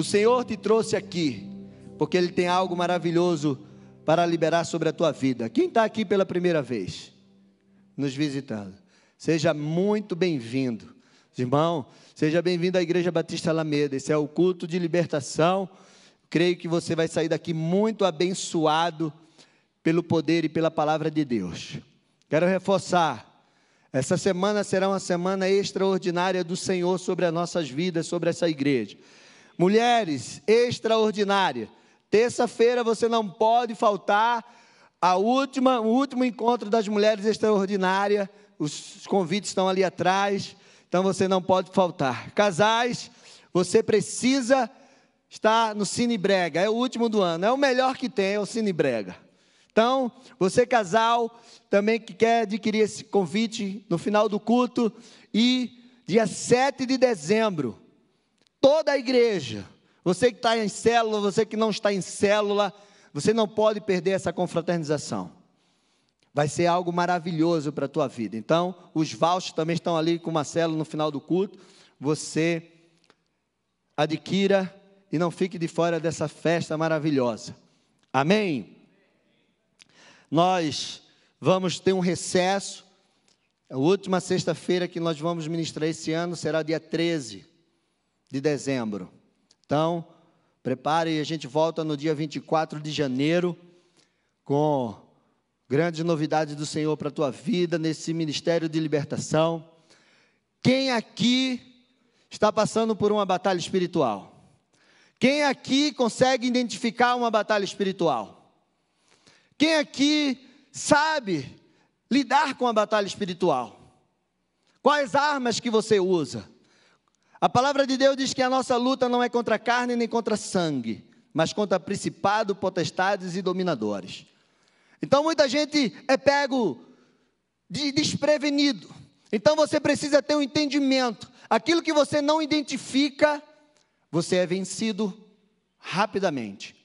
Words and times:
O 0.00 0.02
Senhor 0.02 0.46
te 0.46 0.56
trouxe 0.56 0.96
aqui, 0.96 1.46
porque 1.98 2.16
Ele 2.16 2.32
tem 2.32 2.48
algo 2.48 2.74
maravilhoso 2.74 3.58
para 4.02 4.24
liberar 4.24 4.64
sobre 4.64 4.88
a 4.88 4.94
tua 4.94 5.12
vida. 5.12 5.50
Quem 5.50 5.66
está 5.66 5.84
aqui 5.84 6.06
pela 6.06 6.24
primeira 6.24 6.62
vez, 6.62 7.12
nos 7.94 8.14
visitando, 8.14 8.72
seja 9.18 9.52
muito 9.52 10.16
bem-vindo. 10.16 10.94
Irmão, 11.36 11.84
seja 12.14 12.40
bem-vindo 12.40 12.78
à 12.78 12.82
Igreja 12.82 13.12
Batista 13.12 13.50
Alameda. 13.50 13.94
Esse 13.94 14.10
é 14.10 14.16
o 14.16 14.26
culto 14.26 14.66
de 14.66 14.78
libertação. 14.78 15.68
Creio 16.30 16.56
que 16.56 16.66
você 16.66 16.96
vai 16.96 17.06
sair 17.06 17.28
daqui 17.28 17.52
muito 17.52 18.06
abençoado 18.06 19.12
pelo 19.82 20.02
poder 20.02 20.46
e 20.46 20.48
pela 20.48 20.70
palavra 20.70 21.10
de 21.10 21.26
Deus. 21.26 21.76
Quero 22.26 22.46
reforçar 22.46 23.44
essa 23.92 24.16
semana 24.16 24.64
será 24.64 24.88
uma 24.88 25.00
semana 25.00 25.46
extraordinária 25.46 26.42
do 26.42 26.56
Senhor 26.56 26.96
sobre 26.96 27.26
as 27.26 27.34
nossas 27.34 27.68
vidas, 27.68 28.06
sobre 28.06 28.30
essa 28.30 28.48
igreja. 28.48 28.96
Mulheres, 29.60 30.40
extraordinária. 30.46 31.68
Terça-feira 32.08 32.82
você 32.82 33.06
não 33.10 33.28
pode 33.28 33.74
faltar 33.74 34.42
a 34.98 35.16
última, 35.16 35.78
o 35.82 35.86
último 35.86 36.24
encontro 36.24 36.70
das 36.70 36.88
mulheres 36.88 37.26
extraordinárias. 37.26 38.26
Os 38.58 39.06
convites 39.06 39.50
estão 39.50 39.68
ali 39.68 39.84
atrás, 39.84 40.56
então 40.88 41.02
você 41.02 41.28
não 41.28 41.42
pode 41.42 41.72
faltar. 41.72 42.30
Casais, 42.30 43.10
você 43.52 43.82
precisa 43.82 44.70
estar 45.28 45.74
no 45.74 45.84
Cine 45.84 46.16
Brega. 46.16 46.62
É 46.62 46.70
o 46.70 46.74
último 46.74 47.10
do 47.10 47.20
ano, 47.20 47.44
é 47.44 47.52
o 47.52 47.58
melhor 47.58 47.98
que 47.98 48.08
tem, 48.08 48.36
é 48.36 48.40
o 48.40 48.46
Cine 48.46 48.72
Brega. 48.72 49.14
Então, 49.70 50.10
você 50.38 50.64
casal, 50.64 51.38
também 51.68 52.00
que 52.00 52.14
quer 52.14 52.44
adquirir 52.44 52.80
esse 52.80 53.04
convite 53.04 53.84
no 53.90 53.98
final 53.98 54.26
do 54.26 54.40
culto, 54.40 54.90
e 55.34 55.70
dia 56.06 56.26
7 56.26 56.86
de 56.86 56.96
dezembro, 56.96 57.78
toda 58.60 58.92
a 58.92 58.98
igreja, 58.98 59.64
você 60.04 60.30
que 60.30 60.38
está 60.38 60.56
em 60.56 60.68
célula, 60.68 61.20
você 61.20 61.46
que 61.46 61.56
não 61.56 61.70
está 61.70 61.92
em 61.92 62.00
célula, 62.00 62.72
você 63.12 63.32
não 63.32 63.48
pode 63.48 63.80
perder 63.80 64.10
essa 64.10 64.32
confraternização. 64.32 65.32
Vai 66.32 66.48
ser 66.48 66.66
algo 66.66 66.92
maravilhoso 66.92 67.72
para 67.72 67.86
a 67.86 67.88
tua 67.88 68.06
vida. 68.06 68.36
Então, 68.36 68.74
os 68.94 69.12
vouchers 69.12 69.52
também 69.52 69.74
estão 69.74 69.96
ali 69.96 70.18
com 70.18 70.30
uma 70.30 70.44
célula 70.44 70.78
no 70.78 70.84
final 70.84 71.10
do 71.10 71.20
culto. 71.20 71.58
Você 71.98 72.70
adquira 73.96 74.72
e 75.10 75.18
não 75.18 75.30
fique 75.30 75.58
de 75.58 75.66
fora 75.66 75.98
dessa 75.98 76.28
festa 76.28 76.78
maravilhosa. 76.78 77.56
Amém? 78.12 78.76
Nós 80.30 81.02
vamos 81.40 81.80
ter 81.80 81.92
um 81.92 82.00
recesso. 82.00 82.86
A 83.68 83.76
última 83.76 84.20
sexta-feira 84.20 84.86
que 84.86 85.00
nós 85.00 85.18
vamos 85.18 85.48
ministrar 85.48 85.88
esse 85.88 86.12
ano 86.12 86.36
será 86.36 86.62
dia 86.62 86.78
13 86.78 87.49
de 88.30 88.40
dezembro. 88.40 89.10
Então, 89.66 90.06
prepare 90.62 91.16
e 91.16 91.20
a 91.20 91.24
gente 91.24 91.46
volta 91.46 91.82
no 91.82 91.96
dia 91.96 92.14
24 92.14 92.80
de 92.80 92.90
janeiro 92.90 93.58
com 94.44 94.94
grandes 95.68 96.04
novidades 96.04 96.54
do 96.54 96.66
Senhor 96.66 96.96
para 96.96 97.08
a 97.08 97.12
tua 97.12 97.30
vida 97.30 97.78
nesse 97.78 98.14
ministério 98.14 98.68
de 98.68 98.78
libertação. 98.78 99.68
Quem 100.62 100.92
aqui 100.92 101.60
está 102.30 102.52
passando 102.52 102.94
por 102.94 103.10
uma 103.10 103.26
batalha 103.26 103.58
espiritual? 103.58 104.30
Quem 105.18 105.44
aqui 105.44 105.92
consegue 105.92 106.46
identificar 106.46 107.14
uma 107.14 107.30
batalha 107.30 107.64
espiritual? 107.64 108.54
Quem 109.58 109.74
aqui 109.74 110.48
sabe 110.72 111.56
lidar 112.10 112.56
com 112.56 112.66
a 112.66 112.72
batalha 112.72 113.06
espiritual? 113.06 113.78
Quais 114.82 115.14
armas 115.14 115.60
que 115.60 115.68
você 115.68 116.00
usa? 116.00 116.48
A 117.40 117.48
palavra 117.48 117.86
de 117.86 117.96
Deus 117.96 118.16
diz 118.16 118.34
que 118.34 118.42
a 118.42 118.50
nossa 118.50 118.76
luta 118.76 119.08
não 119.08 119.22
é 119.22 119.28
contra 119.28 119.58
carne 119.58 119.96
nem 119.96 120.06
contra 120.06 120.36
sangue, 120.36 121.08
mas 121.32 121.52
contra 121.52 121.80
principado, 121.80 122.54
potestades 122.54 123.34
e 123.34 123.40
dominadores. 123.40 124.26
Então 125.00 125.22
muita 125.22 125.48
gente 125.48 125.96
é 126.06 126.18
pego 126.18 126.84
de 127.68 127.92
desprevenido. 127.92 128.94
Então 129.32 129.56
você 129.56 129.80
precisa 129.80 130.22
ter 130.22 130.34
um 130.34 130.42
entendimento. 130.42 131.30
Aquilo 131.48 131.82
que 131.82 131.92
você 131.92 132.20
não 132.20 132.42
identifica, 132.42 133.42
você 134.10 134.36
é 134.36 134.46
vencido 134.46 135.16
rapidamente. 135.78 136.76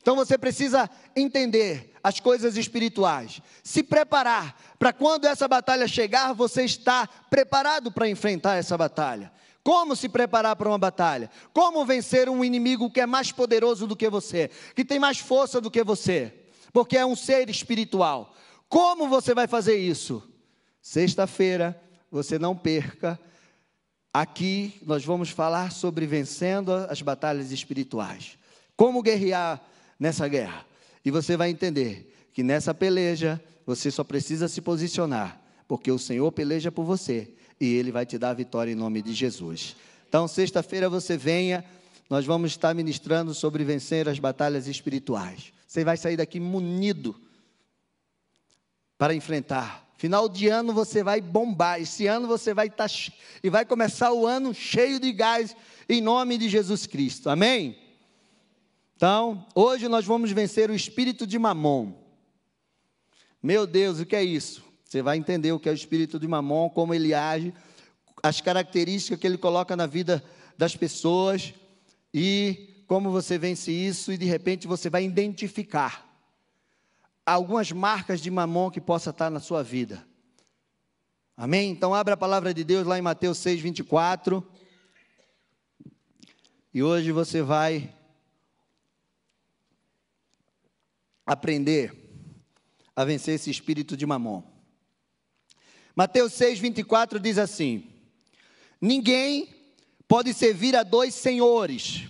Então 0.00 0.16
você 0.16 0.38
precisa 0.38 0.88
entender 1.14 1.92
as 2.02 2.18
coisas 2.20 2.56
espirituais, 2.56 3.42
se 3.62 3.82
preparar 3.82 4.58
para 4.78 4.94
quando 4.94 5.26
essa 5.26 5.46
batalha 5.46 5.86
chegar, 5.86 6.32
você 6.32 6.64
está 6.64 7.06
preparado 7.28 7.92
para 7.92 8.08
enfrentar 8.08 8.54
essa 8.54 8.78
batalha. 8.78 9.30
Como 9.68 9.94
se 9.94 10.08
preparar 10.08 10.56
para 10.56 10.70
uma 10.70 10.78
batalha? 10.78 11.30
Como 11.52 11.84
vencer 11.84 12.26
um 12.26 12.42
inimigo 12.42 12.90
que 12.90 13.02
é 13.02 13.04
mais 13.04 13.32
poderoso 13.32 13.86
do 13.86 13.94
que 13.94 14.08
você, 14.08 14.50
que 14.74 14.82
tem 14.82 14.98
mais 14.98 15.18
força 15.18 15.60
do 15.60 15.70
que 15.70 15.84
você, 15.84 16.32
porque 16.72 16.96
é 16.96 17.04
um 17.04 17.14
ser 17.14 17.50
espiritual. 17.50 18.34
Como 18.66 19.10
você 19.10 19.34
vai 19.34 19.46
fazer 19.46 19.76
isso? 19.76 20.26
Sexta-feira, 20.80 21.78
você 22.10 22.38
não 22.38 22.56
perca. 22.56 23.20
Aqui 24.10 24.72
nós 24.86 25.04
vamos 25.04 25.28
falar 25.28 25.70
sobre 25.70 26.06
vencendo 26.06 26.72
as 26.72 27.02
batalhas 27.02 27.52
espirituais. 27.52 28.38
Como 28.74 29.02
guerrear 29.02 29.60
nessa 30.00 30.26
guerra. 30.28 30.64
E 31.04 31.10
você 31.10 31.36
vai 31.36 31.50
entender 31.50 32.30
que 32.32 32.42
nessa 32.42 32.72
peleja 32.72 33.38
você 33.66 33.90
só 33.90 34.02
precisa 34.02 34.48
se 34.48 34.62
posicionar, 34.62 35.38
porque 35.68 35.92
o 35.92 35.98
Senhor 35.98 36.32
peleja 36.32 36.72
por 36.72 36.84
você 36.86 37.34
e 37.60 37.74
Ele 37.74 37.90
vai 37.90 38.06
te 38.06 38.18
dar 38.18 38.30
a 38.30 38.34
vitória 38.34 38.72
em 38.72 38.74
nome 38.74 39.02
de 39.02 39.12
Jesus. 39.12 39.76
Então, 40.08 40.26
sexta-feira 40.26 40.88
você 40.88 41.16
venha, 41.16 41.64
nós 42.08 42.24
vamos 42.24 42.52
estar 42.52 42.74
ministrando 42.74 43.34
sobre 43.34 43.64
vencer 43.64 44.08
as 44.08 44.18
batalhas 44.18 44.66
espirituais. 44.66 45.52
Você 45.66 45.84
vai 45.84 45.96
sair 45.96 46.16
daqui 46.16 46.40
munido 46.40 47.14
para 48.96 49.14
enfrentar. 49.14 49.86
Final 49.98 50.28
de 50.28 50.48
ano 50.48 50.72
você 50.72 51.02
vai 51.02 51.20
bombar. 51.20 51.80
Esse 51.80 52.06
ano 52.06 52.26
você 52.26 52.54
vai 52.54 52.68
estar 52.68 52.88
e 53.42 53.50
vai 53.50 53.64
começar 53.64 54.12
o 54.12 54.26
ano 54.26 54.54
cheio 54.54 54.98
de 54.98 55.12
gás 55.12 55.54
em 55.88 56.00
nome 56.00 56.38
de 56.38 56.48
Jesus 56.48 56.86
Cristo. 56.86 57.28
Amém? 57.28 57.76
Então, 58.96 59.46
hoje 59.54 59.88
nós 59.88 60.04
vamos 60.04 60.32
vencer 60.32 60.70
o 60.70 60.74
espírito 60.74 61.26
de 61.26 61.38
Mamon. 61.38 61.92
Meu 63.42 63.66
Deus, 63.66 64.00
o 64.00 64.06
que 64.06 64.16
é 64.16 64.24
isso? 64.24 64.64
Você 64.88 65.02
vai 65.02 65.18
entender 65.18 65.52
o 65.52 65.60
que 65.60 65.68
é 65.68 65.72
o 65.72 65.74
espírito 65.74 66.18
de 66.18 66.26
Mamon, 66.26 66.70
como 66.70 66.94
ele 66.94 67.12
age, 67.12 67.52
as 68.22 68.40
características 68.40 69.20
que 69.20 69.26
ele 69.26 69.36
coloca 69.36 69.76
na 69.76 69.84
vida 69.84 70.24
das 70.56 70.74
pessoas 70.74 71.52
e 72.12 72.82
como 72.86 73.10
você 73.10 73.36
vence 73.36 73.70
isso 73.70 74.10
e 74.10 74.16
de 74.16 74.24
repente 74.24 74.66
você 74.66 74.88
vai 74.88 75.04
identificar 75.04 76.08
algumas 77.26 77.70
marcas 77.70 78.18
de 78.18 78.30
Mamon 78.30 78.70
que 78.70 78.80
possa 78.80 79.10
estar 79.10 79.28
na 79.28 79.40
sua 79.40 79.62
vida. 79.62 80.02
Amém? 81.36 81.70
Então 81.70 81.94
abra 81.94 82.14
a 82.14 82.16
palavra 82.16 82.54
de 82.54 82.64
Deus 82.64 82.86
lá 82.86 82.98
em 82.98 83.02
Mateus 83.02 83.36
6, 83.36 83.60
24. 83.60 84.42
E 86.72 86.82
hoje 86.82 87.12
você 87.12 87.42
vai 87.42 87.94
aprender 91.26 91.92
a 92.96 93.04
vencer 93.04 93.34
esse 93.34 93.50
espírito 93.50 93.94
de 93.94 94.06
mamon. 94.06 94.57
Mateus 95.98 96.34
6, 96.34 96.60
24 96.60 97.18
diz 97.18 97.38
assim: 97.38 97.84
Ninguém 98.80 99.52
pode 100.06 100.32
servir 100.32 100.76
a 100.76 100.84
dois 100.84 101.12
senhores, 101.12 102.04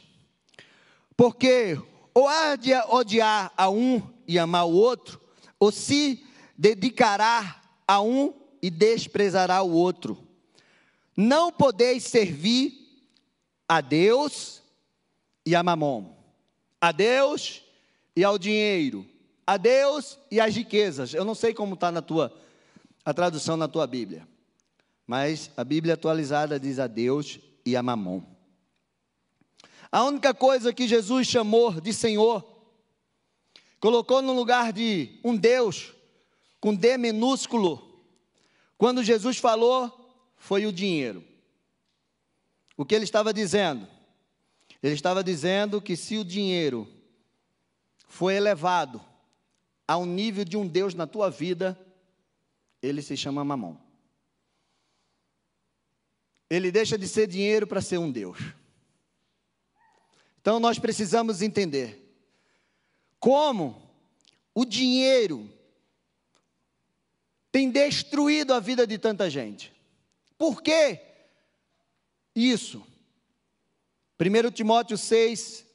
porque 1.16 1.80
ou 2.12 2.28
há 2.28 2.54
de 2.54 2.74
odiar 2.74 3.50
a 3.56 3.70
um 3.70 4.02
e 4.26 4.38
amar 4.38 4.66
o 4.66 4.74
outro, 4.74 5.18
ou 5.58 5.72
se 5.72 6.22
dedicará 6.54 7.62
a 7.86 8.02
um 8.02 8.34
e 8.60 8.68
desprezará 8.68 9.62
o 9.62 9.72
outro. 9.72 10.22
Não 11.16 11.50
podeis 11.50 12.04
servir 12.04 12.74
a 13.66 13.80
Deus 13.80 14.60
e 15.46 15.56
a 15.56 15.62
Mamon. 15.62 16.14
A 16.78 16.92
Deus 16.92 17.64
e 18.14 18.22
ao 18.22 18.36
dinheiro, 18.36 19.06
a 19.46 19.56
Deus 19.56 20.18
e 20.30 20.38
às 20.38 20.54
riquezas. 20.54 21.14
Eu 21.14 21.24
não 21.24 21.34
sei 21.34 21.54
como 21.54 21.72
está 21.72 21.90
na 21.90 22.02
tua 22.02 22.36
a 23.08 23.14
tradução 23.14 23.56
na 23.56 23.66
tua 23.66 23.86
Bíblia, 23.86 24.28
mas 25.06 25.50
a 25.56 25.64
Bíblia 25.64 25.94
atualizada 25.94 26.60
diz 26.60 26.78
a 26.78 26.86
Deus 26.86 27.40
e 27.64 27.74
a 27.74 27.82
Mamon. 27.82 28.22
A 29.90 30.04
única 30.04 30.34
coisa 30.34 30.74
que 30.74 30.86
Jesus 30.86 31.26
chamou 31.26 31.80
de 31.80 31.94
Senhor, 31.94 32.46
colocou 33.80 34.20
no 34.20 34.34
lugar 34.34 34.74
de 34.74 35.18
um 35.24 35.34
Deus 35.34 35.94
com 36.60 36.74
D 36.74 36.98
minúsculo, 36.98 37.98
quando 38.76 39.02
Jesus 39.02 39.38
falou, 39.38 39.90
foi 40.36 40.66
o 40.66 40.72
dinheiro. 40.72 41.24
O 42.76 42.84
que 42.84 42.94
ele 42.94 43.04
estava 43.04 43.32
dizendo? 43.32 43.88
Ele 44.82 44.92
estava 44.92 45.24
dizendo 45.24 45.80
que 45.80 45.96
se 45.96 46.18
o 46.18 46.24
dinheiro 46.26 46.86
foi 48.06 48.34
elevado 48.34 49.00
ao 49.86 50.04
nível 50.04 50.44
de 50.44 50.58
um 50.58 50.68
Deus 50.68 50.92
na 50.92 51.06
tua 51.06 51.30
vida, 51.30 51.87
ele 52.82 53.02
se 53.02 53.16
chama 53.16 53.44
Mamon. 53.44 53.76
Ele 56.50 56.70
deixa 56.70 56.96
de 56.96 57.06
ser 57.06 57.26
dinheiro 57.26 57.66
para 57.66 57.80
ser 57.80 57.98
um 57.98 58.10
Deus. 58.10 58.38
Então 60.40 60.58
nós 60.58 60.78
precisamos 60.78 61.42
entender 61.42 62.04
como 63.20 63.90
o 64.54 64.64
dinheiro 64.64 65.48
tem 67.50 67.70
destruído 67.70 68.54
a 68.54 68.60
vida 68.60 68.86
de 68.86 68.98
tanta 68.98 69.28
gente. 69.28 69.72
Por 70.36 70.62
que 70.62 71.00
isso? 72.34 72.84
1 74.20 74.50
Timóteo 74.52 74.96
6, 74.96 75.66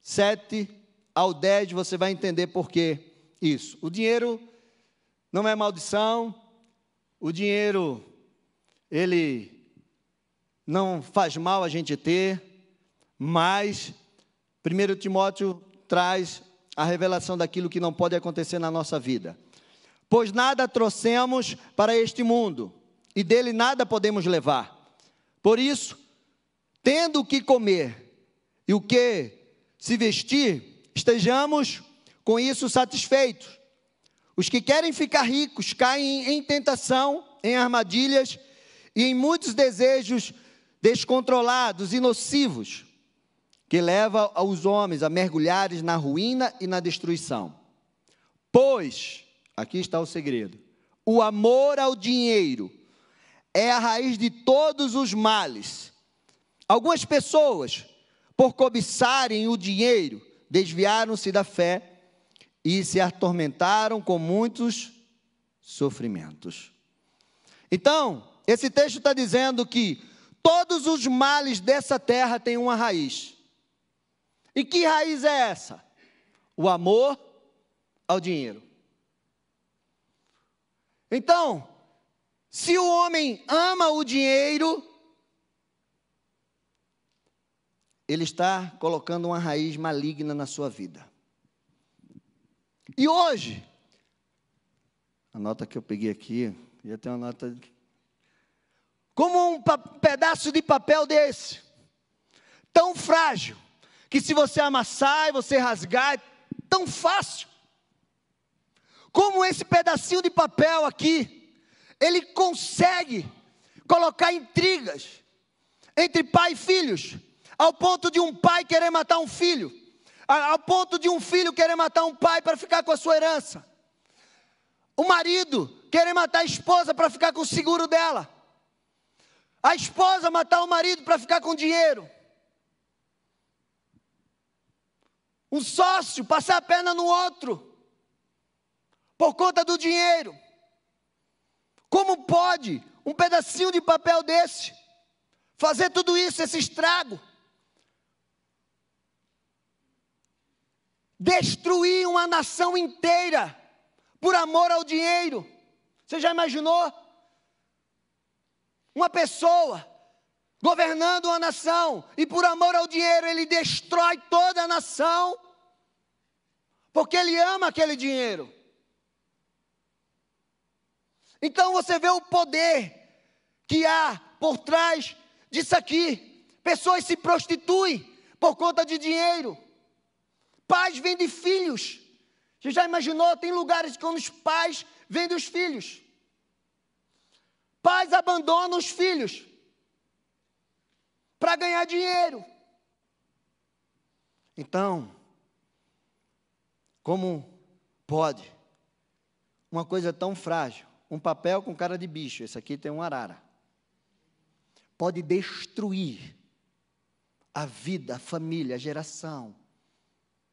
7 0.00 0.68
ao 1.14 1.32
10, 1.34 1.72
você 1.72 1.96
vai 1.96 2.10
entender 2.10 2.48
por 2.48 2.70
que 2.70 2.98
isso. 3.40 3.78
O 3.80 3.90
dinheiro 3.90 4.40
não 5.32 5.46
é 5.46 5.54
maldição, 5.54 6.39
o 7.20 7.30
dinheiro, 7.30 8.02
ele 8.90 9.60
não 10.66 11.02
faz 11.02 11.36
mal 11.36 11.62
a 11.62 11.68
gente 11.68 11.96
ter, 11.96 12.42
mas 13.18 13.92
1 14.64 14.96
Timóteo 14.96 15.62
traz 15.86 16.42
a 16.74 16.84
revelação 16.84 17.36
daquilo 17.36 17.68
que 17.68 17.78
não 17.78 17.92
pode 17.92 18.16
acontecer 18.16 18.58
na 18.58 18.70
nossa 18.70 18.98
vida. 18.98 19.38
Pois 20.08 20.32
nada 20.32 20.66
trouxemos 20.66 21.54
para 21.76 21.94
este 21.94 22.22
mundo, 22.22 22.72
e 23.14 23.22
dele 23.22 23.52
nada 23.52 23.84
podemos 23.84 24.24
levar. 24.24 24.96
Por 25.42 25.58
isso, 25.58 25.98
tendo 26.82 27.20
o 27.20 27.24
que 27.24 27.42
comer 27.42 28.14
e 28.66 28.72
o 28.72 28.80
que 28.80 29.32
se 29.78 29.96
vestir, 29.96 30.82
estejamos 30.94 31.82
com 32.24 32.40
isso 32.40 32.68
satisfeitos. 32.68 33.59
Os 34.36 34.48
que 34.48 34.60
querem 34.60 34.92
ficar 34.92 35.22
ricos 35.22 35.72
caem 35.72 36.32
em 36.32 36.42
tentação, 36.42 37.24
em 37.42 37.56
armadilhas 37.56 38.38
e 38.94 39.04
em 39.04 39.14
muitos 39.14 39.54
desejos 39.54 40.32
descontrolados 40.80 41.92
e 41.92 42.00
nocivos, 42.00 42.84
que 43.68 43.80
leva 43.80 44.32
os 44.42 44.64
homens 44.64 45.02
a 45.02 45.08
mergulhares 45.08 45.82
na 45.82 45.96
ruína 45.96 46.52
e 46.60 46.66
na 46.66 46.80
destruição. 46.80 47.54
Pois, 48.50 49.24
aqui 49.56 49.78
está 49.78 50.00
o 50.00 50.06
segredo: 50.06 50.58
o 51.04 51.22
amor 51.22 51.78
ao 51.78 51.94
dinheiro 51.94 52.70
é 53.54 53.70
a 53.70 53.78
raiz 53.78 54.16
de 54.16 54.30
todos 54.30 54.94
os 54.94 55.12
males. 55.12 55.92
Algumas 56.68 57.04
pessoas, 57.04 57.84
por 58.36 58.54
cobiçarem 58.54 59.48
o 59.48 59.56
dinheiro, 59.56 60.22
desviaram-se 60.48 61.30
da 61.30 61.44
fé 61.44 61.89
e 62.64 62.84
se 62.84 63.00
atormentaram 63.00 64.00
com 64.00 64.18
muitos 64.18 64.92
sofrimentos. 65.60 66.72
Então, 67.70 68.28
esse 68.46 68.68
texto 68.68 68.98
está 68.98 69.12
dizendo 69.12 69.66
que 69.66 70.02
todos 70.42 70.86
os 70.86 71.06
males 71.06 71.60
dessa 71.60 71.98
terra 71.98 72.38
têm 72.38 72.56
uma 72.56 72.74
raiz. 72.74 73.34
E 74.54 74.64
que 74.64 74.84
raiz 74.84 75.24
é 75.24 75.50
essa? 75.50 75.82
O 76.56 76.68
amor 76.68 77.18
ao 78.06 78.20
dinheiro. 78.20 78.62
Então, 81.10 81.66
se 82.50 82.76
o 82.76 82.86
homem 82.86 83.44
ama 83.48 83.88
o 83.90 84.04
dinheiro, 84.04 84.84
ele 88.08 88.24
está 88.24 88.72
colocando 88.80 89.26
uma 89.26 89.38
raiz 89.38 89.76
maligna 89.76 90.34
na 90.34 90.46
sua 90.46 90.68
vida. 90.68 91.09
E 92.96 93.08
hoje, 93.08 93.64
a 95.32 95.38
nota 95.38 95.66
que 95.66 95.76
eu 95.76 95.82
peguei 95.82 96.10
aqui, 96.10 96.54
ia 96.84 96.98
ter 96.98 97.08
uma 97.08 97.18
nota. 97.18 97.56
Como 99.14 99.54
um 99.54 99.62
pedaço 100.00 100.50
de 100.50 100.62
papel 100.62 101.06
desse, 101.06 101.60
tão 102.72 102.94
frágil, 102.94 103.56
que 104.08 104.20
se 104.20 104.34
você 104.34 104.60
amassar 104.60 105.28
e 105.28 105.32
você 105.32 105.58
rasgar, 105.58 106.14
é 106.14 106.20
tão 106.68 106.86
fácil. 106.86 107.48
Como 109.12 109.44
esse 109.44 109.64
pedacinho 109.64 110.22
de 110.22 110.30
papel 110.30 110.84
aqui, 110.84 111.54
ele 112.00 112.22
consegue 112.22 113.28
colocar 113.86 114.32
intrigas 114.32 115.20
entre 115.96 116.24
pai 116.24 116.52
e 116.52 116.56
filhos, 116.56 117.16
ao 117.58 117.72
ponto 117.72 118.10
de 118.10 118.18
um 118.18 118.34
pai 118.34 118.64
querer 118.64 118.90
matar 118.90 119.18
um 119.18 119.26
filho, 119.26 119.70
ao 120.30 120.58
ponto 120.60 120.98
de 120.98 121.08
um 121.08 121.20
filho 121.20 121.52
querer 121.52 121.74
matar 121.74 122.04
um 122.04 122.14
pai 122.14 122.40
para 122.40 122.56
ficar 122.56 122.82
com 122.82 122.92
a 122.92 122.96
sua 122.96 123.16
herança. 123.16 123.64
O 124.96 125.04
marido 125.04 125.68
querer 125.90 126.14
matar 126.14 126.40
a 126.40 126.44
esposa 126.44 126.94
para 126.94 127.10
ficar 127.10 127.32
com 127.32 127.40
o 127.40 127.46
seguro 127.46 127.88
dela. 127.88 128.28
A 129.62 129.74
esposa 129.74 130.30
matar 130.30 130.62
o 130.62 130.68
marido 130.68 131.02
para 131.02 131.18
ficar 131.18 131.40
com 131.40 131.54
dinheiro. 131.54 132.08
Um 135.50 135.60
sócio 135.60 136.24
passar 136.24 136.58
a 136.58 136.62
perna 136.62 136.94
no 136.94 137.04
outro 137.04 137.76
por 139.18 139.34
conta 139.34 139.64
do 139.64 139.76
dinheiro. 139.76 140.34
Como 141.88 142.24
pode 142.24 142.82
um 143.04 143.12
pedacinho 143.12 143.72
de 143.72 143.80
papel 143.80 144.22
desse 144.22 144.72
fazer 145.58 145.90
tudo 145.90 146.16
isso, 146.16 146.42
esse 146.42 146.56
estrago? 146.56 147.20
Destruir 151.20 152.08
uma 152.08 152.26
nação 152.26 152.78
inteira 152.78 153.54
por 154.18 154.34
amor 154.34 154.70
ao 154.70 154.82
dinheiro. 154.82 155.46
Você 156.06 156.18
já 156.18 156.30
imaginou? 156.30 156.90
Uma 158.94 159.10
pessoa 159.10 159.86
governando 160.62 161.26
uma 161.26 161.38
nação 161.38 162.02
e 162.16 162.26
por 162.26 162.44
amor 162.44 162.74
ao 162.74 162.88
dinheiro 162.88 163.26
ele 163.26 163.44
destrói 163.44 164.18
toda 164.30 164.62
a 164.62 164.68
nação, 164.68 165.38
porque 166.90 167.16
ele 167.16 167.38
ama 167.38 167.68
aquele 167.68 167.94
dinheiro. 167.96 168.52
Então 171.42 171.72
você 171.72 171.98
vê 171.98 172.08
o 172.08 172.20
poder 172.20 172.96
que 173.66 173.84
há 173.84 174.20
por 174.38 174.58
trás 174.58 175.14
disso 175.50 175.76
aqui. 175.76 176.46
Pessoas 176.62 177.04
se 177.04 177.16
prostituem 177.16 178.00
por 178.38 178.56
conta 178.56 178.84
de 178.84 178.98
dinheiro. 178.98 179.56
Pais 180.70 180.98
vendem 180.98 181.26
filhos. 181.26 181.98
Você 182.60 182.70
já 182.70 182.84
imaginou? 182.84 183.36
Tem 183.36 183.50
lugares 183.50 183.96
que 183.96 184.06
os 184.06 184.30
pais 184.30 184.86
vendem 185.08 185.36
os 185.36 185.46
filhos. 185.46 186.00
Pais 187.82 188.12
abandonam 188.12 188.78
os 188.78 188.88
filhos 188.88 189.44
para 191.40 191.56
ganhar 191.56 191.84
dinheiro. 191.86 192.44
Então, 194.56 195.12
como 197.02 197.28
pode 198.06 198.52
uma 199.72 199.84
coisa 199.84 200.12
tão 200.12 200.36
frágil, 200.36 200.86
um 201.10 201.18
papel 201.18 201.62
com 201.64 201.74
cara 201.74 201.98
de 201.98 202.06
bicho, 202.06 202.44
esse 202.44 202.56
aqui 202.56 202.78
tem 202.78 202.92
um 202.92 203.02
arara, 203.02 203.42
pode 204.96 205.20
destruir 205.20 206.36
a 207.52 207.66
vida, 207.66 208.16
a 208.16 208.18
família, 208.20 208.76
a 208.76 208.78
geração, 208.78 209.56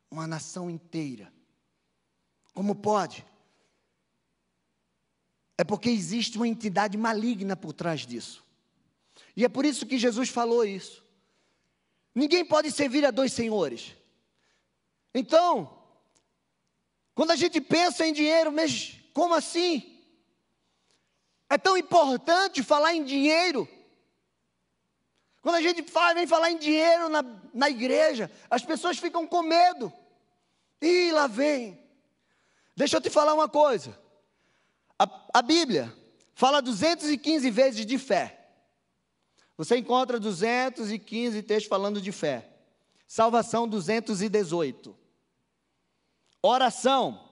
uma 0.10 0.28
nação 0.28 0.70
inteira. 0.70 1.32
Como 2.54 2.76
pode? 2.76 3.26
É 5.58 5.64
porque 5.64 5.90
existe 5.90 6.38
uma 6.38 6.48
entidade 6.48 6.98
maligna 6.98 7.56
por 7.56 7.74
trás 7.74 8.06
disso. 8.06 8.44
E 9.36 9.44
é 9.46 9.50
por 9.50 9.66
isso 9.66 9.86
que 9.86 9.98
Jesus 9.98 10.30
falou 10.30 10.66
isso. 10.66 11.04
Ninguém 12.14 12.44
pode 12.44 12.72
servir 12.72 13.06
a 13.06 13.12
dois 13.12 13.34
senhores. 13.34 13.96
Então, 15.14 15.78
quando 17.14 17.32
a 17.32 17.36
gente 17.36 17.60
pensa 17.60 18.06
em 18.06 18.14
dinheiro, 18.14 18.52
mas 18.52 18.96
como 19.14 19.34
assim? 19.34 20.00
É 21.50 21.58
tão 21.58 21.78
importante 21.78 22.62
falar 22.62 22.94
em 22.94 23.04
dinheiro. 23.04 23.68
Quando 25.42 25.56
a 25.56 25.62
gente 25.62 25.82
fala, 25.84 26.14
vem 26.14 26.28
falar 26.28 26.52
em 26.52 26.58
dinheiro 26.58 27.08
na, 27.10 27.24
na 27.54 27.70
igreja, 27.70 28.30
as 28.50 28.64
pessoas 28.64 28.98
ficam 28.98 29.26
com 29.26 29.42
medo. 29.42 29.94
E 30.81 31.12
lá 31.12 31.27
vem. 31.27 31.84
Deixa 32.75 32.98
eu 32.98 33.01
te 33.01 33.10
falar 33.10 33.34
uma 33.34 33.50
coisa. 33.50 33.98
A, 35.00 35.10
a 35.34 35.41
Bíblia 35.41 35.93
fala 36.34 36.62
215 36.62 37.50
vezes 37.50 37.86
de 37.86 37.98
fé. 37.98 38.38
Você 39.57 39.77
encontra 39.77 40.19
215 40.19 41.41
textos 41.41 41.67
falando 41.67 42.00
de 42.00 42.12
fé. 42.12 42.48
Salvação 43.07 43.67
218. 43.67 44.96
Oração. 46.41 47.27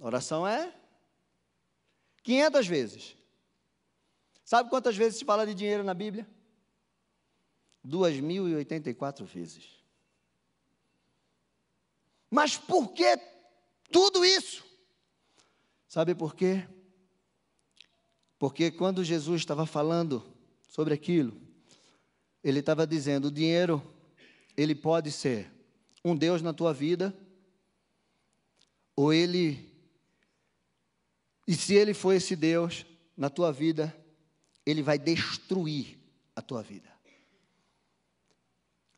Oração 0.00 0.46
é 0.46 0.72
500 2.22 2.66
vezes. 2.66 3.16
Sabe 4.44 4.70
quantas 4.70 4.96
vezes 4.96 5.18
se 5.18 5.24
fala 5.24 5.46
de 5.46 5.54
dinheiro 5.54 5.84
na 5.84 5.92
Bíblia? 5.92 6.26
2.084 7.86 9.24
vezes. 9.24 9.75
Mas 12.30 12.56
por 12.56 12.92
que 12.92 13.18
tudo 13.90 14.24
isso? 14.24 14.64
Sabe 15.88 16.14
por 16.14 16.34
quê? 16.34 16.66
Porque 18.38 18.70
quando 18.70 19.04
Jesus 19.04 19.40
estava 19.40 19.64
falando 19.64 20.22
sobre 20.68 20.92
aquilo, 20.92 21.40
ele 22.42 22.60
estava 22.60 22.86
dizendo: 22.86 23.28
o 23.28 23.30
dinheiro 23.30 23.82
ele 24.56 24.74
pode 24.74 25.10
ser 25.10 25.50
um 26.04 26.16
Deus 26.16 26.42
na 26.42 26.52
tua 26.52 26.72
vida, 26.72 27.16
ou 28.94 29.12
ele, 29.12 29.72
e 31.46 31.54
se 31.54 31.74
ele 31.74 31.92
for 31.92 32.12
esse 32.12 32.36
Deus 32.36 32.86
na 33.16 33.28
tua 33.28 33.52
vida, 33.52 33.94
ele 34.64 34.82
vai 34.82 34.98
destruir 34.98 35.98
a 36.34 36.42
tua 36.42 36.62
vida. 36.62 36.90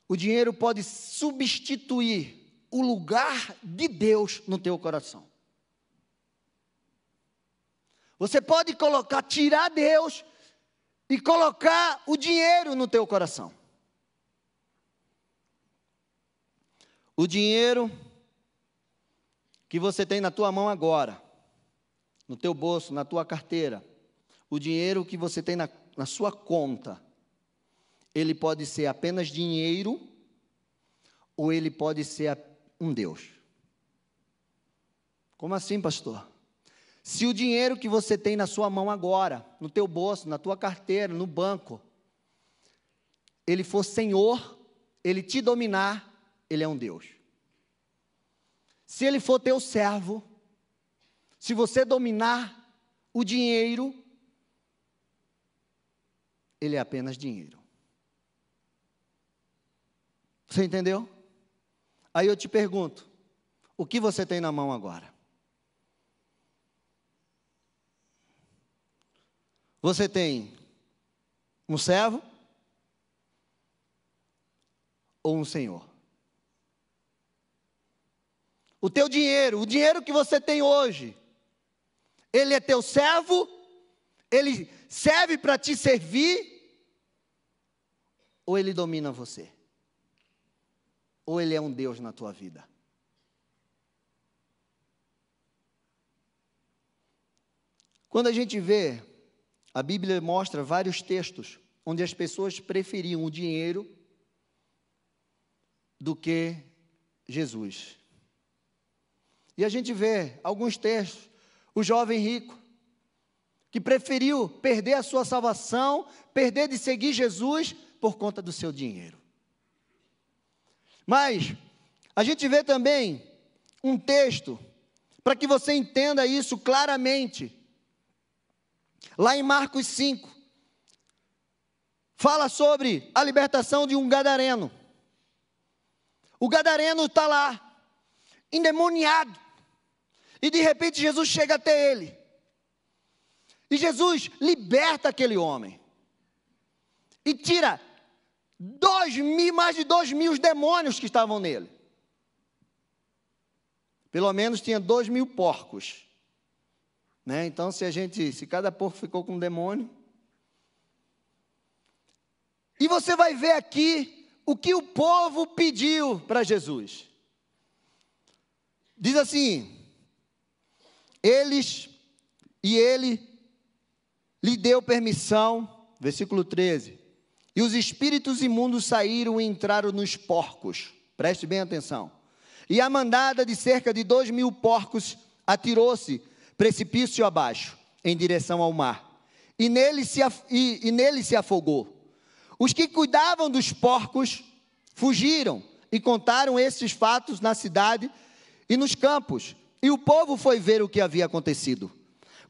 O 0.08 0.16
dinheiro 0.16 0.52
pode 0.52 0.82
substituir 0.82 2.37
o 2.70 2.82
lugar 2.82 3.54
de 3.62 3.88
Deus 3.88 4.42
no 4.46 4.58
teu 4.58 4.78
coração. 4.78 5.26
Você 8.18 8.40
pode 8.40 8.74
colocar, 8.74 9.22
tirar 9.22 9.70
Deus 9.70 10.24
e 11.08 11.20
colocar 11.20 12.02
o 12.06 12.16
dinheiro 12.16 12.74
no 12.74 12.88
teu 12.88 13.06
coração. 13.06 13.52
O 17.16 17.26
dinheiro 17.26 17.90
que 19.68 19.78
você 19.78 20.04
tem 20.04 20.20
na 20.20 20.30
tua 20.30 20.50
mão 20.50 20.68
agora, 20.68 21.20
no 22.26 22.36
teu 22.36 22.52
bolso, 22.52 22.92
na 22.92 23.04
tua 23.04 23.24
carteira, 23.24 23.84
o 24.50 24.58
dinheiro 24.58 25.04
que 25.04 25.16
você 25.16 25.42
tem 25.42 25.56
na, 25.56 25.68
na 25.96 26.06
sua 26.06 26.32
conta, 26.32 27.02
ele 28.14 28.34
pode 28.34 28.64
ser 28.66 28.86
apenas 28.86 29.28
dinheiro 29.28 30.00
ou 31.36 31.52
ele 31.52 31.70
pode 31.70 32.04
ser 32.04 32.28
um 32.80 32.92
Deus. 32.92 33.28
Como 35.36 35.54
assim, 35.54 35.80
pastor? 35.80 36.28
Se 37.02 37.26
o 37.26 37.32
dinheiro 37.32 37.76
que 37.76 37.88
você 37.88 38.18
tem 38.18 38.36
na 38.36 38.46
sua 38.46 38.68
mão 38.68 38.90
agora, 38.90 39.46
no 39.60 39.70
teu 39.70 39.86
bolso, 39.88 40.28
na 40.28 40.36
tua 40.36 40.56
carteira, 40.56 41.14
no 41.14 41.26
banco, 41.26 41.80
ele 43.46 43.64
for 43.64 43.84
Senhor, 43.84 44.58
ele 45.02 45.22
te 45.22 45.40
dominar, 45.40 46.12
ele 46.50 46.62
é 46.62 46.68
um 46.68 46.76
Deus. 46.76 47.06
Se 48.84 49.04
ele 49.04 49.20
for 49.20 49.38
teu 49.38 49.58
servo, 49.58 50.22
se 51.38 51.54
você 51.54 51.84
dominar 51.84 52.76
o 53.12 53.24
dinheiro, 53.24 53.94
ele 56.60 56.76
é 56.76 56.78
apenas 56.78 57.16
dinheiro. 57.16 57.58
Você 60.48 60.64
entendeu? 60.64 61.08
Aí 62.18 62.26
eu 62.26 62.34
te 62.34 62.48
pergunto: 62.48 63.08
o 63.76 63.86
que 63.86 64.00
você 64.00 64.26
tem 64.26 64.40
na 64.40 64.50
mão 64.50 64.72
agora? 64.72 65.14
Você 69.80 70.08
tem 70.08 70.52
um 71.68 71.78
servo 71.78 72.20
ou 75.22 75.36
um 75.36 75.44
senhor? 75.44 75.88
O 78.80 78.90
teu 78.90 79.08
dinheiro, 79.08 79.60
o 79.60 79.66
dinheiro 79.66 80.02
que 80.02 80.12
você 80.12 80.40
tem 80.40 80.60
hoje, 80.60 81.16
ele 82.32 82.52
é 82.52 82.58
teu 82.58 82.82
servo? 82.82 83.48
Ele 84.28 84.68
serve 84.88 85.38
para 85.38 85.56
te 85.56 85.76
servir? 85.76 86.82
Ou 88.44 88.58
ele 88.58 88.74
domina 88.74 89.12
você? 89.12 89.56
Ou 91.28 91.38
ele 91.38 91.54
é 91.54 91.60
um 91.60 91.70
Deus 91.70 92.00
na 92.00 92.10
tua 92.10 92.32
vida? 92.32 92.66
Quando 98.08 98.28
a 98.28 98.32
gente 98.32 98.58
vê 98.58 99.02
a 99.74 99.82
Bíblia 99.82 100.22
mostra 100.22 100.64
vários 100.64 101.02
textos 101.02 101.60
onde 101.84 102.02
as 102.02 102.14
pessoas 102.14 102.58
preferiam 102.58 103.22
o 103.22 103.30
dinheiro 103.30 103.86
do 106.00 106.16
que 106.16 106.56
Jesus. 107.28 107.98
E 109.54 109.66
a 109.66 109.68
gente 109.68 109.92
vê 109.92 110.40
alguns 110.42 110.78
textos, 110.78 111.28
o 111.74 111.82
jovem 111.82 112.20
rico, 112.20 112.58
que 113.70 113.82
preferiu 113.82 114.48
perder 114.48 114.94
a 114.94 115.02
sua 115.02 115.26
salvação, 115.26 116.08
perder 116.32 116.68
de 116.68 116.78
seguir 116.78 117.12
Jesus 117.12 117.74
por 118.00 118.16
conta 118.16 118.40
do 118.40 118.50
seu 118.50 118.72
dinheiro. 118.72 119.17
Mas 121.08 121.54
a 122.14 122.22
gente 122.22 122.46
vê 122.46 122.62
também 122.62 123.26
um 123.82 123.98
texto, 123.98 124.58
para 125.24 125.34
que 125.34 125.46
você 125.46 125.72
entenda 125.72 126.26
isso 126.26 126.58
claramente, 126.58 127.58
Lá 129.18 129.36
em 129.36 129.42
Marcos 129.42 129.86
5, 129.88 130.28
fala 132.14 132.48
sobre 132.48 133.10
a 133.12 133.24
libertação 133.24 133.84
de 133.84 133.96
um 133.96 134.08
gadareno. 134.08 134.70
O 136.38 136.48
gadareno 136.48 137.06
está 137.06 137.26
lá, 137.26 137.76
endemoniado, 138.52 139.36
e 140.40 140.50
de 140.50 140.60
repente 140.60 141.00
Jesus 141.00 141.28
chega 141.28 141.56
até 141.56 141.90
ele. 141.90 142.16
E 143.68 143.76
Jesus 143.76 144.30
liberta 144.40 145.08
aquele 145.08 145.36
homem. 145.36 145.80
E 147.24 147.34
tira 147.34 147.80
dois 148.58 149.16
mil, 149.16 149.54
mais 149.54 149.76
de 149.76 149.84
dois 149.84 150.12
mil 150.12 150.36
demônios 150.38 150.98
que 150.98 151.06
estavam 151.06 151.38
nele. 151.38 151.70
Pelo 154.10 154.32
menos 154.32 154.60
tinha 154.60 154.80
dois 154.80 155.08
mil 155.08 155.26
porcos. 155.26 156.06
Né? 157.24 157.46
Então, 157.46 157.70
se 157.70 157.84
a 157.84 157.90
gente, 157.90 158.32
se 158.32 158.46
cada 158.46 158.72
porco 158.72 158.98
ficou 158.98 159.22
com 159.22 159.34
um 159.34 159.38
demônio. 159.38 159.88
E 162.80 162.88
você 162.88 163.14
vai 163.14 163.34
ver 163.34 163.52
aqui 163.52 164.26
o 164.46 164.56
que 164.56 164.74
o 164.74 164.82
povo 164.82 165.46
pediu 165.46 166.20
para 166.20 166.42
Jesus. 166.42 167.06
Diz 168.96 169.14
assim: 169.16 169.78
eles 171.22 171.90
e 172.62 172.76
ele 172.76 173.20
lhe 174.42 174.56
deu 174.56 174.80
permissão, 174.80 175.86
versículo 176.00 176.44
13. 176.44 176.97
E 177.58 177.60
os 177.60 177.74
espíritos 177.74 178.40
imundos 178.40 178.84
saíram 178.84 179.40
e 179.40 179.44
entraram 179.44 179.90
nos 179.90 180.14
porcos. 180.14 180.90
Preste 181.16 181.44
bem 181.44 181.58
atenção. 181.58 182.08
E 182.70 182.80
a 182.80 182.88
mandada 182.88 183.44
de 183.44 183.56
cerca 183.56 183.92
de 183.92 184.04
dois 184.04 184.30
mil 184.30 184.52
porcos 184.52 185.18
atirou-se 185.44 186.22
precipício 186.56 187.26
abaixo, 187.26 187.76
em 188.04 188.16
direção 188.16 188.62
ao 188.62 188.72
mar, 188.72 189.20
e 189.58 189.68
nele 189.68 190.04
se, 190.04 190.20
e, 190.48 190.78
e 190.84 190.92
nele 190.92 191.20
se 191.24 191.34
afogou. 191.34 192.00
Os 192.60 192.72
que 192.72 192.86
cuidavam 192.86 193.50
dos 193.50 193.72
porcos 193.72 194.44
fugiram 194.94 195.60
e 195.90 195.98
contaram 195.98 196.60
esses 196.60 196.92
fatos 196.92 197.40
na 197.40 197.56
cidade 197.56 198.08
e 198.68 198.76
nos 198.76 198.94
campos, 198.94 199.56
e 199.82 199.90
o 199.90 199.98
povo 199.98 200.36
foi 200.36 200.60
ver 200.60 200.80
o 200.80 200.88
que 200.88 201.00
havia 201.00 201.26
acontecido. 201.26 201.90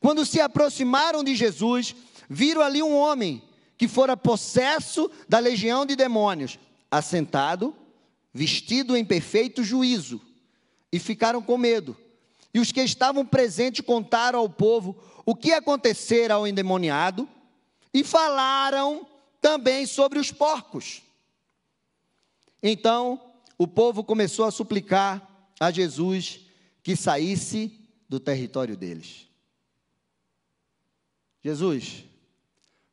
Quando 0.01 0.27
se 0.27 0.39
aproximaram 0.39 1.25
de 1.25 1.35
Jesus, 1.35 1.97
viram 2.29 2.61
ali 2.61 2.83
um 2.83 2.95
homem 2.95 3.48
que 3.79 3.87
fora 3.87 4.17
possesso 4.17 5.09
da 5.29 5.39
legião 5.39 5.87
de 5.87 5.95
demônios, 5.95 6.59
assentado, 6.91 7.75
vestido 8.35 8.97
em 8.97 9.05
perfeito 9.05 9.63
juízo, 9.63 10.21
e 10.93 10.99
ficaram 10.99 11.41
com 11.41 11.57
medo. 11.57 11.97
E 12.53 12.59
os 12.59 12.73
que 12.73 12.83
estavam 12.83 13.25
presentes 13.25 13.85
contaram 13.85 14.41
ao 14.41 14.49
povo 14.49 14.97
o 15.25 15.35
que 15.35 15.53
acontecera 15.53 16.35
ao 16.35 16.47
endemoniado 16.47 17.29
e 17.95 18.03
falaram 18.03 19.07
também 19.41 19.87
sobre 19.87 20.19
os 20.19 20.33
porcos. 20.33 21.03
Então, 22.61 23.21
o 23.57 23.69
povo 23.69 24.03
começou 24.03 24.45
a 24.45 24.51
suplicar 24.51 25.51
a 25.61 25.71
Jesus 25.71 26.41
que 26.83 26.97
saísse 26.97 27.79
do 28.09 28.19
território 28.19 28.77
deles. 28.77 29.29
Jesus, 31.45 32.08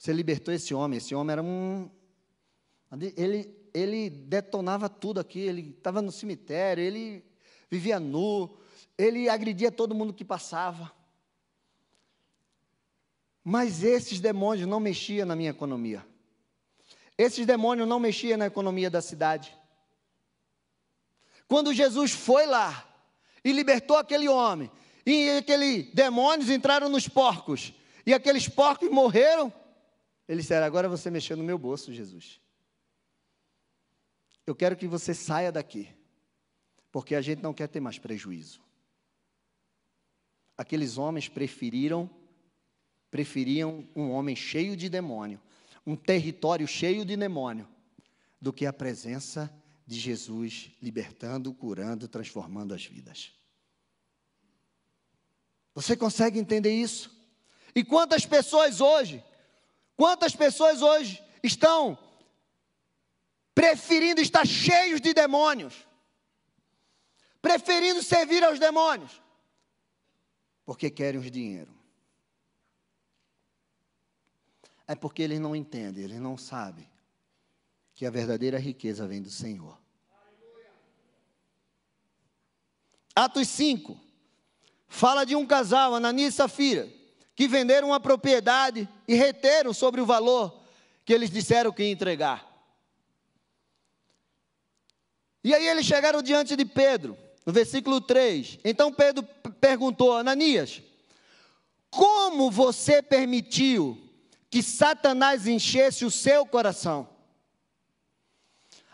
você 0.06 0.14
libertou 0.14 0.54
esse 0.54 0.72
homem. 0.72 0.98
Esse 0.98 1.16
homem 1.16 1.34
era 1.34 1.42
um. 1.42 1.90
Ele, 3.18 3.52
ele 3.74 4.10
detonava 4.10 4.88
tudo 4.88 5.20
aqui. 5.20 5.40
Ele 5.40 5.74
estava 5.76 6.00
no 6.00 6.12
cemitério, 6.12 6.84
ele 6.84 7.26
vivia 7.72 8.00
nu, 8.00 8.56
ele 8.96 9.28
agredia 9.28 9.72
todo 9.72 9.96
mundo 9.96 10.14
que 10.14 10.24
passava. 10.24 10.92
Mas 13.44 13.84
esses 13.84 14.20
demônios 14.20 14.68
não 14.68 14.80
mexiam 14.80 15.26
na 15.26 15.36
minha 15.36 15.50
economia. 15.50 16.06
Esses 17.18 17.46
demônios 17.46 17.88
não 17.88 18.00
mexiam 18.00 18.38
na 18.38 18.46
economia 18.46 18.92
da 18.92 19.02
cidade. 19.02 19.58
Quando 21.48 21.74
Jesus 21.74 22.12
foi 22.12 22.46
lá 22.46 22.88
e 23.44 23.52
libertou 23.52 23.98
aquele 23.98 24.28
homem, 24.28 24.70
e 25.04 25.32
aqueles 25.32 25.92
demônios 25.94 26.50
entraram 26.50 26.90
nos 26.90 27.08
porcos, 27.08 27.74
e 28.06 28.14
aqueles 28.14 28.48
porcos 28.48 28.90
morreram, 28.90 29.52
ele 30.28 30.42
disse: 30.42 30.54
Agora 30.54 30.90
você 30.90 31.10
mexeu 31.10 31.38
no 31.38 31.44
meu 31.44 31.58
bolso, 31.58 31.94
Jesus. 31.94 32.40
Eu 34.46 34.56
quero 34.56 34.76
que 34.76 34.88
você 34.88 35.14
saia 35.14 35.52
daqui, 35.52 35.90
porque 36.92 37.16
a 37.16 37.22
gente 37.22 37.42
não 37.42 37.54
quer 37.54 37.68
ter 37.68 37.80
mais 37.80 37.98
prejuízo 37.98 38.66
aqueles 40.58 40.98
homens 40.98 41.28
preferiram 41.28 42.10
preferiam 43.12 43.88
um 43.96 44.12
homem 44.12 44.36
cheio 44.36 44.76
de 44.76 44.90
demônio, 44.90 45.40
um 45.88 45.96
território 45.96 46.68
cheio 46.68 47.06
de 47.06 47.16
demônio, 47.16 47.66
do 48.42 48.52
que 48.52 48.66
a 48.66 48.74
presença 48.74 49.50
de 49.88 49.98
Jesus 49.98 50.72
libertando, 50.82 51.54
curando, 51.54 52.10
transformando 52.10 52.74
as 52.74 52.84
vidas. 52.84 53.32
Você 55.74 55.96
consegue 55.96 56.38
entender 56.38 56.74
isso? 56.74 57.10
E 57.74 57.86
quantas 57.86 58.26
pessoas 58.26 58.82
hoje, 58.82 59.24
quantas 59.96 60.36
pessoas 60.36 60.82
hoje 60.82 61.24
estão 61.44 61.98
preferindo 63.54 64.20
estar 64.20 64.46
cheios 64.46 65.00
de 65.00 65.14
demônios, 65.14 65.88
preferindo 67.42 68.04
servir 68.04 68.44
aos 68.44 68.60
demônios, 68.60 69.22
porque 70.66 70.90
querem 70.90 71.20
os 71.20 71.32
dinheiro. 71.32 71.74
É 74.88 74.94
porque 74.94 75.24
eles 75.24 75.40
não 75.40 75.56
entendem, 75.56 76.04
eles 76.04 76.20
não 76.20 76.38
sabem 76.38 76.88
que 77.96 78.06
a 78.06 78.12
verdadeira 78.12 78.60
riqueza 78.60 79.08
vem 79.08 79.22
do 79.22 79.32
Senhor. 79.32 79.80
Atos 83.16 83.48
5 83.48 83.98
fala 84.88 85.26
de 85.26 85.36
um 85.36 85.48
casal, 85.48 85.96
Ananias 85.96 86.34
e 86.34 86.38
Safira, 86.38 86.90
que 87.36 87.48
venderam 87.48 87.90
uma 87.90 88.00
propriedade 88.00 88.88
e 89.08 89.16
reteram 89.16 89.74
sobre 89.74 90.02
o 90.02 90.06
valor 90.06 90.62
que 91.04 91.14
eles 91.14 91.30
disseram 91.30 91.72
que 91.72 91.84
ia 91.84 91.92
entregar. 91.92 92.46
E 95.44 95.54
aí 95.54 95.68
eles 95.68 95.86
chegaram 95.86 96.22
diante 96.22 96.56
de 96.56 96.66
Pedro, 96.66 97.18
no 97.46 97.54
versículo 97.54 98.02
3. 98.02 98.60
Então 98.64 98.92
Pedro 98.92 99.24
perguntou: 99.60 100.14
Ananias, 100.14 100.82
como 101.90 102.50
você 102.50 103.02
permitiu 103.02 104.02
que 104.50 104.64
Satanás 104.64 105.46
enchesse 105.46 106.06
o 106.06 106.12
seu 106.12 106.46
coração? 106.46 107.16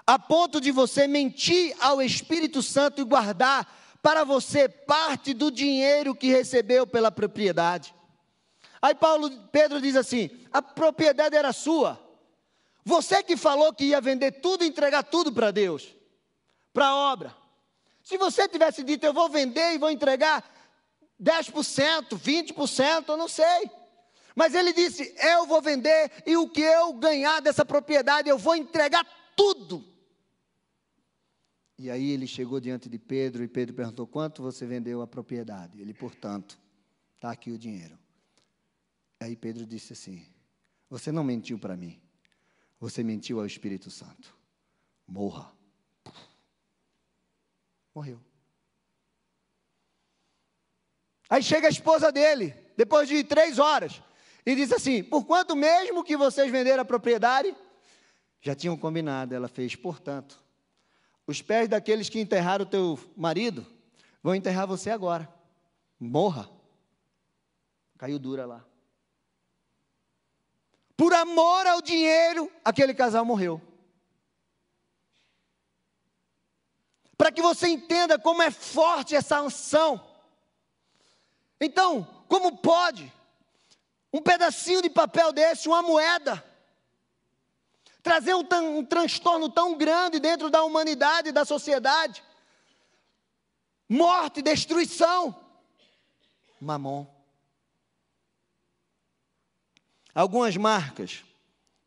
a 0.05 0.19
ponto 0.19 0.59
de 0.59 0.71
você 0.71 1.07
mentir 1.07 1.75
ao 1.79 2.01
Espírito 2.01 2.61
Santo 2.61 3.01
e 3.01 3.05
guardar 3.05 3.65
para 4.01 4.25
você 4.25 4.67
parte 4.67 5.33
do 5.33 5.51
dinheiro 5.51 6.15
que 6.15 6.27
recebeu 6.27 6.85
pela 6.87 7.09
propriedade. 7.09 7.93
Aí 8.81 8.95
Paulo, 8.95 9.29
Pedro 9.51 9.79
diz 9.79 9.95
assim: 9.95 10.29
a 10.51 10.61
propriedade 10.61 11.35
era 11.35 11.53
sua. 11.53 11.99
Você 12.83 13.21
que 13.21 13.37
falou 13.37 13.73
que 13.73 13.85
ia 13.85 14.01
vender 14.01 14.41
tudo 14.41 14.63
entregar 14.63 15.03
tudo 15.03 15.31
para 15.31 15.51
Deus, 15.51 15.95
para 16.73 16.87
a 16.87 16.95
obra. 16.95 17.35
Se 18.03 18.17
você 18.17 18.47
tivesse 18.47 18.83
dito, 18.83 19.05
eu 19.05 19.13
vou 19.13 19.29
vender 19.29 19.73
e 19.73 19.77
vou 19.77 19.91
entregar 19.91 20.43
10%, 21.21 22.17
20%, 22.17 23.09
eu 23.09 23.17
não 23.17 23.27
sei. 23.27 23.69
Mas 24.35 24.55
ele 24.55 24.73
disse: 24.73 25.13
eu 25.19 25.45
vou 25.45 25.61
vender 25.61 26.11
e 26.25 26.35
o 26.35 26.49
que 26.49 26.61
eu 26.61 26.93
ganhar 26.93 27.39
dessa 27.41 27.63
propriedade, 27.63 28.29
eu 28.29 28.37
vou 28.37 28.55
entregar 28.55 29.05
tudo 29.35 29.91
e 31.81 31.89
aí 31.89 32.11
ele 32.11 32.27
chegou 32.27 32.59
diante 32.59 32.87
de 32.87 32.99
Pedro 32.99 33.43
e 33.43 33.47
Pedro 33.47 33.73
perguntou: 33.73 34.05
quanto 34.05 34.43
você 34.43 34.67
vendeu 34.67 35.01
a 35.01 35.07
propriedade? 35.07 35.81
Ele, 35.81 35.95
portanto, 35.95 36.59
está 37.15 37.31
aqui 37.31 37.49
o 37.49 37.57
dinheiro. 37.57 37.97
Aí 39.21 39.35
Pedro 39.35 39.67
disse 39.67 39.93
assim: 39.93 40.25
Você 40.89 41.11
não 41.11 41.23
mentiu 41.23 41.59
para 41.59 41.77
mim, 41.77 42.01
você 42.79 43.03
mentiu 43.03 43.39
ao 43.39 43.45
Espírito 43.45 43.91
Santo. 43.91 44.35
Morra. 45.07 45.53
Morreu. 47.93 48.19
Aí 51.29 51.43
chega 51.43 51.67
a 51.67 51.69
esposa 51.69 52.11
dele, 52.11 52.55
depois 52.75 53.07
de 53.07 53.23
três 53.23 53.59
horas, 53.59 54.01
e 54.43 54.55
diz 54.55 54.71
assim: 54.71 55.03
Por 55.03 55.23
quanto 55.25 55.55
mesmo 55.55 56.03
que 56.03 56.17
vocês 56.17 56.51
venderam 56.51 56.81
a 56.81 56.85
propriedade? 56.85 57.55
Já 58.41 58.55
tinham 58.55 58.75
combinado, 58.75 59.35
ela 59.35 59.47
fez, 59.47 59.75
portanto, 59.75 60.43
os 61.27 61.43
pés 61.43 61.69
daqueles 61.69 62.09
que 62.09 62.19
enterraram 62.19 62.65
o 62.65 62.67
teu 62.67 62.99
marido 63.15 63.67
vão 64.23 64.33
enterrar 64.33 64.65
você 64.65 64.89
agora. 64.89 65.31
Morra. 65.99 66.49
Caiu 67.99 68.17
dura 68.17 68.47
lá. 68.47 68.70
Por 71.01 71.15
amor 71.15 71.65
ao 71.65 71.81
dinheiro, 71.81 72.47
aquele 72.63 72.93
casal 72.93 73.25
morreu. 73.25 73.59
Para 77.17 77.31
que 77.31 77.41
você 77.41 77.69
entenda 77.69 78.19
como 78.19 78.43
é 78.43 78.51
forte 78.51 79.15
essa 79.15 79.41
unção. 79.41 79.99
Então, 81.59 82.07
como 82.27 82.55
pode 82.55 83.11
um 84.13 84.21
pedacinho 84.21 84.79
de 84.79 84.91
papel 84.91 85.33
desse, 85.33 85.67
uma 85.67 85.81
moeda, 85.81 86.45
trazer 88.03 88.35
um, 88.35 88.45
um 88.77 88.85
transtorno 88.85 89.49
tão 89.49 89.75
grande 89.75 90.19
dentro 90.19 90.51
da 90.51 90.63
humanidade 90.63 91.29
e 91.29 91.31
da 91.31 91.43
sociedade. 91.43 92.23
Morte, 93.89 94.43
destruição. 94.43 95.35
Mamon. 96.59 97.20
Algumas 100.13 100.57
marcas 100.57 101.23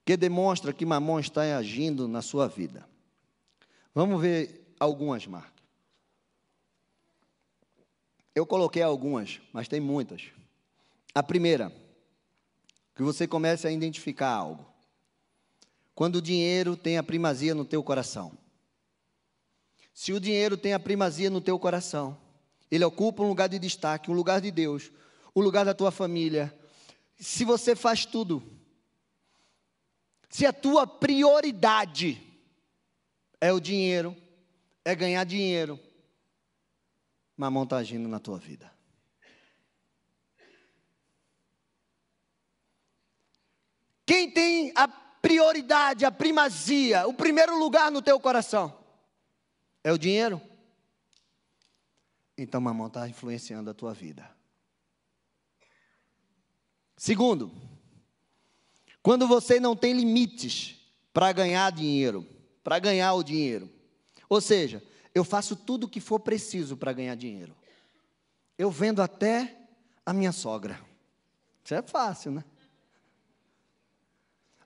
que 0.04 0.16
demonstram 0.16 0.72
que 0.72 0.84
Mamon 0.84 1.20
está 1.20 1.56
agindo 1.56 2.06
na 2.06 2.22
sua 2.22 2.48
vida. 2.48 2.86
Vamos 3.94 4.20
ver 4.20 4.74
algumas 4.78 5.26
marcas. 5.26 5.52
Eu 8.34 8.44
coloquei 8.44 8.82
algumas, 8.82 9.40
mas 9.52 9.68
tem 9.68 9.80
muitas. 9.80 10.22
A 11.14 11.22
primeira, 11.22 11.72
que 12.94 13.02
você 13.02 13.26
comece 13.26 13.66
a 13.66 13.70
identificar 13.70 14.30
algo. 14.30 14.66
Quando 15.94 16.16
o 16.16 16.22
dinheiro 16.22 16.76
tem 16.76 16.98
a 16.98 17.02
primazia 17.02 17.54
no 17.54 17.64
teu 17.64 17.82
coração. 17.82 18.32
Se 19.92 20.12
o 20.12 20.18
dinheiro 20.18 20.56
tem 20.56 20.74
a 20.74 20.80
primazia 20.80 21.30
no 21.30 21.40
teu 21.40 21.56
coração, 21.56 22.18
ele 22.68 22.84
ocupa 22.84 23.22
um 23.22 23.28
lugar 23.28 23.48
de 23.48 23.60
destaque, 23.60 24.10
um 24.10 24.14
lugar 24.14 24.40
de 24.40 24.50
Deus, 24.50 24.90
o 25.32 25.40
um 25.40 25.42
lugar 25.42 25.64
da 25.64 25.72
tua 25.72 25.92
família. 25.92 26.52
Se 27.16 27.44
você 27.44 27.74
faz 27.76 28.04
tudo, 28.04 28.42
se 30.28 30.44
a 30.44 30.52
tua 30.52 30.86
prioridade 30.86 32.20
é 33.40 33.52
o 33.52 33.60
dinheiro, 33.60 34.16
é 34.84 34.94
ganhar 34.94 35.24
dinheiro, 35.24 35.78
mamão 37.36 37.64
está 37.64 37.76
agindo 37.76 38.08
na 38.08 38.18
tua 38.18 38.38
vida. 38.38 38.72
Quem 44.06 44.30
tem 44.30 44.72
a 44.74 44.86
prioridade, 44.86 46.04
a 46.04 46.10
primazia, 46.10 47.06
o 47.06 47.14
primeiro 47.14 47.58
lugar 47.58 47.90
no 47.90 48.02
teu 48.02 48.20
coração? 48.20 48.76
É 49.82 49.92
o 49.92 49.98
dinheiro? 49.98 50.40
Então, 52.36 52.60
mamão 52.60 52.88
está 52.88 53.08
influenciando 53.08 53.70
a 53.70 53.74
tua 53.74 53.94
vida. 53.94 54.33
Segundo, 56.96 57.52
quando 59.02 59.26
você 59.26 59.60
não 59.60 59.76
tem 59.76 59.92
limites 59.92 60.76
para 61.12 61.32
ganhar 61.32 61.70
dinheiro, 61.70 62.26
para 62.62 62.78
ganhar 62.78 63.14
o 63.14 63.22
dinheiro. 63.22 63.70
Ou 64.28 64.40
seja, 64.40 64.82
eu 65.14 65.24
faço 65.24 65.54
tudo 65.54 65.84
o 65.84 65.88
que 65.88 66.00
for 66.00 66.20
preciso 66.20 66.76
para 66.76 66.92
ganhar 66.92 67.14
dinheiro. 67.14 67.54
Eu 68.56 68.70
vendo 68.70 69.02
até 69.02 69.56
a 70.06 70.12
minha 70.12 70.32
sogra. 70.32 70.80
Isso 71.62 71.74
é 71.74 71.82
fácil, 71.82 72.32
né? 72.32 72.44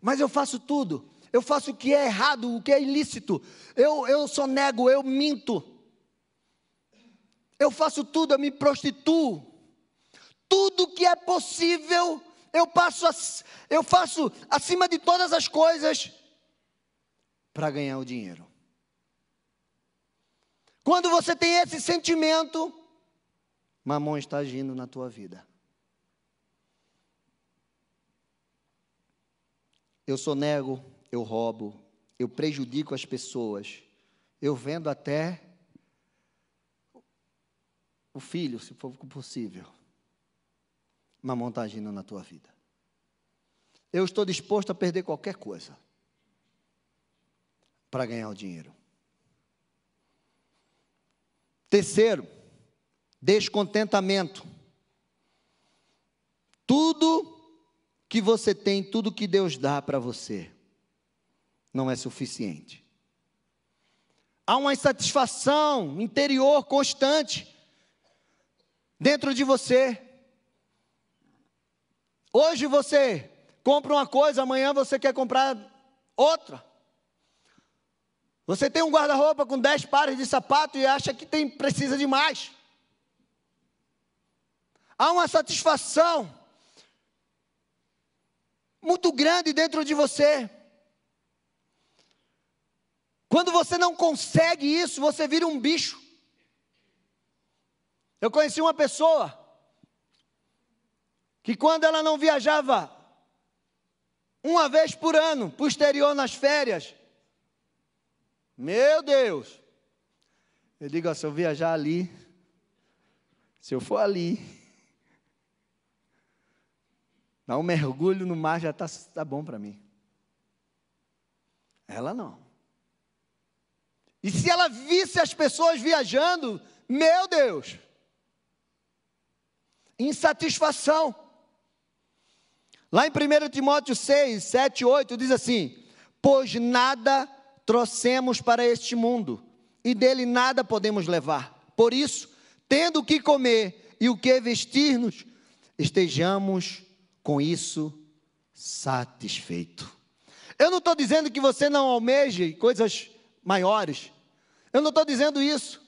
Mas 0.00 0.20
eu 0.20 0.28
faço 0.28 0.58
tudo. 0.58 1.08
Eu 1.32 1.42
faço 1.42 1.72
o 1.72 1.76
que 1.76 1.92
é 1.92 2.06
errado, 2.06 2.54
o 2.54 2.62
que 2.62 2.72
é 2.72 2.80
ilícito. 2.80 3.42
Eu, 3.76 4.06
eu 4.06 4.26
só 4.26 4.46
nego, 4.46 4.88
eu 4.88 5.02
minto. 5.02 5.62
Eu 7.58 7.70
faço 7.70 8.04
tudo, 8.04 8.34
eu 8.34 8.38
me 8.38 8.50
prostituo. 8.50 9.47
Tudo 10.48 10.88
que 10.88 11.04
é 11.04 11.14
possível, 11.14 12.22
eu, 12.52 12.66
passo, 12.66 13.06
eu 13.68 13.82
faço 13.82 14.32
acima 14.48 14.88
de 14.88 14.98
todas 14.98 15.32
as 15.32 15.46
coisas 15.46 16.10
para 17.52 17.70
ganhar 17.70 17.98
o 17.98 18.04
dinheiro. 18.04 18.46
Quando 20.82 21.10
você 21.10 21.36
tem 21.36 21.56
esse 21.56 21.80
sentimento, 21.80 22.72
mamão 23.84 24.16
está 24.16 24.38
agindo 24.38 24.74
na 24.74 24.86
tua 24.86 25.08
vida. 25.08 25.46
Eu 30.06 30.16
sou 30.16 30.34
nego, 30.34 30.82
eu 31.12 31.22
roubo, 31.22 31.78
eu 32.18 32.26
prejudico 32.28 32.94
as 32.94 33.04
pessoas, 33.04 33.82
eu 34.40 34.56
vendo 34.56 34.88
até 34.88 35.42
o 38.14 38.20
filho, 38.20 38.58
se 38.58 38.72
for 38.72 38.90
possível. 39.06 39.77
Mamão 41.28 41.50
está 41.50 41.60
agindo 41.60 41.92
na 41.92 42.02
tua 42.02 42.22
vida. 42.22 42.48
Eu 43.92 44.02
estou 44.02 44.24
disposto 44.24 44.70
a 44.72 44.74
perder 44.74 45.02
qualquer 45.02 45.36
coisa 45.36 45.76
para 47.90 48.06
ganhar 48.06 48.30
o 48.30 48.34
dinheiro. 48.34 48.74
Terceiro, 51.68 52.26
descontentamento. 53.20 54.42
Tudo 56.66 57.38
que 58.08 58.22
você 58.22 58.54
tem, 58.54 58.82
tudo 58.82 59.12
que 59.12 59.26
Deus 59.26 59.58
dá 59.58 59.82
para 59.82 59.98
você, 59.98 60.50
não 61.74 61.90
é 61.90 61.96
suficiente. 61.96 62.82
há 64.46 64.56
uma 64.56 64.72
insatisfação 64.72 66.00
interior 66.00 66.64
constante 66.64 67.54
dentro 68.98 69.34
de 69.34 69.44
você. 69.44 70.07
Hoje 72.40 72.68
você 72.68 73.28
compra 73.64 73.92
uma 73.92 74.06
coisa, 74.06 74.42
amanhã 74.42 74.72
você 74.72 74.96
quer 74.96 75.12
comprar 75.12 75.58
outra. 76.16 76.64
Você 78.46 78.70
tem 78.70 78.80
um 78.80 78.92
guarda-roupa 78.92 79.44
com 79.44 79.58
dez 79.58 79.84
pares 79.84 80.16
de 80.16 80.24
sapato 80.24 80.78
e 80.78 80.86
acha 80.86 81.12
que 81.12 81.26
tem, 81.26 81.50
precisa 81.50 81.98
de 81.98 82.06
mais. 82.06 82.52
Há 84.96 85.10
uma 85.10 85.26
satisfação 85.26 86.32
muito 88.80 89.10
grande 89.10 89.52
dentro 89.52 89.84
de 89.84 89.92
você. 89.92 90.48
Quando 93.28 93.50
você 93.50 93.76
não 93.76 93.96
consegue 93.96 94.64
isso, 94.64 95.00
você 95.00 95.26
vira 95.26 95.44
um 95.44 95.58
bicho. 95.58 96.00
Eu 98.20 98.30
conheci 98.30 98.60
uma 98.60 98.72
pessoa 98.72 99.47
que 101.42 101.56
quando 101.56 101.84
ela 101.84 102.02
não 102.02 102.18
viajava 102.18 102.90
uma 104.42 104.68
vez 104.68 104.94
por 104.94 105.16
ano 105.16 105.54
exterior 105.60 106.14
nas 106.14 106.34
férias, 106.34 106.94
meu 108.56 109.02
Deus, 109.02 109.60
eu 110.80 110.88
digo, 110.88 111.08
ó, 111.08 111.14
se 111.14 111.24
eu 111.24 111.32
viajar 111.32 111.72
ali, 111.72 112.10
se 113.60 113.74
eu 113.74 113.80
for 113.80 113.98
ali, 113.98 114.38
dar 117.46 117.58
um 117.58 117.62
mergulho 117.62 118.26
no 118.26 118.36
mar 118.36 118.60
já 118.60 118.70
está 118.70 118.86
tá 119.14 119.24
bom 119.24 119.44
para 119.44 119.58
mim. 119.58 119.82
Ela 121.86 122.12
não. 122.12 122.38
E 124.22 124.30
se 124.30 124.50
ela 124.50 124.68
visse 124.68 125.18
as 125.20 125.32
pessoas 125.32 125.80
viajando, 125.80 126.60
meu 126.88 127.26
Deus, 127.28 127.78
insatisfação. 129.98 131.14
Lá 132.90 133.06
em 133.06 133.10
1 133.10 133.48
Timóteo 133.50 133.94
6, 133.94 134.42
7, 134.42 134.84
8 134.84 135.16
diz 135.16 135.30
assim: 135.30 135.76
Pois 136.22 136.54
nada 136.54 137.26
trouxemos 137.66 138.40
para 138.40 138.64
este 138.64 138.96
mundo, 138.96 139.42
e 139.84 139.94
dele 139.94 140.24
nada 140.24 140.64
podemos 140.64 141.06
levar. 141.06 141.70
Por 141.76 141.92
isso, 141.92 142.30
tendo 142.68 143.00
o 143.00 143.04
que 143.04 143.20
comer 143.20 143.96
e 144.00 144.08
o 144.08 144.16
que 144.16 144.40
vestir-nos, 144.40 145.26
estejamos 145.78 146.82
com 147.22 147.40
isso 147.40 147.92
satisfeito. 148.54 149.90
Eu 150.58 150.70
não 150.70 150.78
estou 150.78 150.94
dizendo 150.94 151.30
que 151.30 151.40
você 151.40 151.68
não 151.68 151.86
almeje 151.86 152.52
coisas 152.54 153.10
maiores. 153.44 154.10
Eu 154.72 154.80
não 154.80 154.88
estou 154.88 155.04
dizendo 155.04 155.40
isso. 155.40 155.80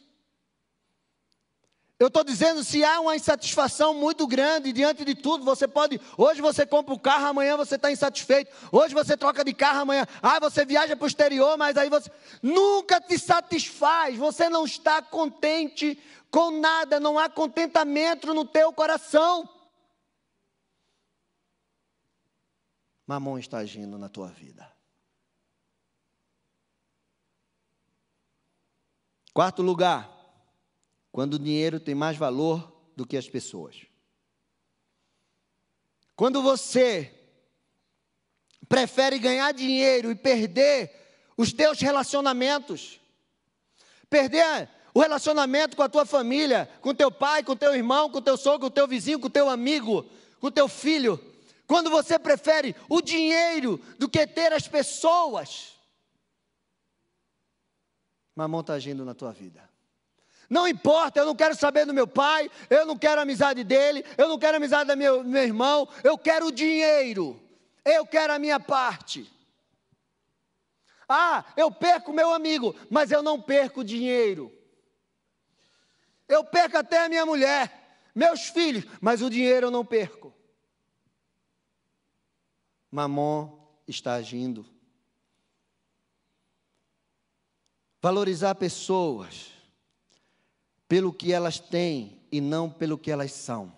Eu 2.00 2.06
estou 2.06 2.24
dizendo, 2.24 2.64
se 2.64 2.82
há 2.82 2.98
uma 2.98 3.14
insatisfação 3.14 3.92
muito 3.92 4.26
grande 4.26 4.72
diante 4.72 5.04
de 5.04 5.14
tudo, 5.14 5.44
você 5.44 5.68
pode. 5.68 6.00
Hoje 6.16 6.40
você 6.40 6.64
compra 6.64 6.94
o 6.94 6.98
carro, 6.98 7.26
amanhã 7.26 7.58
você 7.58 7.74
está 7.74 7.92
insatisfeito. 7.92 8.50
Hoje 8.72 8.94
você 8.94 9.18
troca 9.18 9.44
de 9.44 9.52
carro, 9.52 9.80
amanhã. 9.80 10.06
Ah, 10.22 10.40
você 10.40 10.64
viaja 10.64 10.96
para 10.96 11.04
o 11.04 11.06
exterior, 11.06 11.58
mas 11.58 11.76
aí 11.76 11.90
você. 11.90 12.10
Nunca 12.42 13.02
te 13.02 13.18
satisfaz. 13.18 14.16
Você 14.16 14.48
não 14.48 14.64
está 14.64 15.02
contente 15.02 16.02
com 16.30 16.58
nada. 16.58 16.98
Não 16.98 17.18
há 17.18 17.28
contentamento 17.28 18.32
no 18.32 18.46
teu 18.46 18.72
coração. 18.72 19.46
Mamon 23.06 23.38
está 23.38 23.58
agindo 23.58 23.98
na 23.98 24.08
tua 24.08 24.28
vida. 24.28 24.72
Quarto 29.34 29.60
lugar, 29.60 30.19
quando 31.12 31.34
o 31.34 31.38
dinheiro 31.38 31.80
tem 31.80 31.94
mais 31.94 32.16
valor 32.16 32.72
do 32.96 33.06
que 33.06 33.16
as 33.16 33.28
pessoas. 33.28 33.86
Quando 36.14 36.42
você 36.42 37.14
prefere 38.68 39.18
ganhar 39.18 39.52
dinheiro 39.52 40.10
e 40.10 40.14
perder 40.14 40.90
os 41.36 41.52
teus 41.52 41.80
relacionamentos, 41.80 43.00
perder 44.08 44.68
o 44.92 45.00
relacionamento 45.00 45.76
com 45.76 45.82
a 45.82 45.88
tua 45.88 46.04
família, 46.04 46.68
com 46.80 46.94
teu 46.94 47.10
pai, 47.10 47.42
com 47.42 47.56
teu 47.56 47.74
irmão, 47.74 48.10
com 48.10 48.20
teu 48.20 48.36
sogro, 48.36 48.68
com 48.68 48.74
teu 48.74 48.86
vizinho, 48.86 49.18
com 49.18 49.30
teu 49.30 49.48
amigo, 49.48 50.04
com 50.40 50.50
teu 50.50 50.68
filho, 50.68 51.18
quando 51.70 51.88
você 51.88 52.18
prefere 52.18 52.74
o 52.88 53.00
dinheiro 53.00 53.78
do 53.96 54.08
que 54.08 54.26
ter 54.26 54.52
as 54.52 54.66
pessoas, 54.66 55.78
Mamão 58.34 58.60
está 58.60 58.72
agindo 58.72 59.04
na 59.04 59.14
tua 59.14 59.32
vida. 59.32 59.69
Não 60.50 60.66
importa, 60.66 61.20
eu 61.20 61.24
não 61.24 61.34
quero 61.36 61.54
saber 61.54 61.86
do 61.86 61.94
meu 61.94 62.08
pai, 62.08 62.50
eu 62.68 62.84
não 62.84 62.98
quero 62.98 63.20
a 63.20 63.22
amizade 63.22 63.62
dele, 63.62 64.04
eu 64.18 64.28
não 64.28 64.36
quero 64.36 64.54
a 64.54 64.56
amizade 64.56 64.90
do 64.90 64.96
meu, 64.96 65.22
meu 65.22 65.44
irmão, 65.44 65.88
eu 66.02 66.18
quero 66.18 66.46
o 66.46 66.52
dinheiro, 66.52 67.40
eu 67.84 68.04
quero 68.04 68.32
a 68.32 68.38
minha 68.38 68.58
parte. 68.58 69.32
Ah, 71.08 71.44
eu 71.56 71.70
perco 71.70 72.12
meu 72.12 72.34
amigo, 72.34 72.74
mas 72.90 73.12
eu 73.12 73.22
não 73.22 73.40
perco 73.40 73.84
dinheiro. 73.84 74.52
Eu 76.28 76.44
perco 76.44 76.78
até 76.78 77.04
a 77.04 77.08
minha 77.08 77.24
mulher, 77.24 77.98
meus 78.12 78.48
filhos, 78.48 78.84
mas 79.00 79.22
o 79.22 79.30
dinheiro 79.30 79.68
eu 79.68 79.70
não 79.70 79.84
perco. 79.84 80.34
Mamon 82.90 83.56
está 83.86 84.14
agindo 84.14 84.66
Valorizar 88.02 88.54
pessoas 88.54 89.59
pelo 90.90 91.12
que 91.12 91.32
elas 91.32 91.60
têm 91.60 92.20
e 92.32 92.40
não 92.40 92.68
pelo 92.68 92.98
que 92.98 93.12
elas 93.12 93.30
são. 93.30 93.72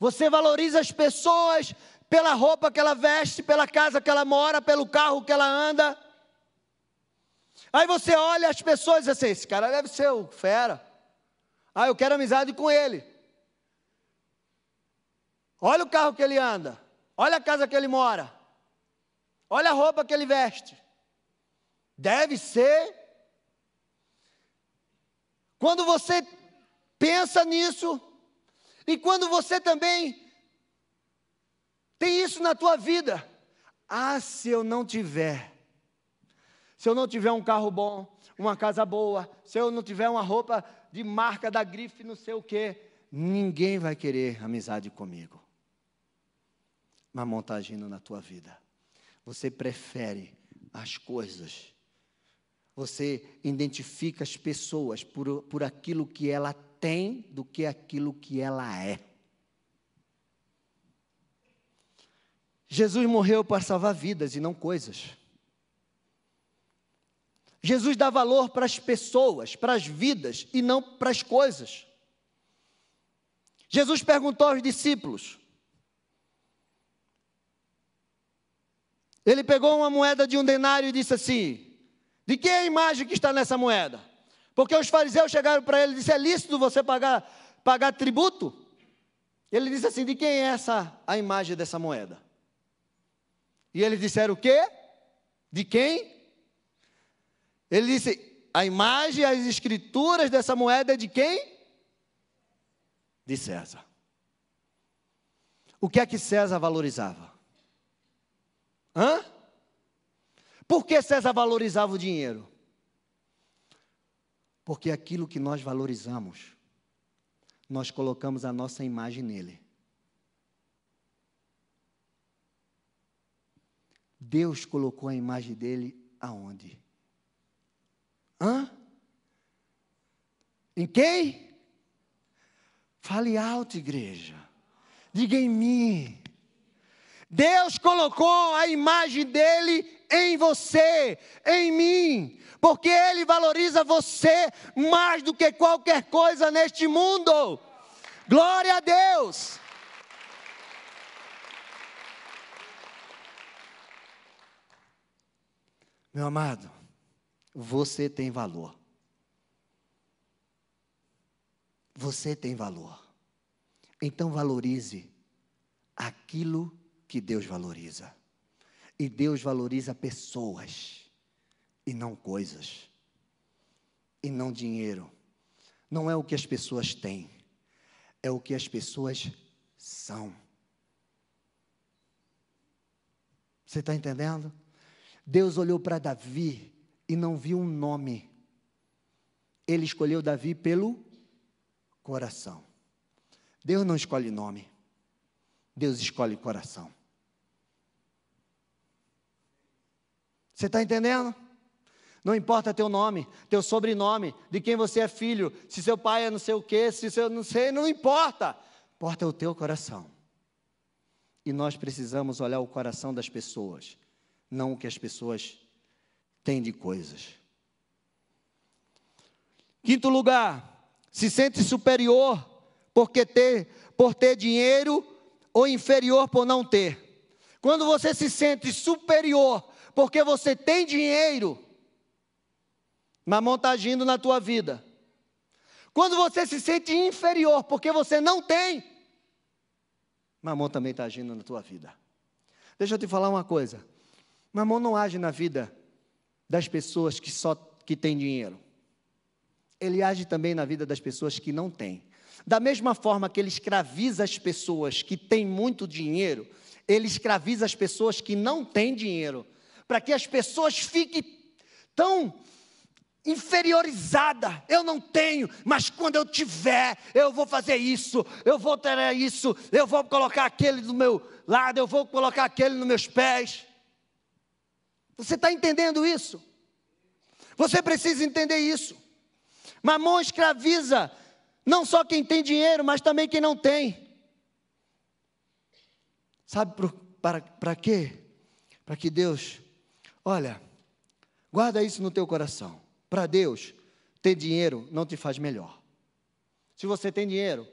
Você 0.00 0.28
valoriza 0.28 0.80
as 0.80 0.90
pessoas 0.90 1.72
pela 2.08 2.34
roupa 2.34 2.72
que 2.72 2.80
ela 2.80 2.92
veste, 2.92 3.40
pela 3.40 3.68
casa 3.68 4.00
que 4.00 4.10
ela 4.10 4.24
mora, 4.24 4.60
pelo 4.60 4.84
carro 4.84 5.24
que 5.24 5.30
ela 5.30 5.46
anda. 5.46 5.96
Aí 7.72 7.86
você 7.86 8.16
olha 8.16 8.48
as 8.48 8.60
pessoas 8.60 8.98
e 8.98 9.00
diz 9.02 9.08
assim: 9.10 9.28
esse 9.28 9.46
cara 9.46 9.70
deve 9.70 9.86
ser 9.86 10.10
o 10.10 10.26
fera. 10.26 10.84
Ah, 11.72 11.86
eu 11.86 11.94
quero 11.94 12.16
amizade 12.16 12.52
com 12.52 12.68
ele. 12.68 13.04
Olha 15.60 15.84
o 15.84 15.88
carro 15.88 16.12
que 16.12 16.22
ele 16.24 16.36
anda. 16.36 16.76
Olha 17.16 17.36
a 17.36 17.40
casa 17.40 17.68
que 17.68 17.76
ele 17.76 17.86
mora. 17.86 18.28
Olha 19.48 19.70
a 19.70 19.74
roupa 19.74 20.04
que 20.04 20.12
ele 20.12 20.26
veste. 20.26 20.76
Deve 21.96 22.36
ser. 22.36 22.99
Quando 25.60 25.84
você 25.84 26.26
pensa 26.98 27.44
nisso, 27.44 28.00
e 28.86 28.96
quando 28.96 29.28
você 29.28 29.60
também 29.60 30.26
tem 31.98 32.24
isso 32.24 32.42
na 32.42 32.54
tua 32.54 32.78
vida, 32.78 33.28
ah, 33.86 34.18
se 34.20 34.48
eu 34.48 34.64
não 34.64 34.86
tiver, 34.86 35.52
se 36.78 36.88
eu 36.88 36.94
não 36.94 37.06
tiver 37.06 37.30
um 37.30 37.44
carro 37.44 37.70
bom, 37.70 38.18
uma 38.38 38.56
casa 38.56 38.86
boa, 38.86 39.30
se 39.44 39.58
eu 39.58 39.70
não 39.70 39.82
tiver 39.82 40.08
uma 40.08 40.22
roupa 40.22 40.64
de 40.90 41.04
marca 41.04 41.50
da 41.50 41.62
grife, 41.62 42.02
não 42.02 42.16
sei 42.16 42.32
o 42.32 42.42
quê, 42.42 42.80
ninguém 43.12 43.78
vai 43.78 43.94
querer 43.94 44.42
amizade 44.42 44.88
comigo. 44.88 45.44
Está 47.38 47.56
agindo 47.56 47.86
na 47.86 48.00
tua 48.00 48.18
vida. 48.18 48.56
Você 49.26 49.50
prefere 49.50 50.32
as 50.72 50.96
coisas 50.96 51.69
você 52.74 53.24
identifica 53.42 54.24
as 54.24 54.36
pessoas 54.36 55.02
por, 55.04 55.42
por 55.42 55.62
aquilo 55.62 56.06
que 56.06 56.30
ela 56.30 56.52
tem 56.52 57.26
do 57.30 57.44
que 57.44 57.66
aquilo 57.66 58.14
que 58.14 58.40
ela 58.40 58.82
é. 58.82 58.98
Jesus 62.68 63.04
morreu 63.06 63.44
para 63.44 63.62
salvar 63.62 63.94
vidas 63.94 64.36
e 64.36 64.40
não 64.40 64.54
coisas. 64.54 65.10
Jesus 67.62 67.96
dá 67.96 68.08
valor 68.08 68.48
para 68.48 68.64
as 68.64 68.78
pessoas, 68.78 69.54
para 69.54 69.74
as 69.74 69.86
vidas 69.86 70.46
e 70.52 70.62
não 70.62 70.80
para 70.80 71.10
as 71.10 71.22
coisas. 71.22 71.86
Jesus 73.68 74.02
perguntou 74.02 74.48
aos 74.48 74.62
discípulos. 74.62 75.38
Ele 79.26 79.44
pegou 79.44 79.76
uma 79.76 79.90
moeda 79.90 80.26
de 80.26 80.38
um 80.38 80.44
denário 80.44 80.88
e 80.88 80.92
disse 80.92 81.14
assim: 81.14 81.69
de 82.26 82.36
quem 82.36 82.50
é 82.50 82.58
a 82.60 82.66
imagem 82.66 83.06
que 83.06 83.14
está 83.14 83.32
nessa 83.32 83.58
moeda? 83.58 84.00
Porque 84.54 84.76
os 84.76 84.88
fariseus 84.88 85.30
chegaram 85.30 85.62
para 85.62 85.82
ele 85.82 85.92
e 85.92 85.96
disseram: 85.96 86.20
é 86.20 86.22
lícito 86.22 86.58
você 86.58 86.82
pagar, 86.82 87.22
pagar 87.64 87.92
tributo? 87.92 88.54
Ele 89.50 89.70
disse 89.70 89.86
assim: 89.86 90.04
de 90.04 90.14
quem 90.14 90.28
é 90.28 90.40
essa 90.40 90.96
a 91.06 91.16
imagem 91.16 91.56
dessa 91.56 91.78
moeda? 91.78 92.20
E 93.72 93.82
eles 93.82 94.00
disseram 94.00 94.34
o 94.34 94.36
quê? 94.36 94.68
De 95.50 95.64
quem? 95.64 96.14
Ele 97.70 97.86
disse: 97.86 98.48
a 98.52 98.64
imagem, 98.64 99.24
as 99.24 99.38
escrituras 99.46 100.30
dessa 100.30 100.54
moeda 100.56 100.94
é 100.94 100.96
de 100.96 101.08
quem? 101.08 101.58
De 103.24 103.36
César. 103.36 103.84
O 105.80 105.88
que 105.88 106.00
é 106.00 106.06
que 106.06 106.18
César 106.18 106.58
valorizava? 106.58 107.32
Hã? 108.94 109.24
Por 110.70 110.86
que 110.86 111.02
César 111.02 111.32
valorizava 111.32 111.94
o 111.94 111.98
dinheiro? 111.98 112.48
Porque 114.64 114.92
aquilo 114.92 115.26
que 115.26 115.40
nós 115.40 115.60
valorizamos, 115.60 116.56
nós 117.68 117.90
colocamos 117.90 118.44
a 118.44 118.52
nossa 118.52 118.84
imagem 118.84 119.24
nele. 119.24 119.60
Deus 124.20 124.64
colocou 124.64 125.08
a 125.08 125.14
imagem 125.16 125.56
dele 125.56 126.00
aonde? 126.20 126.80
Hã? 128.40 128.70
Em 130.76 130.86
quem? 130.86 131.52
Fale 133.00 133.36
alto, 133.36 133.76
igreja. 133.76 134.36
Diga 135.12 135.36
em 135.36 135.48
mim. 135.48 136.22
Deus 137.28 137.76
colocou 137.76 138.54
a 138.54 138.68
imagem 138.68 139.26
dele 139.26 139.98
em 140.10 140.36
você, 140.36 141.18
em 141.46 141.70
mim, 141.72 142.40
porque 142.60 142.88
ele 142.88 143.24
valoriza 143.24 143.84
você 143.84 144.50
mais 144.76 145.22
do 145.22 145.32
que 145.32 145.52
qualquer 145.52 146.04
coisa 146.04 146.50
neste 146.50 146.86
mundo. 146.86 147.58
Glória 148.28 148.76
a 148.76 148.80
Deus. 148.80 149.58
Meu 156.12 156.26
amado, 156.26 156.70
você 157.54 158.08
tem 158.08 158.30
valor. 158.30 158.78
Você 161.94 162.34
tem 162.34 162.54
valor. 162.54 163.00
Então 164.02 164.30
valorize 164.30 165.08
aquilo 165.94 166.76
que 167.06 167.20
Deus 167.20 167.44
valoriza. 167.44 168.14
E 169.00 169.08
Deus 169.08 169.40
valoriza 169.40 169.94
pessoas 169.94 171.10
e 171.86 171.94
não 171.94 172.14
coisas. 172.14 172.90
E 174.22 174.28
não 174.28 174.52
dinheiro. 174.52 175.10
Não 175.90 176.10
é 176.10 176.14
o 176.14 176.22
que 176.22 176.34
as 176.34 176.44
pessoas 176.44 176.94
têm, 176.94 177.30
é 178.22 178.30
o 178.30 178.38
que 178.38 178.52
as 178.52 178.68
pessoas 178.68 179.32
são. 179.78 180.36
Você 183.64 183.78
está 183.78 183.94
entendendo? 183.94 184.52
Deus 185.24 185.56
olhou 185.56 185.80
para 185.80 185.98
Davi 185.98 186.70
e 187.08 187.16
não 187.16 187.38
viu 187.38 187.58
um 187.58 187.66
nome. 187.66 188.28
Ele 189.66 189.86
escolheu 189.86 190.20
Davi 190.20 190.54
pelo 190.54 191.02
coração. 192.02 192.62
Deus 193.64 193.82
não 193.82 193.96
escolhe 193.96 194.30
nome. 194.30 194.70
Deus 195.74 196.00
escolhe 196.00 196.36
coração. 196.36 196.99
Você 200.60 200.66
está 200.66 200.82
entendendo? 200.82 201.34
Não 202.22 202.34
importa 202.34 202.74
teu 202.74 202.86
nome, 202.86 203.26
teu 203.48 203.62
sobrenome, 203.62 204.34
de 204.50 204.60
quem 204.60 204.76
você 204.76 205.00
é 205.00 205.08
filho, 205.08 205.50
se 205.70 205.82
seu 205.82 205.96
pai 205.96 206.26
é 206.26 206.30
não 206.30 206.38
sei 206.38 206.52
o 206.52 206.60
quê, 206.60 206.92
se 206.92 207.10
seu 207.10 207.30
não 207.30 207.42
sei, 207.42 207.72
não 207.72 207.88
importa. 207.88 208.54
Importa 208.94 209.26
o 209.26 209.32
teu 209.32 209.54
coração. 209.54 210.10
E 211.46 211.50
nós 211.50 211.78
precisamos 211.78 212.42
olhar 212.42 212.60
o 212.60 212.66
coração 212.66 213.14
das 213.14 213.26
pessoas 213.26 213.96
não 214.50 214.72
o 214.72 214.76
que 214.76 214.86
as 214.86 214.98
pessoas 214.98 215.58
têm 216.44 216.60
de 216.60 216.74
coisas. 216.74 217.28
Quinto 219.82 220.10
lugar, 220.10 220.92
se 221.10 221.30
sente 221.30 221.64
superior 221.64 222.46
porque 222.92 223.24
ter, 223.24 223.66
por 223.96 224.12
ter 224.12 224.36
dinheiro 224.36 225.02
ou 225.54 225.66
inferior 225.66 226.28
por 226.28 226.44
não 226.44 226.62
ter. 226.62 227.32
Quando 227.62 227.86
você 227.86 228.12
se 228.12 228.28
sente 228.28 228.70
superior 228.74 229.69
porque 230.00 230.24
você 230.24 230.56
tem 230.56 230.86
dinheiro, 230.86 231.62
mamão 233.26 233.56
está 233.56 233.68
agindo 233.68 234.02
na 234.02 234.16
tua 234.16 234.40
vida. 234.40 234.82
Quando 235.92 236.16
você 236.16 236.46
se 236.46 236.58
sente 236.58 236.90
inferior 236.90 237.64
porque 237.64 237.92
você 237.92 238.18
não 238.18 238.40
tem, 238.40 238.82
mamão 240.40 240.70
também 240.70 240.92
está 240.92 241.04
agindo 241.04 241.34
na 241.34 241.42
tua 241.42 241.60
vida. 241.60 241.92
Deixa 242.78 242.94
eu 242.94 242.98
te 242.98 243.06
falar 243.06 243.28
uma 243.28 243.44
coisa. 243.44 243.84
Mamon 244.54 244.80
não 244.80 244.96
age 244.96 245.18
na 245.18 245.30
vida 245.30 245.70
das 246.48 246.66
pessoas 246.66 247.20
que 247.20 247.30
só 247.30 247.54
que 247.84 247.94
têm 247.94 248.16
dinheiro. 248.16 248.58
Ele 249.78 250.02
age 250.02 250.24
também 250.24 250.54
na 250.54 250.64
vida 250.64 250.86
das 250.86 250.98
pessoas 250.98 251.38
que 251.38 251.52
não 251.52 251.70
têm. 251.70 252.02
Da 252.46 252.58
mesma 252.58 252.94
forma 252.94 253.28
que 253.28 253.38
ele 253.38 253.48
escraviza 253.48 254.24
as 254.24 254.38
pessoas 254.38 255.02
que 255.02 255.18
têm 255.18 255.44
muito 255.44 255.86
dinheiro, 255.86 256.48
ele 256.88 257.06
escraviza 257.06 257.66
as 257.66 257.74
pessoas 257.74 258.22
que 258.22 258.34
não 258.34 258.64
têm 258.64 258.94
dinheiro, 258.94 259.46
para 259.90 260.00
que 260.00 260.12
as 260.12 260.24
pessoas 260.24 260.78
fiquem 260.78 261.20
tão 261.96 262.32
inferiorizada. 263.26 264.62
Eu 264.68 264.84
não 264.84 265.00
tenho, 265.00 265.50
mas 265.64 265.90
quando 265.90 266.14
eu 266.14 266.24
tiver, 266.24 266.96
eu 267.12 267.32
vou 267.32 267.44
fazer 267.44 267.74
isso, 267.74 268.24
eu 268.44 268.56
vou 268.56 268.78
ter 268.78 269.12
isso, 269.16 269.56
eu 269.72 269.88
vou 269.88 270.04
colocar 270.04 270.44
aquele 270.44 270.80
do 270.80 270.94
meu 270.94 271.20
lado, 271.44 271.78
eu 271.78 271.88
vou 271.88 272.06
colocar 272.06 272.44
aquele 272.44 272.76
nos 272.76 272.86
meus 272.86 273.08
pés. 273.08 273.66
Você 275.16 275.34
está 275.34 275.50
entendendo 275.50 276.06
isso? 276.06 276.40
Você 277.56 277.82
precisa 277.82 278.24
entender 278.24 278.58
isso. 278.58 278.96
Mamon 279.82 280.20
escraviza 280.20 281.10
não 281.66 281.84
só 281.84 282.04
quem 282.04 282.22
tem 282.22 282.44
dinheiro, 282.44 282.84
mas 282.84 283.00
também 283.00 283.26
quem 283.26 283.40
não 283.40 283.56
tem. 283.56 284.08
Sabe 286.46 286.76
para, 287.20 287.40
para 287.40 287.74
quê? 287.74 288.16
Para 288.86 288.96
que 288.96 289.10
Deus, 289.10 289.58
olha, 290.24 290.60
guarda 291.52 291.82
isso 291.82 292.02
no 292.02 292.10
teu 292.10 292.26
coração. 292.26 292.80
Para 293.08 293.26
Deus, 293.26 293.74
ter 294.22 294.34
dinheiro 294.34 294.88
não 294.90 295.04
te 295.04 295.16
faz 295.16 295.38
melhor. 295.38 295.80
Se 296.76 296.86
você 296.86 297.10
tem 297.12 297.26
dinheiro, 297.26 297.66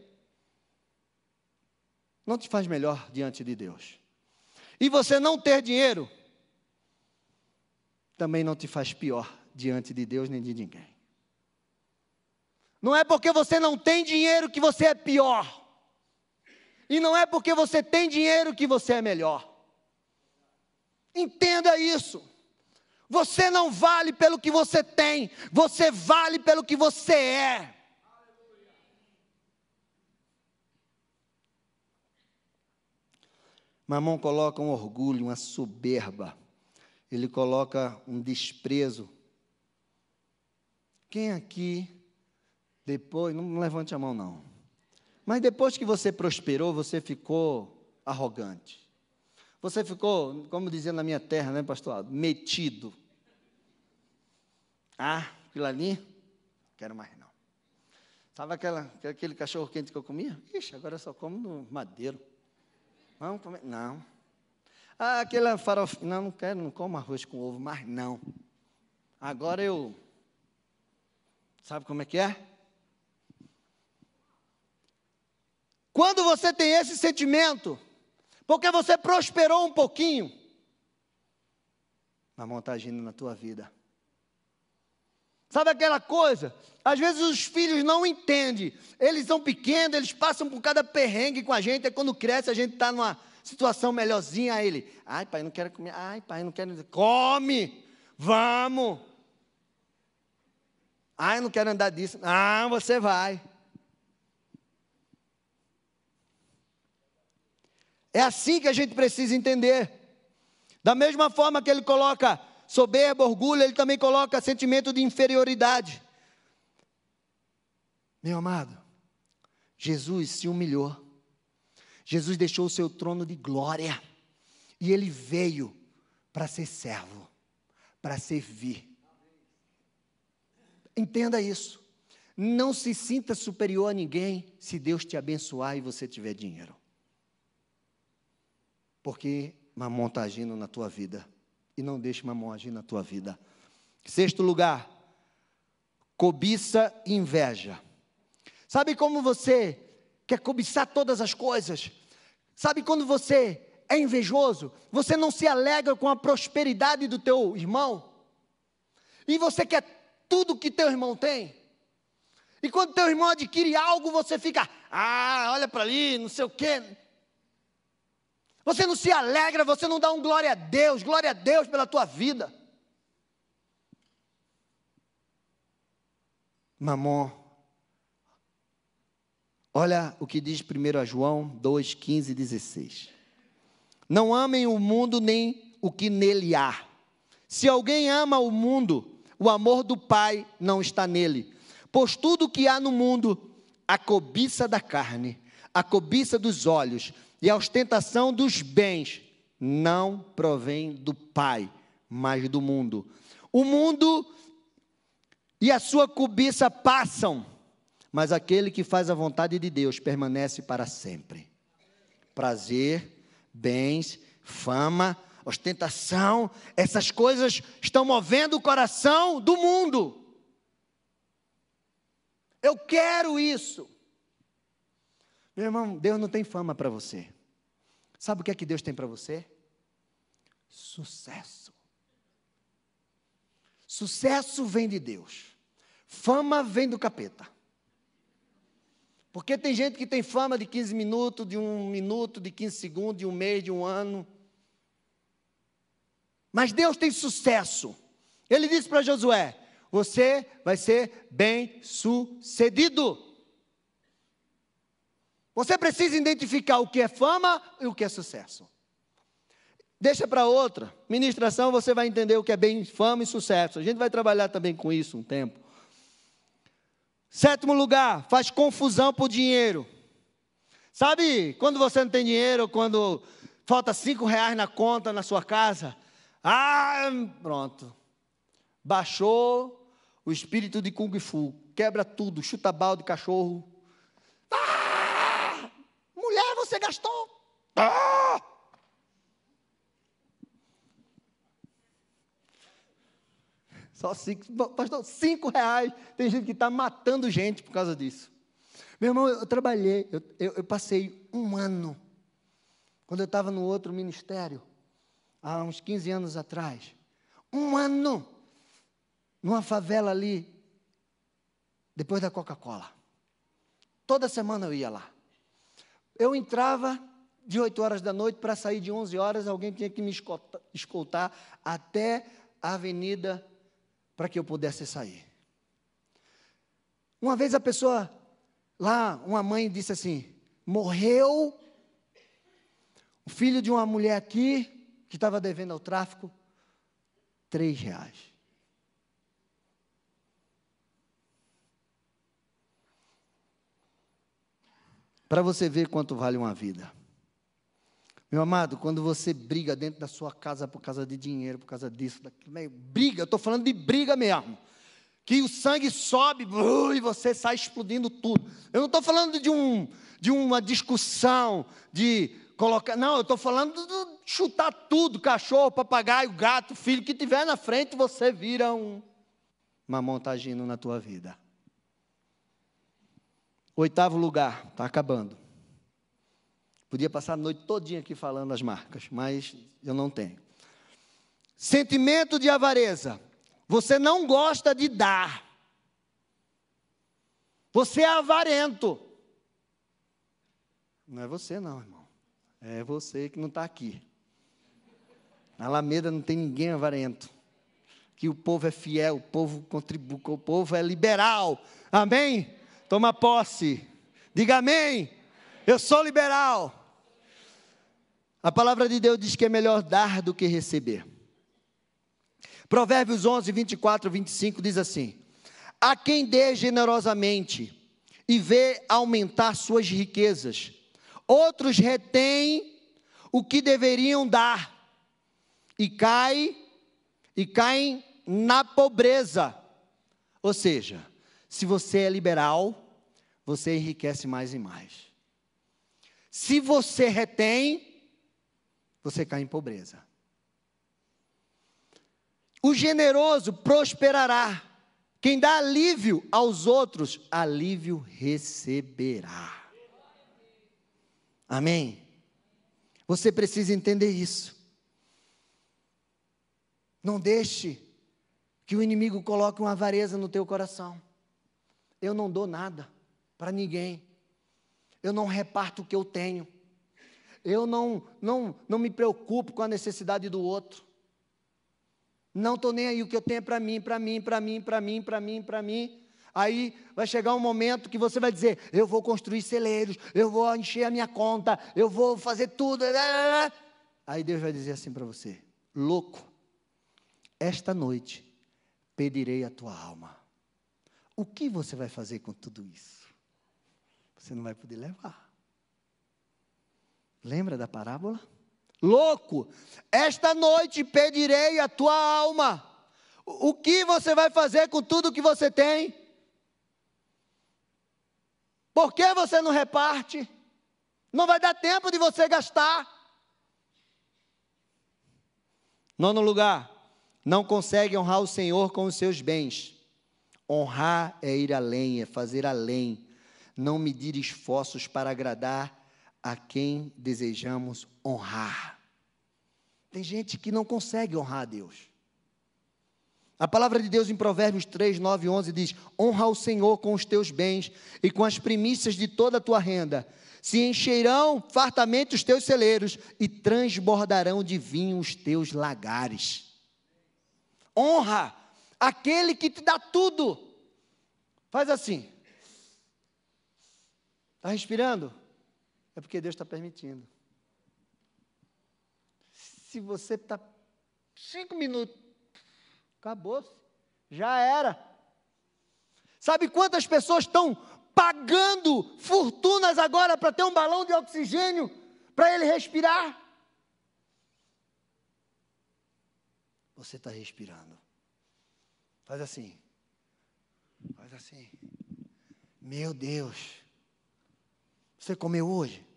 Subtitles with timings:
[2.25, 3.99] não te faz melhor diante de Deus.
[4.79, 6.09] E você não ter dinheiro
[8.17, 10.87] também não te faz pior diante de Deus nem de ninguém.
[12.81, 15.65] Não é porque você não tem dinheiro que você é pior.
[16.89, 19.53] E não é porque você tem dinheiro que você é melhor.
[21.13, 22.23] Entenda isso.
[23.09, 27.73] Você não vale pelo que você tem, você vale pelo que você é.
[33.87, 36.37] Mamão coloca um orgulho, uma soberba
[37.11, 39.09] ele coloca um desprezo.
[41.09, 42.05] Quem aqui,
[42.85, 44.43] depois, não levante a mão não,
[45.25, 48.86] mas depois que você prosperou, você ficou arrogante.
[49.61, 52.03] Você ficou, como dizia na minha terra, né, pastor?
[52.09, 52.93] Metido.
[54.97, 55.99] Ah, aquilo ali,
[56.75, 57.27] quero mais não.
[58.35, 60.39] Sabe aquela, aquele cachorro quente que eu comia?
[60.53, 62.19] Ixi, agora eu só como no madeiro.
[63.19, 63.61] Vamos comer?
[63.63, 64.03] Não.
[64.99, 65.97] Ah, aquela farofa.
[66.05, 68.19] Não, não quero, não como arroz com ovo, mas não.
[69.19, 69.95] Agora eu.
[71.63, 72.47] Sabe como é que é?
[75.91, 77.79] Quando você tem esse sentimento,
[78.47, 80.31] porque você prosperou um pouquinho,
[82.35, 83.71] mamão está agindo na tua vida.
[85.49, 86.53] Sabe aquela coisa?
[86.83, 88.73] Às vezes os filhos não entendem.
[88.99, 91.87] Eles são pequenos, eles passam por cada perrengue com a gente.
[91.87, 94.93] É quando cresce, a gente está numa situação melhorzinha a ele.
[95.05, 95.93] Ai, pai, não quero comer.
[95.95, 96.83] Ai, pai, não quero.
[96.85, 97.85] Come!
[98.17, 98.99] Vamos!
[101.17, 102.19] Ai, não quero andar disso.
[102.21, 103.41] Ah, você vai.
[108.17, 109.91] É assim que a gente precisa entender.
[110.83, 116.01] Da mesma forma que ele coloca soberba, orgulho, ele também coloca sentimento de inferioridade.
[118.23, 118.75] Meu amado,
[119.77, 120.97] Jesus se humilhou.
[122.03, 124.01] Jesus deixou o seu trono de glória.
[124.81, 125.77] E ele veio
[126.33, 127.29] para ser servo,
[128.01, 128.97] para servir.
[130.95, 131.79] Entenda isso.
[132.35, 136.76] Não se sinta superior a ninguém se Deus te abençoar e você tiver dinheiro.
[139.07, 141.25] Porque mamon está agindo na tua vida.
[141.77, 143.39] E não deixe mamon agir na tua vida.
[144.03, 144.85] Sexto lugar,
[146.17, 147.81] cobiça e inveja.
[148.67, 149.79] Sabe como você
[150.27, 151.89] quer cobiçar todas as coisas?
[152.53, 154.73] Sabe quando você é invejoso?
[154.91, 158.09] Você não se alegra com a prosperidade do teu irmão?
[159.25, 159.85] E você quer
[160.27, 161.55] tudo que teu irmão tem?
[162.61, 166.49] E quando teu irmão adquire algo, você fica, ah, olha para ali, não sei o
[166.49, 166.83] quê.
[168.67, 171.87] Você não se alegra, você não dá um glória a Deus, glória a Deus pela
[171.87, 172.53] tua vida.
[176.77, 177.31] Mamon.
[179.73, 183.09] Olha o que diz 1 João 2, 15 e 16.
[184.09, 186.85] Não amem o mundo nem o que nele há.
[187.47, 191.53] Se alguém ama o mundo, o amor do Pai não está nele.
[191.89, 193.49] Pois tudo o que há no mundo,
[193.87, 195.39] a cobiça da carne,
[195.73, 199.21] a cobiça dos olhos e a ostentação dos bens,
[199.59, 201.71] não provém do Pai,
[202.09, 203.07] mas do mundo.
[203.51, 204.25] O mundo
[205.59, 207.45] e a sua cobiça passam,
[208.11, 211.47] mas aquele que faz a vontade de Deus permanece para sempre.
[212.33, 220.23] Prazer, bens, fama, ostentação, essas coisas estão movendo o coração do mundo.
[222.61, 223.89] Eu quero isso.
[225.57, 227.27] Meu irmão, Deus não tem fama para você.
[228.19, 229.43] Sabe o que é que Deus tem para você?
[230.67, 231.73] Sucesso.
[233.87, 235.57] Sucesso vem de Deus.
[236.05, 237.49] Fama vem do capeta.
[239.33, 243.17] Porque tem gente que tem fama de 15 minutos, de um minuto, de 15 segundos,
[243.17, 244.27] de um mês, de um ano.
[246.53, 247.95] Mas Deus tem sucesso.
[248.47, 249.57] Ele disse para Josué:
[249.91, 253.26] Você vai ser bem sucedido.
[255.57, 258.69] Você precisa identificar o que é fama e o que é sucesso.
[259.99, 260.93] Deixa para outra.
[261.09, 263.79] Ministração, você vai entender o que é bem fama e sucesso.
[263.79, 265.59] A gente vai trabalhar também com isso um tempo.
[267.27, 269.87] Sétimo lugar, faz confusão por dinheiro.
[270.93, 273.23] Sabe, quando você não tem dinheiro, quando
[273.65, 275.97] falta cinco reais na conta na sua casa,
[276.43, 277.09] ah,
[277.41, 277.91] pronto.
[278.83, 279.91] Baixou
[280.23, 283.76] o espírito de Kung Fu, quebra tudo, chuta balde, cachorro.
[286.37, 287.29] Mulher, você gastou.
[287.75, 288.39] Ah!
[293.91, 295.91] Só cinco, pastor, cinco reais.
[296.15, 298.31] Tem gente que está matando gente por causa disso.
[299.01, 301.99] Meu irmão, eu trabalhei, eu, eu, eu passei um ano,
[303.07, 304.61] quando eu estava no outro ministério,
[305.41, 306.95] há uns 15 anos atrás.
[307.51, 308.23] Um ano,
[309.41, 310.47] numa favela ali,
[311.95, 312.91] depois da Coca-Cola.
[314.05, 315.16] Toda semana eu ia lá.
[316.17, 317.01] Eu entrava
[317.45, 320.13] de 8 horas da noite para sair de 11 horas, alguém tinha que me
[320.73, 321.31] escoltar
[321.63, 322.25] até
[322.61, 323.45] a Avenida
[324.15, 325.23] para que eu pudesse sair.
[327.21, 328.11] Uma vez a pessoa,
[328.79, 330.25] lá, uma mãe disse assim:
[330.65, 331.57] morreu
[333.25, 334.65] o filho de uma mulher aqui,
[335.09, 336.29] que estava devendo ao tráfico,
[337.49, 338.33] três reais.
[345.27, 346.91] Para você ver quanto vale uma vida.
[348.31, 351.89] Meu amado, quando você briga dentro da sua casa por causa de dinheiro, por causa
[351.89, 354.57] disso, daquilo, briga, eu estou falando de briga mesmo.
[355.25, 358.49] Que o sangue sobe uh, e você sai explodindo tudo.
[358.71, 359.87] Eu não estou falando de, um,
[360.19, 362.95] de uma discussão, de colocar.
[362.95, 367.95] Não, eu estou falando de chutar tudo: cachorro, papagaio, gato, filho, que tiver na frente,
[367.95, 369.01] você vira um.
[370.17, 371.37] Está agindo na tua vida.
[373.79, 375.37] Oitavo lugar, está acabando.
[376.89, 380.35] Podia passar a noite todinha aqui falando as marcas, mas eu não tenho.
[381.55, 383.21] Sentimento de avareza.
[383.67, 385.45] Você não gosta de dar.
[387.71, 388.99] Você é avarento.
[391.07, 392.07] Não é você, não, irmão.
[392.59, 394.01] É você que não está aqui.
[395.55, 397.29] Na Alameda não tem ninguém avarento.
[398.15, 401.61] Que o povo é fiel, o povo contribui, o povo é liberal.
[401.91, 402.56] Amém?
[402.87, 403.85] Toma posse.
[404.33, 405.09] Diga amém.
[405.65, 406.73] Eu sou liberal.
[408.41, 411.05] A palavra de Deus diz que é melhor dar do que receber.
[412.69, 415.19] Provérbios 11, 24, 25 diz assim:
[415.81, 417.77] A quem dê generosamente,
[418.27, 420.73] e vê aumentar suas riquezas.
[421.25, 422.77] Outros retêm
[423.31, 424.75] o que deveriam dar
[425.79, 426.65] e caem
[427.35, 429.55] e caem na pobreza.
[430.41, 431.05] Ou seja,
[431.57, 432.87] se você é liberal,
[433.43, 435.11] você enriquece mais e mais.
[436.29, 438.05] Se você retém,
[439.01, 440.05] você cai em pobreza.
[442.61, 444.63] O generoso prosperará.
[445.19, 449.67] Quem dá alívio aos outros, alívio receberá.
[451.49, 452.03] Amém?
[453.07, 454.55] Você precisa entender isso.
[457.01, 457.81] Não deixe
[458.63, 461.01] que o inimigo coloque uma avareza no teu coração.
[462.01, 462.87] Eu não dou nada
[463.37, 464.01] para ninguém.
[465.01, 466.47] Eu não reparto o que eu tenho.
[467.43, 470.83] Eu não, não, não me preocupo com a necessidade do outro.
[472.33, 474.81] Não estou nem aí o que eu tenho para mim, para mim, para mim, para
[474.81, 476.03] mim, para mim, para mim.
[476.35, 480.55] Aí vai chegar um momento que você vai dizer: Eu vou construir celeiros, eu vou
[480.55, 482.83] encher a minha conta, eu vou fazer tudo.
[484.05, 485.41] Aí Deus vai dizer assim para você:
[485.73, 486.21] Louco,
[487.39, 488.23] esta noite
[488.95, 490.16] pedirei a tua alma.
[491.17, 493.13] O que você vai fazer com tudo isso?
[494.15, 495.29] Você não vai poder levar.
[497.21, 498.17] Lembra da parábola?
[498.81, 499.47] louco,
[499.91, 502.63] esta noite pedirei a tua alma.
[503.25, 505.93] O que você vai fazer com tudo que você tem?
[508.73, 510.29] Por que você não reparte?
[511.11, 512.87] Não vai dar tempo de você gastar.
[515.97, 516.71] Nono lugar,
[517.25, 519.75] não consegue honrar o Senhor com os seus bens.
[520.49, 523.05] Honrar é ir além, é fazer além,
[523.55, 525.77] não medir esforços para agradar
[526.23, 528.79] a quem desejamos honrar.
[529.91, 531.89] Tem gente que não consegue honrar a Deus.
[533.39, 536.93] A palavra de Deus em Provérbios 3, 9 e 11 diz: Honra o Senhor com
[536.93, 537.71] os teus bens
[538.01, 540.07] e com as primícias de toda a tua renda.
[540.41, 546.45] Se encherão fartamente os teus celeiros e transbordarão de vinho os teus lagares.
[547.77, 548.33] Honra
[548.79, 550.55] aquele que te dá tudo.
[551.49, 552.13] Faz assim.
[554.35, 555.13] Está respirando?
[555.95, 557.07] É porque Deus está permitindo.
[559.31, 560.39] Se você está
[561.15, 561.95] cinco minutos,
[562.99, 563.51] acabou-se,
[564.09, 564.79] já era.
[566.19, 567.55] Sabe quantas pessoas estão
[567.93, 571.69] pagando fortunas agora para ter um balão de oxigênio
[572.15, 573.19] para ele respirar?
[576.75, 577.86] Você está respirando.
[579.07, 579.57] Faz assim.
[580.95, 581.49] Faz assim.
[582.61, 583.63] Meu Deus.
[584.99, 585.87] Você comeu hoje?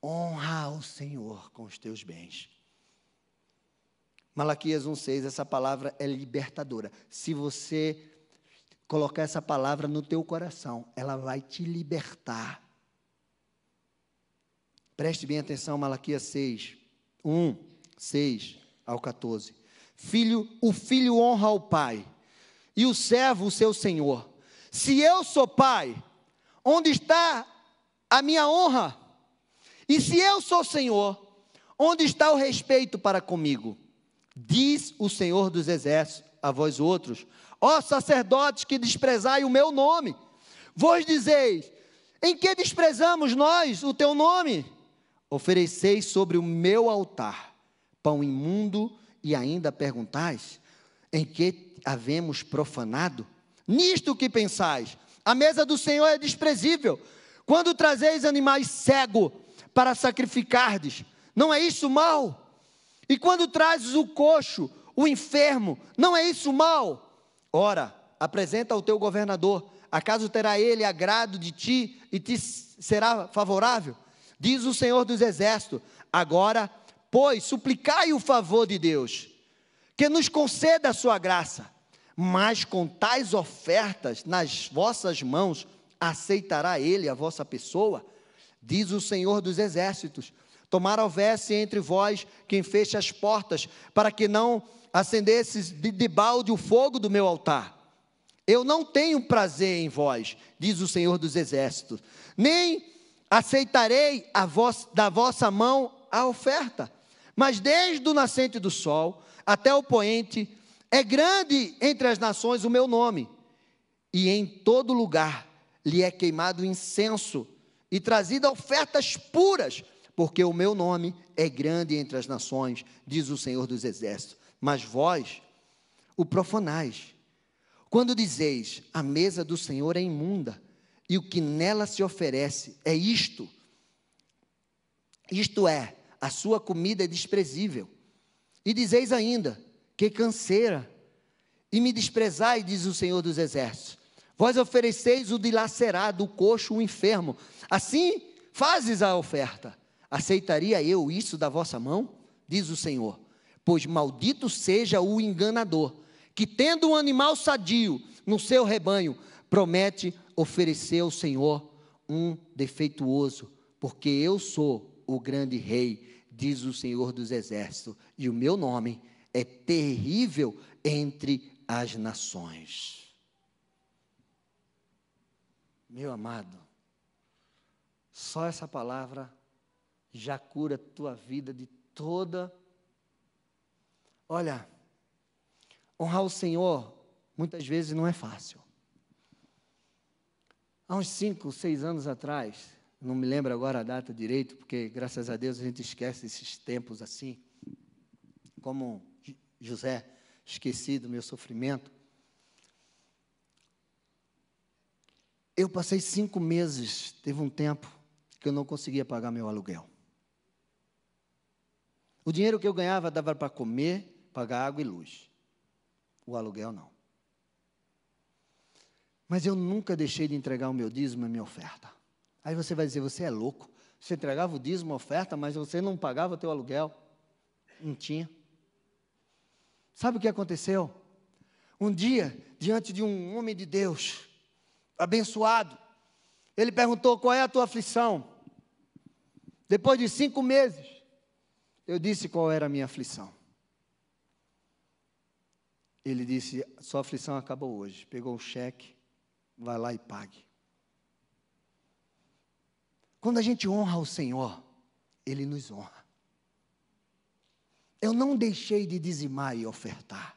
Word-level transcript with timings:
Honra 0.00 0.68
o 0.68 0.80
Senhor 0.80 1.50
com 1.50 1.64
os 1.64 1.76
teus 1.76 2.04
bens. 2.04 2.48
Malaquias 4.32 4.86
1,6, 4.86 5.24
essa 5.24 5.44
palavra 5.44 5.92
é 5.98 6.06
libertadora. 6.06 6.92
Se 7.10 7.34
você 7.34 8.08
colocar 8.86 9.22
essa 9.22 9.42
palavra 9.42 9.88
no 9.88 10.00
teu 10.00 10.22
coração, 10.22 10.88
ela 10.94 11.16
vai 11.16 11.40
te 11.40 11.64
libertar. 11.64 12.62
Preste 14.96 15.26
bem 15.26 15.40
atenção, 15.40 15.76
Malaquias 15.76 16.22
6, 16.22 16.76
1, 17.24 17.56
6 17.96 18.58
ao 18.86 19.00
14. 19.00 19.57
Filho, 20.00 20.48
o 20.62 20.72
filho 20.72 21.18
honra 21.18 21.50
o 21.50 21.60
pai, 21.60 22.06
e 22.76 22.86
o 22.86 22.94
servo 22.94 23.46
o 23.46 23.50
seu 23.50 23.74
senhor. 23.74 24.30
Se 24.70 25.00
eu 25.00 25.24
sou 25.24 25.46
pai, 25.46 26.00
onde 26.64 26.90
está 26.90 27.44
a 28.08 28.22
minha 28.22 28.48
honra? 28.48 28.96
E 29.88 30.00
se 30.00 30.16
eu 30.16 30.40
sou 30.40 30.62
Senhor, 30.62 31.18
onde 31.76 32.04
está 32.04 32.30
o 32.30 32.36
respeito 32.36 32.96
para 32.96 33.20
comigo? 33.20 33.76
Diz 34.36 34.94
o 34.98 35.08
Senhor 35.08 35.50
dos 35.50 35.66
Exércitos 35.66 36.30
a 36.40 36.52
vós 36.52 36.78
outros, 36.78 37.26
ó 37.60 37.80
sacerdotes 37.80 38.64
que 38.64 38.78
desprezai 38.78 39.42
o 39.42 39.50
meu 39.50 39.72
nome, 39.72 40.14
vós 40.76 41.04
dizeis: 41.04 41.72
em 42.22 42.36
que 42.36 42.54
desprezamos 42.54 43.34
nós 43.34 43.82
o 43.82 43.92
teu 43.92 44.14
nome? 44.14 44.64
Ofereceis 45.28 46.04
sobre 46.06 46.38
o 46.38 46.42
meu 46.42 46.88
altar 46.88 47.52
pão 48.00 48.22
imundo 48.22 48.96
e 49.28 49.34
ainda 49.34 49.70
perguntais: 49.70 50.58
em 51.12 51.24
que 51.24 51.76
havemos 51.84 52.42
profanado? 52.42 53.26
Nisto 53.66 54.16
que 54.16 54.30
pensais, 54.30 54.96
a 55.22 55.34
mesa 55.34 55.66
do 55.66 55.76
Senhor 55.76 56.06
é 56.06 56.16
desprezível. 56.16 56.98
Quando 57.44 57.74
trazeis 57.74 58.24
animais 58.24 58.70
cego 58.70 59.30
para 59.74 59.94
sacrificardes, 59.94 61.04
não 61.36 61.52
é 61.52 61.60
isso 61.60 61.90
mal? 61.90 62.50
E 63.06 63.18
quando 63.18 63.46
trazes 63.46 63.94
o 63.94 64.06
coxo, 64.06 64.70
o 64.96 65.06
enfermo, 65.06 65.78
não 65.96 66.16
é 66.16 66.24
isso 66.24 66.52
mal? 66.52 67.10
Ora, 67.52 67.94
apresenta 68.18 68.74
ao 68.74 68.82
teu 68.82 68.98
governador, 68.98 69.70
acaso 69.92 70.28
terá 70.28 70.58
ele 70.58 70.84
agrado 70.84 71.38
de 71.38 71.52
ti 71.52 72.02
e 72.10 72.18
te 72.18 72.38
será 72.38 73.28
favorável? 73.28 73.94
Diz 74.40 74.64
o 74.64 74.72
Senhor 74.72 75.04
dos 75.04 75.20
Exércitos: 75.20 75.82
agora, 76.10 76.70
pois, 77.10 77.44
suplicai 77.44 78.12
o 78.12 78.20
favor 78.20 78.66
de 78.66 78.78
Deus, 78.78 79.28
que 79.96 80.08
nos 80.08 80.28
conceda 80.28 80.90
a 80.90 80.94
sua 80.94 81.18
graça 81.18 81.78
mas 82.20 82.64
com 82.64 82.84
tais 82.84 83.32
ofertas 83.32 84.24
nas 84.24 84.68
vossas 84.72 85.22
mãos, 85.22 85.68
aceitará 86.00 86.80
ele 86.80 87.08
a 87.08 87.14
vossa 87.14 87.44
pessoa? 87.44 88.04
Diz 88.60 88.90
o 88.90 89.00
Senhor 89.00 89.40
dos 89.40 89.56
Exércitos: 89.56 90.32
Tomara 90.68 91.04
houvesse 91.04 91.54
entre 91.54 91.78
vós 91.78 92.26
quem 92.48 92.60
feche 92.64 92.96
as 92.96 93.12
portas, 93.12 93.68
para 93.94 94.10
que 94.10 94.26
não 94.26 94.60
acendesses 94.92 95.70
de, 95.70 95.92
de 95.92 96.08
balde 96.08 96.50
o 96.50 96.56
fogo 96.56 96.98
do 96.98 97.08
meu 97.08 97.24
altar. 97.24 97.78
Eu 98.44 98.64
não 98.64 98.84
tenho 98.84 99.22
prazer 99.22 99.84
em 99.84 99.88
vós, 99.88 100.36
diz 100.58 100.80
o 100.80 100.88
Senhor 100.88 101.18
dos 101.18 101.36
Exércitos, 101.36 102.02
nem 102.36 102.84
aceitarei 103.30 104.28
vos, 104.48 104.88
da 104.92 105.08
vossa 105.08 105.52
mão 105.52 105.92
a 106.10 106.26
oferta. 106.26 106.97
Mas 107.38 107.60
desde 107.60 108.08
o 108.08 108.12
nascente 108.12 108.58
do 108.58 108.68
sol 108.68 109.22
até 109.46 109.72
o 109.72 109.80
poente, 109.80 110.58
é 110.90 111.04
grande 111.04 111.76
entre 111.80 112.08
as 112.08 112.18
nações 112.18 112.64
o 112.64 112.70
meu 112.70 112.88
nome, 112.88 113.28
e 114.12 114.28
em 114.28 114.44
todo 114.44 114.92
lugar 114.92 115.46
lhe 115.86 116.02
é 116.02 116.10
queimado 116.10 116.64
incenso 116.64 117.46
e 117.92 118.00
trazida 118.00 118.50
ofertas 118.50 119.16
puras, 119.16 119.84
porque 120.16 120.42
o 120.42 120.52
meu 120.52 120.74
nome 120.74 121.14
é 121.36 121.48
grande 121.48 121.94
entre 121.94 122.18
as 122.18 122.26
nações, 122.26 122.84
diz 123.06 123.28
o 123.28 123.38
Senhor 123.38 123.68
dos 123.68 123.84
Exércitos. 123.84 124.36
Mas 124.60 124.82
vós 124.82 125.40
o 126.16 126.24
profanais, 126.24 127.14
Quando 127.88 128.16
dizeis, 128.16 128.82
a 128.92 129.00
mesa 129.00 129.44
do 129.44 129.56
Senhor 129.56 129.96
é 129.96 130.02
imunda, 130.02 130.60
e 131.08 131.16
o 131.16 131.22
que 131.22 131.40
nela 131.40 131.86
se 131.86 132.02
oferece 132.02 132.76
é 132.84 132.92
isto, 132.94 133.48
isto 135.30 135.68
é, 135.68 135.94
a 136.20 136.30
sua 136.30 136.60
comida 136.60 137.04
é 137.04 137.06
desprezível. 137.06 137.88
E 138.64 138.72
dizeis 138.74 139.12
ainda, 139.12 139.58
que 139.96 140.10
canseira, 140.10 140.88
e 141.72 141.80
me 141.80 141.92
desprezai, 141.92 142.62
diz 142.62 142.86
o 142.86 142.94
Senhor 142.94 143.22
dos 143.22 143.38
Exércitos. 143.38 143.98
Vós 144.36 144.56
ofereceis 144.56 145.32
o 145.32 145.38
dilacerado, 145.38 146.24
o 146.24 146.28
coxo, 146.28 146.74
o 146.74 146.82
enfermo. 146.82 147.36
Assim 147.68 148.22
fazes 148.52 149.02
a 149.02 149.16
oferta. 149.16 149.76
Aceitaria 150.10 150.82
eu 150.82 151.10
isso 151.10 151.36
da 151.36 151.48
vossa 151.48 151.78
mão? 151.78 152.08
Diz 152.46 152.68
o 152.70 152.76
Senhor. 152.76 153.18
Pois 153.64 153.84
maldito 153.84 154.48
seja 154.48 155.00
o 155.00 155.20
enganador, 155.20 155.94
que 156.34 156.46
tendo 156.46 156.88
um 156.88 156.96
animal 156.96 157.36
sadio 157.36 158.00
no 158.24 158.38
seu 158.38 158.64
rebanho, 158.64 159.18
promete 159.50 160.14
oferecer 160.36 161.00
ao 161.00 161.10
Senhor 161.10 161.68
um 162.08 162.36
defeituoso, 162.54 163.50
porque 163.78 164.08
eu 164.08 164.38
sou 164.38 164.97
o 165.08 165.18
grande 165.18 165.56
rei, 165.56 166.22
diz 166.30 166.62
o 166.64 166.72
Senhor 166.72 167.12
dos 167.12 167.30
exércitos, 167.30 167.96
e 168.16 168.28
o 168.28 168.32
meu 168.32 168.58
nome 168.58 169.00
é 169.32 169.42
terrível 169.42 170.60
entre 170.84 171.50
as 171.66 171.96
nações. 171.96 173.16
Meu 175.88 176.12
amado, 176.12 176.58
só 178.12 178.44
essa 178.44 178.68
palavra 178.68 179.32
já 180.12 180.38
cura 180.38 180.74
a 180.74 180.78
tua 180.78 181.14
vida 181.14 181.54
de 181.54 181.66
toda. 181.94 182.54
Olha, 184.28 184.68
honrar 185.98 186.22
o 186.22 186.28
Senhor 186.28 186.94
muitas 187.34 187.66
vezes 187.66 187.92
não 187.94 188.06
é 188.06 188.12
fácil. 188.12 188.60
Há 190.86 190.96
uns 190.96 191.08
cinco, 191.08 191.50
seis 191.50 191.82
anos 191.82 192.06
atrás, 192.06 192.77
não 193.00 193.14
me 193.14 193.26
lembro 193.26 193.52
agora 193.52 193.80
a 193.80 193.82
data 193.82 194.12
direito, 194.12 194.56
porque 194.56 194.88
graças 194.88 195.30
a 195.30 195.36
Deus 195.36 195.60
a 195.60 195.64
gente 195.64 195.82
esquece 195.82 196.26
esses 196.26 196.58
tempos 196.58 197.00
assim, 197.00 197.40
como 198.60 199.06
José, 199.60 200.04
esqueci 200.44 200.98
do 200.98 201.08
meu 201.08 201.22
sofrimento. 201.22 201.92
Eu 205.56 205.68
passei 205.68 206.00
cinco 206.00 206.40
meses, 206.40 207.12
teve 207.22 207.40
um 207.40 207.50
tempo 207.50 207.88
que 208.40 208.48
eu 208.48 208.52
não 208.52 208.64
conseguia 208.64 209.04
pagar 209.04 209.30
meu 209.30 209.48
aluguel. 209.48 209.88
O 212.24 212.32
dinheiro 212.32 212.58
que 212.58 212.68
eu 212.68 212.74
ganhava 212.74 213.10
dava 213.10 213.34
para 213.34 213.48
comer, 213.48 214.28
pagar 214.32 214.66
água 214.66 214.80
e 214.80 214.84
luz. 214.84 215.30
O 216.26 216.36
aluguel 216.36 216.72
não. 216.72 216.90
Mas 219.26 219.46
eu 219.46 219.54
nunca 219.54 219.96
deixei 219.96 220.28
de 220.28 220.34
entregar 220.34 220.68
o 220.68 220.74
meu 220.74 220.90
dízimo 220.90 221.24
e 221.24 221.26
a 221.26 221.28
minha 221.28 221.42
oferta. 221.42 221.97
Aí 222.48 222.54
você 222.54 222.74
vai 222.74 222.86
dizer, 222.86 223.00
você 223.00 223.24
é 223.24 223.30
louco. 223.30 223.70
Você 224.00 224.14
entregava 224.14 224.56
o 224.56 224.58
dízimo, 224.58 224.94
oferta, 224.94 225.36
mas 225.36 225.54
você 225.54 225.82
não 225.82 225.98
pagava 225.98 226.32
o 226.32 226.36
teu 226.38 226.50
aluguel. 226.50 226.90
Não 227.78 227.94
tinha. 227.94 228.26
Sabe 229.92 230.16
o 230.16 230.20
que 230.20 230.26
aconteceu? 230.26 230.90
Um 231.78 231.92
dia, 231.92 232.34
diante 232.58 232.90
de 232.90 233.02
um 233.02 233.36
homem 233.36 233.54
de 233.54 233.66
Deus, 233.66 234.26
abençoado, 234.96 235.76
ele 236.56 236.72
perguntou: 236.72 237.18
qual 237.18 237.34
é 237.34 237.42
a 237.42 237.48
tua 237.48 237.64
aflição? 237.64 238.26
Depois 239.68 239.98
de 239.98 240.08
cinco 240.08 240.42
meses, 240.42 240.86
eu 241.86 241.98
disse 241.98 242.30
qual 242.30 242.50
era 242.50 242.64
a 242.64 242.70
minha 242.70 242.86
aflição. 242.86 243.30
Ele 246.02 246.24
disse: 246.24 246.66
sua 246.80 247.02
aflição 247.02 247.36
acabou 247.36 247.76
hoje. 247.76 248.06
Pegou 248.06 248.34
o 248.34 248.38
cheque, 248.38 248.96
vai 249.54 249.76
lá 249.76 249.92
e 249.92 249.98
pague. 249.98 250.47
Quando 253.28 253.36
a 253.36 253.42
gente 253.42 253.68
honra 253.68 253.98
o 253.98 254.06
Senhor, 254.06 254.64
Ele 255.26 255.44
nos 255.44 255.70
honra. 255.70 256.02
Eu 258.00 258.14
não 258.14 258.34
deixei 258.34 258.86
de 258.86 258.98
dizimar 258.98 259.54
e 259.54 259.66
ofertar. 259.66 260.34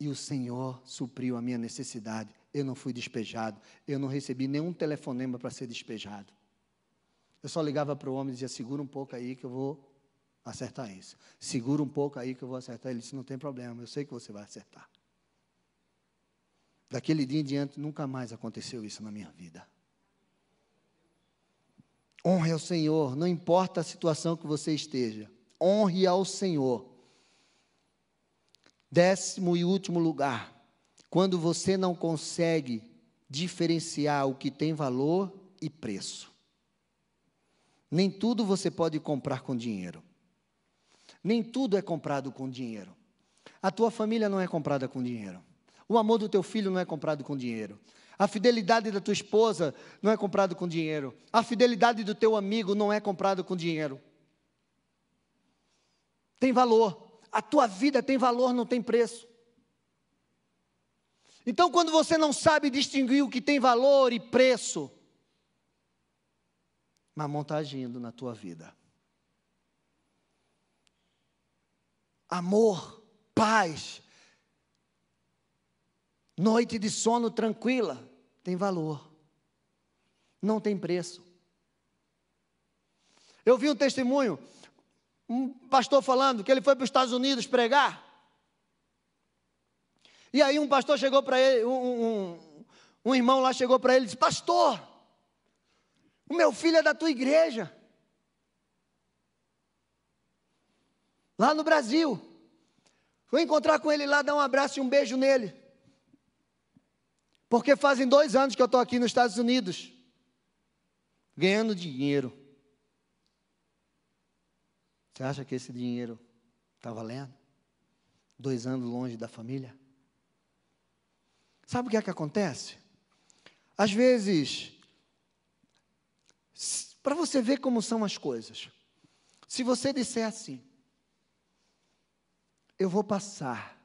E 0.00 0.08
o 0.08 0.16
Senhor 0.16 0.80
supriu 0.82 1.36
a 1.36 1.42
minha 1.42 1.58
necessidade. 1.58 2.34
Eu 2.54 2.64
não 2.64 2.74
fui 2.74 2.90
despejado. 2.90 3.60
Eu 3.86 3.98
não 3.98 4.08
recebi 4.08 4.48
nenhum 4.48 4.72
telefonema 4.72 5.38
para 5.38 5.50
ser 5.50 5.66
despejado. 5.66 6.32
Eu 7.42 7.48
só 7.50 7.60
ligava 7.60 7.94
para 7.94 8.08
o 8.08 8.14
homem 8.14 8.30
e 8.30 8.32
dizia: 8.32 8.48
segura 8.48 8.80
um 8.80 8.86
pouco 8.86 9.14
aí 9.14 9.36
que 9.36 9.44
eu 9.44 9.50
vou 9.50 9.92
acertar 10.42 10.90
isso. 10.90 11.18
Segura 11.38 11.82
um 11.82 11.88
pouco 11.88 12.18
aí 12.18 12.34
que 12.34 12.42
eu 12.42 12.48
vou 12.48 12.56
acertar. 12.56 12.90
Ele 12.92 13.00
disse: 13.00 13.14
não 13.14 13.24
tem 13.24 13.36
problema, 13.36 13.82
eu 13.82 13.86
sei 13.86 14.06
que 14.06 14.10
você 14.10 14.32
vai 14.32 14.44
acertar. 14.44 14.88
Daquele 16.88 17.26
dia 17.26 17.40
em 17.40 17.44
diante, 17.44 17.78
nunca 17.78 18.06
mais 18.06 18.32
aconteceu 18.32 18.82
isso 18.82 19.02
na 19.02 19.12
minha 19.12 19.30
vida. 19.32 19.68
Honre 22.26 22.52
ao 22.52 22.58
Senhor, 22.58 23.16
não 23.16 23.26
importa 23.26 23.80
a 23.80 23.84
situação 23.84 24.36
que 24.36 24.46
você 24.46 24.74
esteja. 24.74 25.30
Honre 25.60 26.06
ao 26.06 26.24
Senhor. 26.24 26.86
Décimo 28.90 29.56
e 29.56 29.64
último 29.64 29.98
lugar, 29.98 30.52
quando 31.08 31.38
você 31.38 31.76
não 31.76 31.94
consegue 31.94 32.82
diferenciar 33.28 34.26
o 34.26 34.34
que 34.34 34.50
tem 34.50 34.74
valor 34.74 35.32
e 35.62 35.70
preço. 35.70 36.30
Nem 37.90 38.10
tudo 38.10 38.44
você 38.44 38.70
pode 38.70 38.98
comprar 39.00 39.42
com 39.42 39.56
dinheiro. 39.56 40.02
Nem 41.22 41.42
tudo 41.42 41.76
é 41.76 41.82
comprado 41.82 42.32
com 42.32 42.48
dinheiro. 42.48 42.94
A 43.62 43.70
tua 43.70 43.90
família 43.90 44.28
não 44.28 44.40
é 44.40 44.46
comprada 44.46 44.88
com 44.88 45.02
dinheiro. 45.02 45.42
O 45.88 45.98
amor 45.98 46.18
do 46.18 46.28
teu 46.28 46.42
filho 46.42 46.70
não 46.70 46.78
é 46.78 46.84
comprado 46.84 47.24
com 47.24 47.36
dinheiro. 47.36 47.78
A 48.20 48.28
fidelidade 48.28 48.90
da 48.90 49.00
tua 49.00 49.14
esposa 49.14 49.74
não 50.02 50.12
é 50.12 50.16
comprado 50.16 50.54
com 50.54 50.68
dinheiro. 50.68 51.16
A 51.32 51.42
fidelidade 51.42 52.04
do 52.04 52.14
teu 52.14 52.36
amigo 52.36 52.74
não 52.74 52.92
é 52.92 53.00
comprado 53.00 53.42
com 53.42 53.56
dinheiro. 53.56 53.98
Tem 56.38 56.52
valor. 56.52 57.18
A 57.32 57.40
tua 57.40 57.66
vida 57.66 58.02
tem 58.02 58.18
valor, 58.18 58.52
não 58.52 58.66
tem 58.66 58.82
preço. 58.82 59.26
Então, 61.46 61.70
quando 61.70 61.90
você 61.90 62.18
não 62.18 62.30
sabe 62.30 62.68
distinguir 62.68 63.24
o 63.24 63.30
que 63.30 63.40
tem 63.40 63.58
valor 63.58 64.12
e 64.12 64.20
preço, 64.20 64.92
Mamon 67.14 67.40
está 67.40 67.56
agindo 67.56 67.98
na 67.98 68.12
tua 68.12 68.34
vida. 68.34 68.76
Amor, 72.28 73.02
paz, 73.34 74.02
noite 76.36 76.78
de 76.78 76.90
sono 76.90 77.30
tranquila, 77.30 78.09
tem 78.50 78.56
valor, 78.56 79.08
não 80.42 80.60
tem 80.60 80.76
preço. 80.76 81.24
Eu 83.46 83.56
vi 83.56 83.70
um 83.70 83.76
testemunho, 83.76 84.40
um 85.28 85.50
pastor 85.68 86.02
falando 86.02 86.42
que 86.42 86.50
ele 86.50 86.60
foi 86.60 86.74
para 86.74 86.82
os 86.82 86.88
Estados 86.88 87.12
Unidos 87.12 87.46
pregar. 87.46 88.04
E 90.32 90.42
aí 90.42 90.58
um 90.58 90.66
pastor 90.66 90.98
chegou 90.98 91.22
para 91.22 91.38
ele, 91.38 91.64
um, 91.64 92.04
um, 92.04 92.64
um, 93.04 93.14
irmão 93.14 93.38
lá 93.38 93.52
chegou 93.52 93.78
para 93.78 93.94
ele 93.94 94.02
e 94.02 94.06
disse: 94.06 94.16
Pastor, 94.16 94.82
o 96.28 96.34
meu 96.34 96.52
filho 96.52 96.78
é 96.78 96.82
da 96.82 96.92
tua 96.92 97.10
igreja. 97.10 97.72
Lá 101.38 101.54
no 101.54 101.62
Brasil. 101.62 102.20
Vou 103.30 103.38
encontrar 103.38 103.78
com 103.78 103.92
ele 103.92 104.06
lá, 104.06 104.22
dar 104.22 104.34
um 104.34 104.40
abraço 104.40 104.80
e 104.80 104.82
um 104.82 104.88
beijo 104.88 105.16
nele. 105.16 105.59
Porque 107.50 107.74
fazem 107.74 108.06
dois 108.06 108.36
anos 108.36 108.54
que 108.54 108.62
eu 108.62 108.66
estou 108.66 108.78
aqui 108.78 109.00
nos 109.00 109.08
Estados 109.10 109.36
Unidos, 109.36 109.92
ganhando 111.36 111.74
dinheiro. 111.74 112.32
Você 115.12 115.24
acha 115.24 115.44
que 115.44 115.56
esse 115.56 115.72
dinheiro 115.72 116.16
está 116.76 116.92
valendo? 116.92 117.34
Dois 118.38 118.68
anos 118.68 118.88
longe 118.88 119.16
da 119.16 119.26
família? 119.26 119.76
Sabe 121.66 121.88
o 121.88 121.90
que 121.90 121.96
é 121.96 122.02
que 122.02 122.08
acontece? 122.08 122.78
Às 123.76 123.90
vezes, 123.90 124.72
para 127.02 127.16
você 127.16 127.42
ver 127.42 127.58
como 127.58 127.82
são 127.82 128.04
as 128.04 128.16
coisas, 128.16 128.70
se 129.48 129.64
você 129.64 129.92
disser 129.92 130.24
assim, 130.24 130.62
eu 132.78 132.88
vou 132.88 133.02
passar 133.02 133.76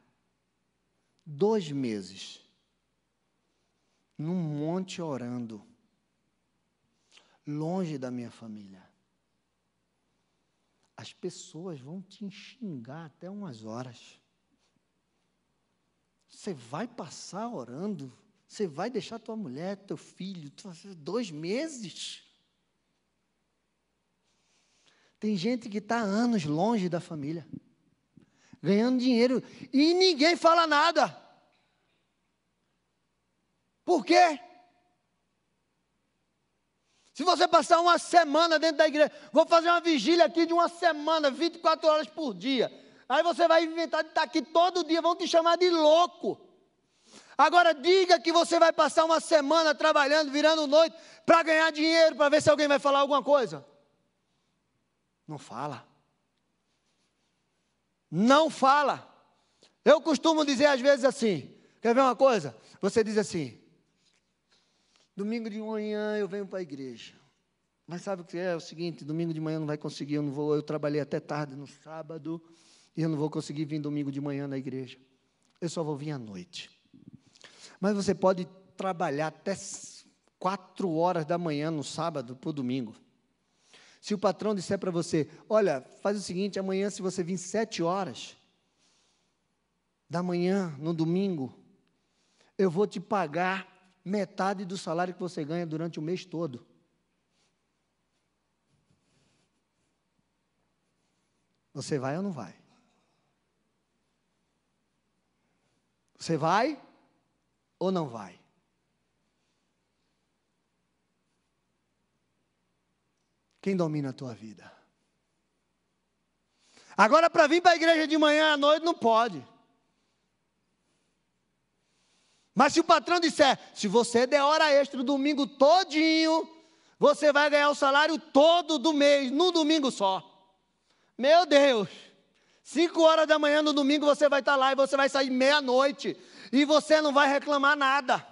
dois 1.26 1.72
meses 1.72 2.45
num 4.18 4.36
monte 4.36 5.02
orando, 5.02 5.66
longe 7.46 7.98
da 7.98 8.10
minha 8.10 8.32
família. 8.32 8.84
As 10.96 11.12
pessoas 11.12 11.80
vão 11.80 12.02
te 12.02 12.30
xingar 12.30 13.06
até 13.06 13.30
umas 13.30 13.66
horas. 13.66 14.20
Você 16.30 16.54
vai 16.54 16.88
passar 16.88 17.50
orando? 17.50 18.12
Você 18.48 18.68
vai 18.68 18.90
deixar 18.90 19.20
tua 19.20 19.36
mulher, 19.36 19.78
teu 19.78 19.98
filho, 19.98 20.52
dois 20.98 21.32
meses? 21.32 22.24
Tem 25.20 25.36
gente 25.36 25.70
que 25.70 25.80
está 25.80 25.98
anos 25.98 26.46
longe 26.46 26.88
da 26.88 27.00
família, 27.00 27.48
ganhando 28.62 29.00
dinheiro 29.00 29.44
e 29.74 29.94
ninguém 29.94 30.36
fala 30.36 30.68
nada. 30.68 31.25
Por 33.86 34.04
quê? 34.04 34.40
Se 37.14 37.24
você 37.24 37.48
passar 37.48 37.80
uma 37.80 37.98
semana 37.98 38.60
dentro 38.60 38.78
da 38.78 38.88
igreja, 38.88 39.10
vou 39.32 39.46
fazer 39.46 39.70
uma 39.70 39.80
vigília 39.80 40.26
aqui 40.26 40.46
de 40.46 40.52
uma 40.52 40.68
semana, 40.68 41.32
24 41.32 41.88
horas 41.88 42.08
por 42.08 42.34
dia. 42.34 42.70
Aí 43.08 43.24
você 43.24 43.48
vai 43.48 43.64
inventar 43.64 44.04
de 44.04 44.10
estar 44.10 44.24
aqui 44.24 44.42
todo 44.42 44.84
dia, 44.84 45.02
vão 45.02 45.16
te 45.16 45.28
chamar 45.28 45.56
de 45.56 45.70
louco. 45.70 46.42
Agora 47.38 47.74
diga 47.74 48.20
que 48.20 48.34
você 48.34 48.60
vai 48.60 48.74
passar 48.74 49.06
uma 49.06 49.20
semana 49.20 49.76
trabalhando, 49.76 50.32
virando 50.32 50.68
noite, 50.68 50.98
para 51.26 51.44
ganhar 51.44 51.72
dinheiro, 51.72 52.16
para 52.16 52.30
ver 52.30 52.42
se 52.42 52.50
alguém 52.50 52.68
vai 52.68 52.80
falar 52.80 53.00
alguma 53.00 53.24
coisa. 53.24 53.66
Não 55.28 55.38
fala. 55.38 55.88
Não 58.10 58.50
fala. 58.50 59.08
Eu 59.84 60.02
costumo 60.02 60.44
dizer 60.46 60.66
às 60.66 60.82
vezes 60.82 61.06
assim: 61.06 61.56
quer 61.82 61.94
ver 61.94 62.02
uma 62.02 62.16
coisa? 62.16 62.56
Você 62.82 63.04
diz 63.04 63.18
assim: 63.18 63.62
Domingo 65.16 65.50
de 65.50 65.62
manhã 65.62 66.18
eu 66.18 66.28
venho 66.28 66.46
para 66.46 66.60
a 66.60 66.62
igreja. 66.62 67.14
Mas 67.88 68.02
sabe 68.02 68.24
o 68.24 68.26
que 68.26 68.38
é? 68.38 68.52
É 68.52 68.56
o 68.56 68.60
seguinte, 68.60 69.06
domingo 69.06 69.34
de 69.34 69.40
manhã 69.40 69.60
não 69.60 69.68
vai 69.68 69.78
conseguir, 69.78 70.16
eu 70.16 70.24
não 70.24 70.32
vou, 70.32 70.56
eu 70.56 70.62
trabalhei 70.62 71.00
até 71.00 71.20
tarde 71.20 71.56
no 71.56 71.68
sábado, 71.68 72.44
e 72.98 73.02
eu 73.02 73.08
não 73.08 73.18
vou 73.18 73.30
conseguir 73.30 73.64
vir 73.66 73.80
domingo 73.80 74.12
de 74.12 74.20
manhã 74.20 74.48
na 74.48 74.58
igreja. 74.58 74.98
Eu 75.62 75.70
só 75.70 75.84
vou 75.84 75.96
vir 75.96 76.12
à 76.12 76.18
noite. 76.18 76.70
Mas 77.80 77.96
você 77.96 78.14
pode 78.14 78.46
trabalhar 78.76 79.28
até 79.28 79.56
quatro 80.38 80.92
horas 80.96 81.26
da 81.26 81.38
manhã 81.38 81.72
no 81.72 81.84
sábado 81.84 82.36
para 82.36 82.50
o 82.50 82.54
domingo. 82.54 82.96
Se 84.02 84.14
o 84.14 84.20
patrão 84.20 84.54
disser 84.54 84.78
para 84.78 84.92
você, 84.92 85.30
olha, 85.48 85.82
faz 86.02 86.18
o 86.18 86.22
seguinte, 86.22 86.60
amanhã 86.60 86.90
se 86.90 87.02
você 87.02 87.24
vir 87.24 87.38
sete 87.38 87.82
horas 87.82 88.36
da 90.10 90.22
manhã, 90.22 90.76
no 90.78 90.94
domingo, 90.94 91.58
eu 92.58 92.70
vou 92.70 92.86
te 92.86 93.00
pagar 93.00 93.75
metade 94.06 94.64
do 94.64 94.78
salário 94.78 95.16
que 95.16 95.20
você 95.20 95.44
ganha 95.44 95.66
durante 95.66 95.98
o 95.98 96.02
mês 96.02 96.24
todo. 96.24 96.66
Você 101.74 101.98
vai 101.98 102.16
ou 102.16 102.24
não 102.24 102.32
vai? 102.32 102.56
Você 106.18 106.38
vai 106.38 106.82
ou 107.80 107.92
não 107.92 108.08
vai? 108.08 108.40
Quem 113.60 113.76
domina 113.76 114.12
a 114.12 114.14
tua 114.14 114.34
vida? 114.36 114.72
Agora, 116.96 117.30
para 117.30 117.48
vir 117.48 117.62
para 117.62 117.72
a 117.72 117.76
igreja 117.76 118.08
de 118.08 118.18
manhã 118.18 118.54
à 118.54 118.58
noite, 118.58 118.86
não 118.86 118.94
pode. 118.94 119.46
Mas 122.56 122.72
se 122.72 122.80
o 122.80 122.86
patrão 122.86 123.20
disser, 123.20 123.60
se 123.74 123.86
você 123.86 124.26
der 124.26 124.42
hora 124.42 124.72
extra 124.72 125.02
o 125.02 125.04
domingo 125.04 125.46
todinho, 125.46 126.50
você 126.98 127.34
vai 127.34 127.50
ganhar 127.50 127.70
o 127.70 127.76
salário 127.76 128.18
todo 128.18 128.80
do 128.80 128.94
mês, 128.94 129.30
num 129.30 129.52
domingo 129.52 129.92
só. 129.92 130.24
Meu 131.18 131.46
Deus! 131.46 131.90
Cinco 132.64 133.02
horas 133.02 133.28
da 133.28 133.38
manhã 133.38 133.62
no 133.62 133.74
domingo 133.74 134.06
você 134.06 134.28
vai 134.30 134.40
estar 134.40 134.56
lá 134.56 134.72
e 134.72 134.76
você 134.76 134.96
vai 134.96 135.10
sair 135.10 135.30
meia-noite. 135.30 136.18
E 136.52 136.64
você 136.66 137.02
não 137.02 137.14
vai 137.14 137.28
reclamar 137.28 137.76
nada. 137.76 138.26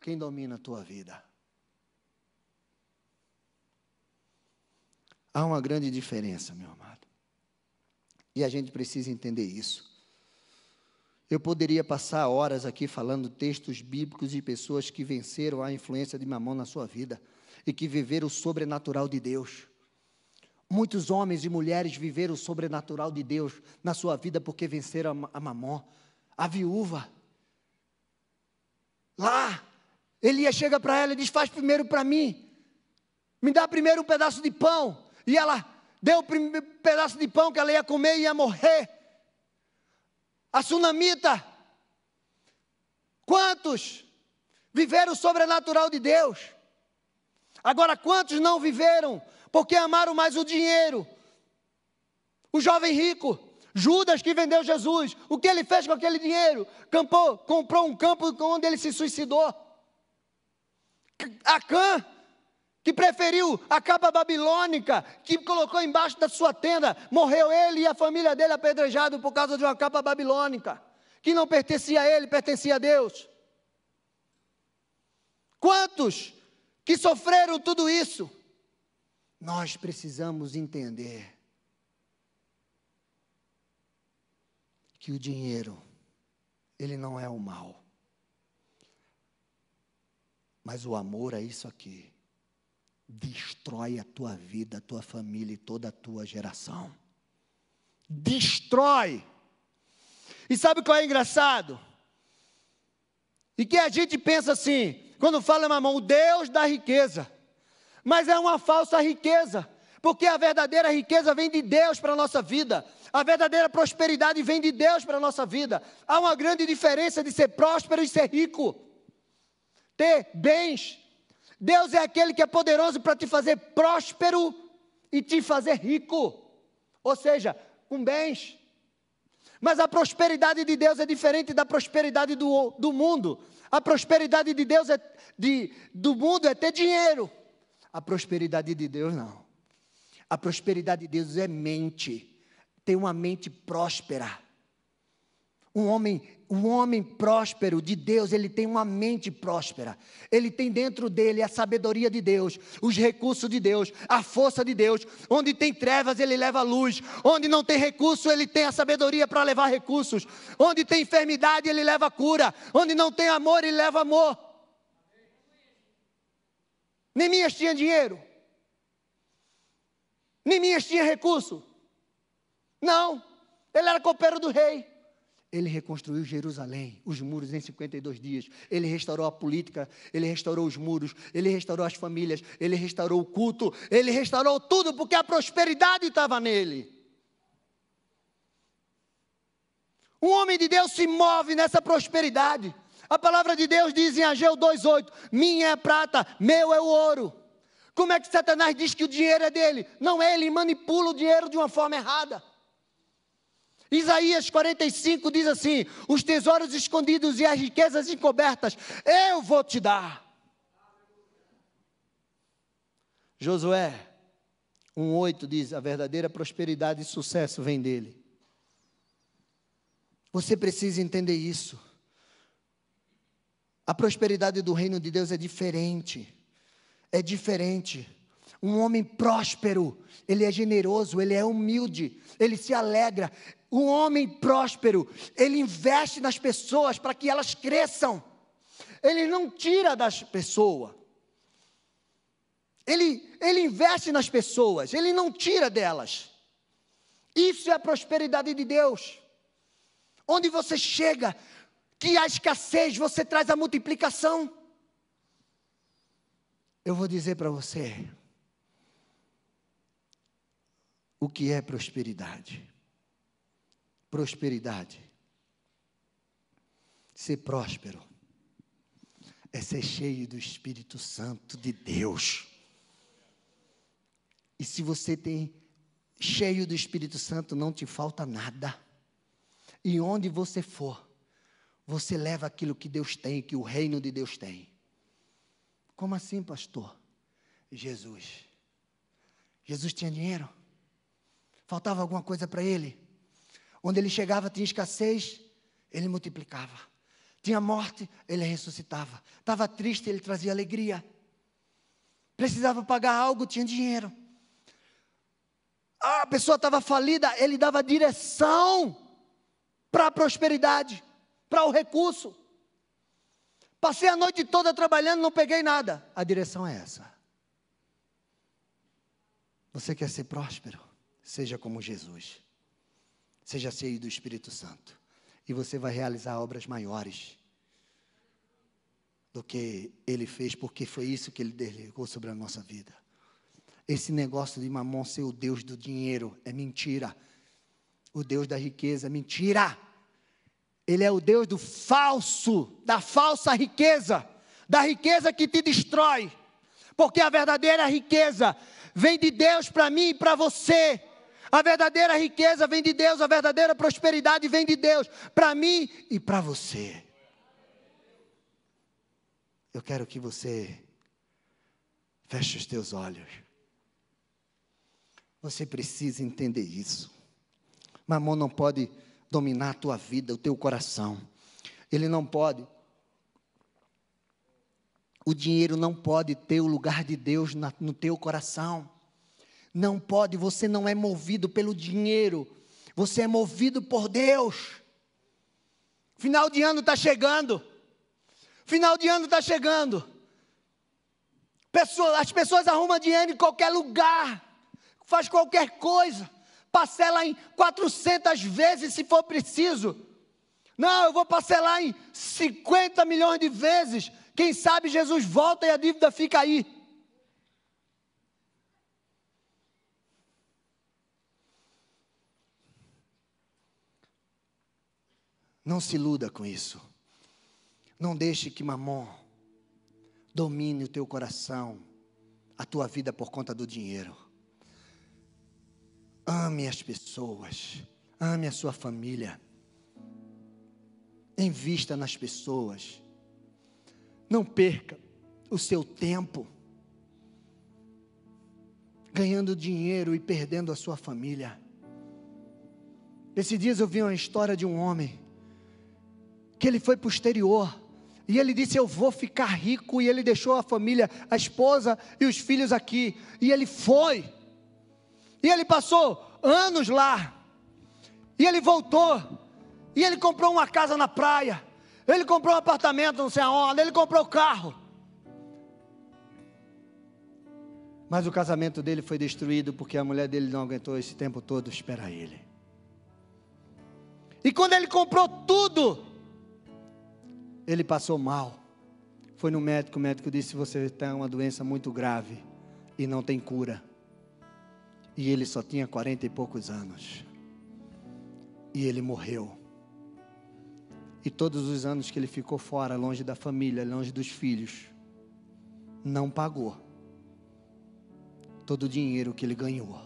Quem 0.00 0.18
domina 0.18 0.56
a 0.56 0.58
tua 0.58 0.82
vida? 0.82 1.22
Há 5.32 5.44
uma 5.44 5.60
grande 5.60 5.90
diferença, 5.90 6.54
meu 6.54 6.70
amado. 6.70 7.06
E 8.34 8.42
a 8.42 8.48
gente 8.48 8.72
precisa 8.72 9.10
entender 9.10 9.44
isso. 9.44 9.93
Eu 11.30 11.40
poderia 11.40 11.82
passar 11.82 12.28
horas 12.28 12.66
aqui 12.66 12.86
falando 12.86 13.28
textos 13.28 13.80
bíblicos 13.80 14.30
de 14.30 14.42
pessoas 14.42 14.90
que 14.90 15.02
venceram 15.02 15.62
a 15.62 15.72
influência 15.72 16.18
de 16.18 16.26
mamão 16.26 16.54
na 16.54 16.66
sua 16.66 16.86
vida 16.86 17.20
e 17.66 17.72
que 17.72 17.88
viveram 17.88 18.26
o 18.26 18.30
sobrenatural 18.30 19.08
de 19.08 19.18
Deus. 19.18 19.66
Muitos 20.68 21.10
homens 21.10 21.44
e 21.44 21.48
mulheres 21.48 21.96
viveram 21.96 22.34
o 22.34 22.36
sobrenatural 22.36 23.10
de 23.10 23.22
Deus 23.22 23.54
na 23.82 23.94
sua 23.94 24.16
vida 24.16 24.40
porque 24.40 24.68
venceram 24.68 25.28
a 25.32 25.40
mamon, 25.40 25.80
a 26.36 26.46
viúva. 26.46 27.08
Lá, 29.16 29.62
Elias 30.20 30.54
chega 30.54 30.78
para 30.78 30.98
ela 30.98 31.12
e 31.14 31.16
diz: 31.16 31.28
Faz 31.28 31.48
primeiro 31.48 31.86
para 31.86 32.04
mim, 32.04 32.50
me 33.40 33.50
dá 33.52 33.66
primeiro 33.66 34.02
um 34.02 34.04
pedaço 34.04 34.42
de 34.42 34.50
pão. 34.50 35.04
E 35.26 35.38
ela 35.38 35.64
deu 36.02 36.18
o 36.18 36.22
primeiro 36.22 36.66
pedaço 36.82 37.18
de 37.18 37.26
pão 37.26 37.50
que 37.50 37.58
ela 37.58 37.72
ia 37.72 37.82
comer 37.82 38.18
e 38.18 38.22
ia 38.22 38.34
morrer 38.34 39.03
a 40.54 40.62
sunamita. 40.62 41.44
Quantos 43.26 44.04
viveram 44.72 45.12
o 45.12 45.16
sobrenatural 45.16 45.90
de 45.90 45.98
Deus? 45.98 46.38
Agora, 47.62 47.96
quantos 47.96 48.38
não 48.38 48.60
viveram 48.60 49.20
porque 49.50 49.74
amaram 49.74 50.14
mais 50.14 50.36
o 50.36 50.44
dinheiro? 50.44 51.04
O 52.52 52.60
jovem 52.60 52.92
rico, 52.92 53.36
Judas 53.74 54.22
que 54.22 54.32
vendeu 54.32 54.62
Jesus, 54.62 55.16
o 55.28 55.38
que 55.38 55.48
ele 55.48 55.64
fez 55.64 55.88
com 55.88 55.92
aquele 55.92 56.20
dinheiro? 56.20 56.68
Campou, 56.88 57.36
comprou 57.36 57.88
um 57.88 57.96
campo 57.96 58.32
onde 58.44 58.64
ele 58.64 58.78
se 58.78 58.92
suicidou. 58.92 59.52
Acã, 61.44 62.04
que 62.84 62.92
preferiu 62.92 63.58
a 63.68 63.80
capa 63.80 64.10
babilônica, 64.10 65.02
que 65.24 65.38
colocou 65.38 65.80
embaixo 65.80 66.20
da 66.20 66.28
sua 66.28 66.52
tenda, 66.52 66.94
morreu 67.10 67.50
ele 67.50 67.80
e 67.80 67.86
a 67.86 67.94
família 67.94 68.36
dele 68.36 68.52
apedrejado 68.52 69.18
por 69.18 69.32
causa 69.32 69.56
de 69.56 69.64
uma 69.64 69.74
capa 69.74 70.02
babilônica, 70.02 70.80
que 71.22 71.32
não 71.32 71.48
pertencia 71.48 72.02
a 72.02 72.06
ele, 72.06 72.26
pertencia 72.26 72.74
a 72.74 72.78
Deus. 72.78 73.26
Quantos 75.58 76.34
que 76.84 76.98
sofreram 76.98 77.58
tudo 77.58 77.88
isso? 77.88 78.30
Nós 79.40 79.78
precisamos 79.78 80.54
entender 80.54 81.34
que 84.98 85.10
o 85.10 85.18
dinheiro, 85.18 85.82
ele 86.78 86.98
não 86.98 87.18
é 87.18 87.30
o 87.30 87.38
mal. 87.38 87.82
Mas 90.62 90.84
o 90.84 90.94
amor 90.94 91.32
é 91.32 91.40
isso 91.40 91.66
aqui 91.66 92.13
destrói 93.08 93.98
a 93.98 94.04
tua 94.04 94.36
vida, 94.36 94.78
a 94.78 94.80
tua 94.80 95.02
família 95.02 95.54
e 95.54 95.58
toda 95.58 95.88
a 95.88 95.92
tua 95.92 96.26
geração. 96.26 96.94
Destrói. 98.08 99.24
E 100.48 100.56
sabe 100.56 100.82
qual 100.82 100.98
é 100.98 101.04
engraçado? 101.04 101.80
E 103.56 103.64
que 103.64 103.78
a 103.78 103.88
gente 103.88 104.18
pensa 104.18 104.52
assim, 104.52 105.14
quando 105.18 105.40
fala 105.40 105.68
mamão, 105.68 105.96
o 105.96 106.00
Deus 106.00 106.48
da 106.48 106.66
riqueza. 106.66 107.30
Mas 108.02 108.28
é 108.28 108.38
uma 108.38 108.58
falsa 108.58 109.00
riqueza, 109.00 109.68
porque 110.02 110.26
a 110.26 110.36
verdadeira 110.36 110.92
riqueza 110.92 111.34
vem 111.34 111.50
de 111.50 111.62
Deus 111.62 111.98
para 111.98 112.12
a 112.12 112.16
nossa 112.16 112.42
vida. 112.42 112.84
A 113.12 113.22
verdadeira 113.22 113.68
prosperidade 113.68 114.42
vem 114.42 114.60
de 114.60 114.72
Deus 114.72 115.04
para 115.04 115.16
a 115.16 115.20
nossa 115.20 115.46
vida. 115.46 115.82
Há 116.06 116.18
uma 116.18 116.34
grande 116.34 116.66
diferença 116.66 117.22
de 117.22 117.32
ser 117.32 117.48
próspero 117.48 118.02
e 118.02 118.08
ser 118.08 118.28
rico. 118.28 118.74
Ter 119.96 120.28
bens, 120.34 120.98
Deus 121.60 121.92
é 121.92 121.98
aquele 121.98 122.34
que 122.34 122.42
é 122.42 122.46
poderoso 122.46 123.00
para 123.00 123.16
te 123.16 123.26
fazer 123.26 123.56
próspero 123.56 124.54
e 125.10 125.22
te 125.22 125.40
fazer 125.40 125.78
rico, 125.78 126.34
ou 127.02 127.16
seja, 127.16 127.56
com 127.88 128.02
bens. 128.02 128.58
Mas 129.60 129.78
a 129.78 129.88
prosperidade 129.88 130.64
de 130.64 130.76
Deus 130.76 130.98
é 130.98 131.06
diferente 131.06 131.54
da 131.54 131.64
prosperidade 131.64 132.34
do, 132.34 132.70
do 132.78 132.92
mundo. 132.92 133.38
A 133.70 133.80
prosperidade 133.80 134.52
de 134.52 134.64
Deus 134.64 134.90
é 134.90 134.98
de, 135.38 135.72
do 135.92 136.14
mundo 136.14 136.46
é 136.46 136.54
ter 136.54 136.72
dinheiro. 136.72 137.30
A 137.92 138.02
prosperidade 138.02 138.74
de 138.74 138.88
Deus 138.88 139.14
não. 139.14 139.44
A 140.28 140.36
prosperidade 140.36 141.02
de 141.02 141.08
Deus 141.08 141.36
é 141.36 141.48
mente. 141.48 142.36
Ter 142.84 142.96
uma 142.96 143.12
mente 143.12 143.48
próspera. 143.48 144.43
Um 145.74 145.88
homem, 145.88 146.22
um 146.48 146.68
homem 146.68 147.02
próspero 147.02 147.82
de 147.82 147.96
Deus, 147.96 148.32
ele 148.32 148.48
tem 148.48 148.64
uma 148.64 148.84
mente 148.84 149.28
próspera. 149.28 149.98
Ele 150.30 150.50
tem 150.50 150.70
dentro 150.70 151.10
dele 151.10 151.42
a 151.42 151.48
sabedoria 151.48 152.08
de 152.08 152.20
Deus, 152.20 152.58
os 152.80 152.96
recursos 152.96 153.50
de 153.50 153.58
Deus, 153.58 153.92
a 154.08 154.22
força 154.22 154.64
de 154.64 154.72
Deus. 154.72 155.04
Onde 155.28 155.52
tem 155.52 155.74
trevas, 155.74 156.20
ele 156.20 156.36
leva 156.36 156.62
luz. 156.62 157.02
Onde 157.24 157.48
não 157.48 157.64
tem 157.64 157.76
recurso, 157.76 158.30
ele 158.30 158.46
tem 158.46 158.64
a 158.66 158.72
sabedoria 158.72 159.26
para 159.26 159.42
levar 159.42 159.66
recursos. 159.66 160.26
Onde 160.56 160.84
tem 160.84 161.02
enfermidade, 161.02 161.68
ele 161.68 161.82
leva 161.82 162.08
cura. 162.08 162.54
Onde 162.72 162.94
não 162.94 163.10
tem 163.10 163.28
amor, 163.28 163.64
ele 163.64 163.76
leva 163.76 164.02
amor. 164.02 164.38
Neemias 167.14 167.54
tinha 167.54 167.74
dinheiro. 167.74 168.20
Neemias 170.44 170.84
tinha 170.84 171.02
recurso. 171.02 171.64
Não, 172.80 173.20
ele 173.72 173.88
era 173.88 173.98
copeiro 173.98 174.38
do 174.38 174.50
rei. 174.50 174.93
Ele 175.54 175.68
reconstruiu 175.68 176.24
Jerusalém, 176.24 177.00
os 177.04 177.20
muros 177.20 177.54
em 177.54 177.60
52 177.60 178.18
dias. 178.18 178.48
Ele 178.68 178.88
restaurou 178.88 179.24
a 179.24 179.30
política, 179.30 179.88
ele 180.12 180.26
restaurou 180.26 180.66
os 180.66 180.76
muros, 180.76 181.14
ele 181.32 181.48
restaurou 181.48 181.86
as 181.86 181.94
famílias, 181.94 182.42
ele 182.58 182.74
restaurou 182.74 183.20
o 183.20 183.24
culto, 183.24 183.72
ele 183.88 184.10
restaurou 184.10 184.58
tudo 184.58 184.92
porque 184.94 185.14
a 185.14 185.22
prosperidade 185.22 186.06
estava 186.06 186.40
nele. 186.40 186.92
Um 190.20 190.30
homem 190.30 190.58
de 190.58 190.66
Deus 190.66 190.90
se 190.90 191.06
move 191.06 191.54
nessa 191.54 191.80
prosperidade. 191.80 192.74
A 193.08 193.16
palavra 193.16 193.54
de 193.54 193.68
Deus 193.68 193.94
diz 193.94 194.18
em 194.18 194.24
Ageu 194.24 194.56
2,8: 194.56 195.08
Minha 195.30 195.68
é 195.68 195.76
prata, 195.76 196.26
meu 196.40 196.74
é 196.74 196.80
o 196.80 196.84
ouro. 196.84 197.32
Como 197.94 198.12
é 198.12 198.18
que 198.18 198.26
Satanás 198.26 198.74
diz 198.74 198.92
que 198.92 199.04
o 199.04 199.08
dinheiro 199.08 199.44
é 199.44 199.50
dele? 199.50 199.86
Não 200.00 200.20
é, 200.20 200.34
ele 200.34 200.50
manipula 200.50 201.10
o 201.10 201.14
dinheiro 201.14 201.48
de 201.48 201.56
uma 201.56 201.68
forma 201.68 201.94
errada. 201.94 202.42
Isaías 203.94 204.50
45 204.50 205.30
diz 205.30 205.46
assim: 205.46 205.86
Os 206.08 206.22
tesouros 206.22 206.74
escondidos 206.74 207.40
e 207.40 207.46
as 207.46 207.58
riquezas 207.58 208.08
encobertas, 208.08 208.76
eu 209.04 209.42
vou 209.42 209.62
te 209.62 209.80
dar. 209.80 210.24
Josué 213.38 213.92
1,8 214.96 215.46
diz: 215.46 215.72
A 215.72 215.80
verdadeira 215.80 216.30
prosperidade 216.30 217.02
e 217.02 217.04
sucesso 217.04 217.62
vem 217.62 217.80
dele. 217.80 218.22
Você 220.32 220.56
precisa 220.56 221.00
entender 221.00 221.36
isso. 221.36 221.78
A 223.86 223.94
prosperidade 223.94 224.62
do 224.62 224.72
reino 224.72 224.98
de 224.98 225.10
Deus 225.10 225.30
é 225.30 225.36
diferente. 225.36 226.34
É 227.12 227.22
diferente. 227.22 228.08
Um 228.62 228.78
homem 228.78 229.04
próspero, 229.04 229.96
ele 230.26 230.42
é 230.42 230.50
generoso, 230.50 231.20
ele 231.20 231.34
é 231.34 231.44
humilde, 231.44 232.20
ele 232.40 232.56
se 232.56 232.72
alegra. 232.72 233.30
Um 233.74 233.88
homem 233.88 234.28
próspero, 234.28 235.12
ele 235.34 235.58
investe 235.58 236.20
nas 236.20 236.38
pessoas 236.38 236.96
para 236.96 237.12
que 237.12 237.28
elas 237.28 237.56
cresçam. 237.56 238.22
Ele 239.02 239.26
não 239.26 239.50
tira 239.50 239.96
das 239.96 240.22
pessoas. 240.22 240.94
Ele, 242.86 243.36
ele 243.40 243.62
investe 243.62 244.12
nas 244.12 244.28
pessoas, 244.28 244.94
ele 244.94 245.12
não 245.12 245.32
tira 245.32 245.68
delas. 245.68 246.30
Isso 247.34 247.68
é 247.68 247.74
a 247.74 247.78
prosperidade 247.80 248.54
de 248.54 248.64
Deus. 248.64 249.18
Onde 250.28 250.48
você 250.48 250.78
chega, 250.78 251.36
que 251.98 252.16
a 252.16 252.26
escassez, 252.26 252.96
você 252.96 253.24
traz 253.24 253.50
a 253.50 253.56
multiplicação. 253.56 254.56
Eu 256.84 256.94
vou 256.94 257.08
dizer 257.08 257.34
para 257.34 257.50
você 257.50 258.08
o 261.18 261.28
que 261.28 261.50
é 261.50 261.60
prosperidade. 261.60 262.72
Prosperidade. 264.14 265.00
Ser 267.12 267.38
próspero 267.38 268.00
é 269.52 269.60
ser 269.60 269.82
cheio 269.82 270.28
do 270.28 270.38
Espírito 270.38 271.00
Santo 271.00 271.56
de 271.56 271.72
Deus. 271.72 272.46
E 274.56 274.64
se 274.64 274.82
você 274.82 275.16
tem 275.16 275.52
cheio 276.20 276.64
do 276.64 276.76
Espírito 276.76 277.18
Santo, 277.18 277.56
não 277.56 277.72
te 277.72 277.86
falta 277.86 278.24
nada. 278.24 278.80
E 279.84 280.00
onde 280.00 280.28
você 280.28 280.62
for, 280.62 281.10
você 281.84 282.16
leva 282.16 282.46
aquilo 282.46 282.72
que 282.72 282.88
Deus 282.88 283.16
tem, 283.16 283.42
que 283.42 283.56
o 283.56 283.62
reino 283.62 284.00
de 284.00 284.12
Deus 284.12 284.38
tem. 284.38 284.70
Como 285.96 286.14
assim, 286.14 286.40
pastor? 286.40 286.96
Jesus. 287.68 288.44
Jesus 289.64 289.92
tinha 289.92 290.08
dinheiro? 290.08 290.48
Faltava 291.66 292.00
alguma 292.00 292.22
coisa 292.22 292.46
para 292.46 292.62
ele? 292.62 293.02
Onde 293.86 294.00
ele 294.00 294.08
chegava 294.08 294.48
tinha 294.48 294.64
escassez, 294.64 295.42
ele 295.92 296.08
multiplicava. 296.08 296.80
Tinha 297.42 297.60
morte, 297.60 298.08
ele 298.26 298.42
ressuscitava. 298.42 299.22
Estava 299.38 299.68
triste, 299.68 300.08
ele 300.08 300.20
trazia 300.20 300.50
alegria. 300.50 301.04
Precisava 302.34 302.82
pagar 302.82 303.14
algo, 303.14 303.46
tinha 303.46 303.62
dinheiro. 303.62 304.10
A 306.00 306.26
pessoa 306.26 306.56
estava 306.56 306.80
falida, 306.80 307.38
ele 307.38 307.58
dava 307.58 307.82
direção 307.82 308.96
para 309.92 310.06
a 310.06 310.10
prosperidade, 310.10 311.04
para 311.50 311.64
o 311.64 311.70
recurso. 311.70 312.34
Passei 313.78 314.08
a 314.08 314.16
noite 314.16 314.46
toda 314.46 314.72
trabalhando, 314.72 315.20
não 315.20 315.30
peguei 315.30 315.62
nada. 315.62 316.10
A 316.16 316.24
direção 316.24 316.66
é 316.66 316.74
essa. 316.74 317.12
Você 319.74 319.94
quer 319.94 320.08
ser 320.08 320.24
próspero? 320.24 320.80
Seja 321.22 321.58
como 321.58 321.82
Jesus. 321.82 322.43
Seja 323.44 323.70
cheio 323.70 324.00
do 324.00 324.08
Espírito 324.08 324.50
Santo. 324.50 324.98
E 325.46 325.52
você 325.52 325.78
vai 325.78 325.92
realizar 325.92 326.40
obras 326.40 326.66
maiores 326.66 327.38
do 329.32 329.42
que 329.42 329.92
ele 330.06 330.26
fez, 330.26 330.54
porque 330.54 330.86
foi 330.86 331.06
isso 331.06 331.30
que 331.30 331.42
ele 331.42 331.52
delegou 331.52 332.06
sobre 332.06 332.30
a 332.30 332.34
nossa 332.34 332.62
vida. 332.62 332.94
Esse 333.86 334.12
negócio 334.12 334.62
de 334.62 334.70
mamon 334.70 335.04
ser 335.04 335.22
o 335.22 335.32
Deus 335.32 335.62
do 335.62 335.76
dinheiro 335.76 336.38
é 336.44 336.52
mentira. 336.52 337.14
O 338.14 338.24
Deus 338.24 338.46
da 338.46 338.56
riqueza 338.56 339.08
é 339.08 339.10
mentira. 339.10 339.76
Ele 340.86 341.04
é 341.04 341.10
o 341.10 341.20
Deus 341.20 341.46
do 341.46 341.58
falso, 341.58 342.80
da 342.84 343.00
falsa 343.00 343.54
riqueza, 343.54 344.26
da 344.68 344.82
riqueza 344.82 345.32
que 345.32 345.46
te 345.46 345.60
destrói. 345.60 346.32
Porque 346.96 347.20
a 347.20 347.28
verdadeira 347.28 347.86
riqueza 347.86 348.56
vem 348.94 349.18
de 349.18 349.30
Deus 349.30 349.68
para 349.68 349.90
mim 349.90 350.10
e 350.10 350.14
para 350.14 350.34
você. 350.34 351.00
A 351.54 351.62
verdadeira 351.62 352.18
riqueza 352.18 352.66
vem 352.66 352.82
de 352.82 352.92
Deus, 352.92 353.20
a 353.20 353.28
verdadeira 353.28 353.76
prosperidade 353.76 354.48
vem 354.48 354.66
de 354.66 354.74
Deus 354.74 355.08
para 355.32 355.54
mim 355.54 355.88
e 356.10 356.18
para 356.18 356.40
você. 356.40 357.00
Eu 359.72 359.80
quero 359.80 360.04
que 360.04 360.18
você 360.18 360.76
feche 362.26 362.58
os 362.58 362.66
teus 362.66 362.92
olhos. 362.92 363.28
Você 365.40 365.64
precisa 365.64 366.24
entender 366.24 366.60
isso. 366.60 367.08
Mamon 368.04 368.34
não 368.34 368.50
pode 368.50 368.90
dominar 369.30 369.70
a 369.70 369.74
tua 369.74 369.96
vida, 369.96 370.34
o 370.34 370.38
teu 370.38 370.56
coração. 370.56 371.22
Ele 371.92 372.08
não 372.08 372.26
pode. 372.26 372.66
O 375.24 375.32
dinheiro 375.32 375.76
não 375.76 375.94
pode 375.94 376.34
ter 376.34 376.60
o 376.60 376.66
lugar 376.66 377.04
de 377.04 377.16
Deus 377.16 377.54
no 377.54 377.92
teu 377.92 378.18
coração. 378.18 378.90
Não 379.74 379.98
pode, 379.98 380.36
você 380.36 380.68
não 380.68 380.88
é 380.88 380.94
movido 380.94 381.48
pelo 381.48 381.74
dinheiro, 381.74 382.48
você 382.94 383.22
é 383.22 383.26
movido 383.26 383.82
por 383.82 384.08
Deus. 384.08 384.80
Final 386.16 386.48
de 386.48 386.62
ano 386.62 386.80
está 386.80 386.94
chegando. 386.94 387.60
Final 388.64 388.96
de 388.96 389.08
ano 389.08 389.24
está 389.24 389.42
chegando. 389.42 390.08
Pessoa, 391.72 392.20
as 392.20 392.30
pessoas 392.30 392.68
arrumam 392.68 393.00
dinheiro 393.00 393.32
em 393.32 393.36
qualquer 393.36 393.68
lugar, 393.70 394.40
faz 395.04 395.28
qualquer 395.28 395.70
coisa 395.78 396.30
parcela 396.74 397.24
em 397.24 397.36
400 397.54 398.42
vezes 398.42 398.94
se 398.94 399.04
for 399.04 399.22
preciso. 399.22 399.96
Não, 400.76 401.04
eu 401.04 401.12
vou 401.12 401.24
parcelar 401.24 401.80
em 401.80 401.94
50 402.12 403.04
milhões 403.04 403.38
de 403.38 403.48
vezes. 403.48 404.10
Quem 404.34 404.52
sabe 404.52 404.88
Jesus 404.88 405.24
volta 405.24 405.66
e 405.66 405.70
a 405.70 405.76
dívida 405.76 406.10
fica 406.10 406.40
aí. 406.40 406.66
Não 415.64 415.80
se 415.80 415.96
iluda 415.96 416.28
com 416.28 416.44
isso. 416.44 416.80
Não 417.98 418.14
deixe 418.14 418.50
que 418.50 418.62
mamon 418.62 419.06
domine 420.34 420.84
o 420.84 420.88
teu 420.88 421.06
coração, 421.06 421.78
a 422.58 422.66
tua 422.66 422.86
vida 422.86 423.12
por 423.12 423.30
conta 423.30 423.54
do 423.54 423.66
dinheiro. 423.66 424.14
Ame 426.26 426.66
as 426.66 426.82
pessoas, 426.82 427.82
ame 428.20 428.46
a 428.46 428.52
sua 428.52 428.72
família. 428.72 429.40
Invista 431.38 431.96
nas 431.96 432.16
pessoas. 432.16 433.02
Não 434.28 434.44
perca 434.44 434.98
o 435.50 435.58
seu 435.58 435.84
tempo 435.84 436.46
ganhando 439.12 439.54
dinheiro 439.54 440.14
e 440.14 440.20
perdendo 440.20 440.72
a 440.72 440.76
sua 440.76 440.96
família. 440.96 441.58
Esses 443.36 443.58
dias 443.58 443.78
eu 443.78 443.86
vi 443.86 444.02
uma 444.02 444.14
história 444.14 444.56
de 444.56 444.66
um 444.66 444.76
homem 444.76 445.23
que 446.64 446.68
ele 446.68 446.80
foi 446.80 446.98
exterior 447.06 447.78
e 448.26 448.38
ele 448.38 448.54
disse: 448.54 448.78
Eu 448.78 448.86
vou 448.86 449.10
ficar 449.10 449.44
rico. 449.44 450.00
E 450.00 450.08
ele 450.08 450.22
deixou 450.22 450.54
a 450.54 450.62
família, 450.62 451.10
a 451.30 451.36
esposa 451.36 451.98
e 452.18 452.24
os 452.24 452.38
filhos 452.38 452.72
aqui. 452.72 453.20
E 453.38 453.52
ele 453.52 453.66
foi. 453.66 454.24
E 455.42 455.50
ele 455.50 455.62
passou 455.62 456.24
anos 456.42 456.88
lá. 456.88 457.34
E 458.38 458.46
ele 458.46 458.62
voltou. 458.62 459.22
E 459.94 460.02
ele 460.02 460.16
comprou 460.16 460.52
uma 460.52 460.66
casa 460.66 460.96
na 460.96 461.06
praia. 461.06 461.62
Ele 462.08 462.24
comprou 462.24 462.54
um 462.54 462.58
apartamento, 462.58 463.18
não 463.18 463.28
sei 463.28 463.42
aonde. 463.42 463.82
Ele 463.82 463.92
comprou 463.92 464.24
carro. 464.24 464.74
Mas 468.08 468.26
o 468.26 468.32
casamento 468.32 468.82
dele 468.82 469.02
foi 469.02 469.18
destruído 469.18 469.74
porque 469.74 469.98
a 469.98 470.04
mulher 470.04 470.28
dele 470.28 470.50
não 470.50 470.62
aguentou 470.62 470.96
esse 470.96 471.14
tempo 471.14 471.42
todo 471.42 471.68
esperar 471.68 472.10
ele. 472.10 472.40
E 474.42 474.50
quando 474.50 474.72
ele 474.72 474.86
comprou 474.86 475.28
tudo, 475.28 476.13
ele 477.66 477.84
passou 477.84 478.18
mal. 478.18 478.58
Foi 479.36 479.50
no 479.50 479.60
médico, 479.60 479.98
o 479.98 480.02
médico 480.02 480.30
disse: 480.30 480.56
Você 480.56 480.88
tem 480.88 481.12
uma 481.12 481.28
doença 481.28 481.64
muito 481.64 481.92
grave 481.92 482.42
e 482.98 483.06
não 483.06 483.22
tem 483.22 483.38
cura. 483.38 483.82
E 485.16 485.30
ele 485.30 485.46
só 485.46 485.62
tinha 485.62 485.86
quarenta 485.86 486.26
e 486.26 486.28
poucos 486.28 486.70
anos. 486.70 487.24
E 488.72 488.84
ele 488.84 489.00
morreu. 489.00 489.56
E 491.24 491.30
todos 491.30 491.68
os 491.68 491.86
anos 491.86 492.10
que 492.10 492.18
ele 492.18 492.26
ficou 492.26 492.58
fora, 492.58 492.96
longe 492.96 493.24
da 493.24 493.34
família, 493.34 493.84
longe 493.84 494.12
dos 494.12 494.28
filhos, 494.28 494.86
não 496.04 496.28
pagou 496.28 496.76
todo 498.66 498.84
o 498.84 498.88
dinheiro 498.88 499.32
que 499.32 499.46
ele 499.46 499.54
ganhou. 499.54 500.02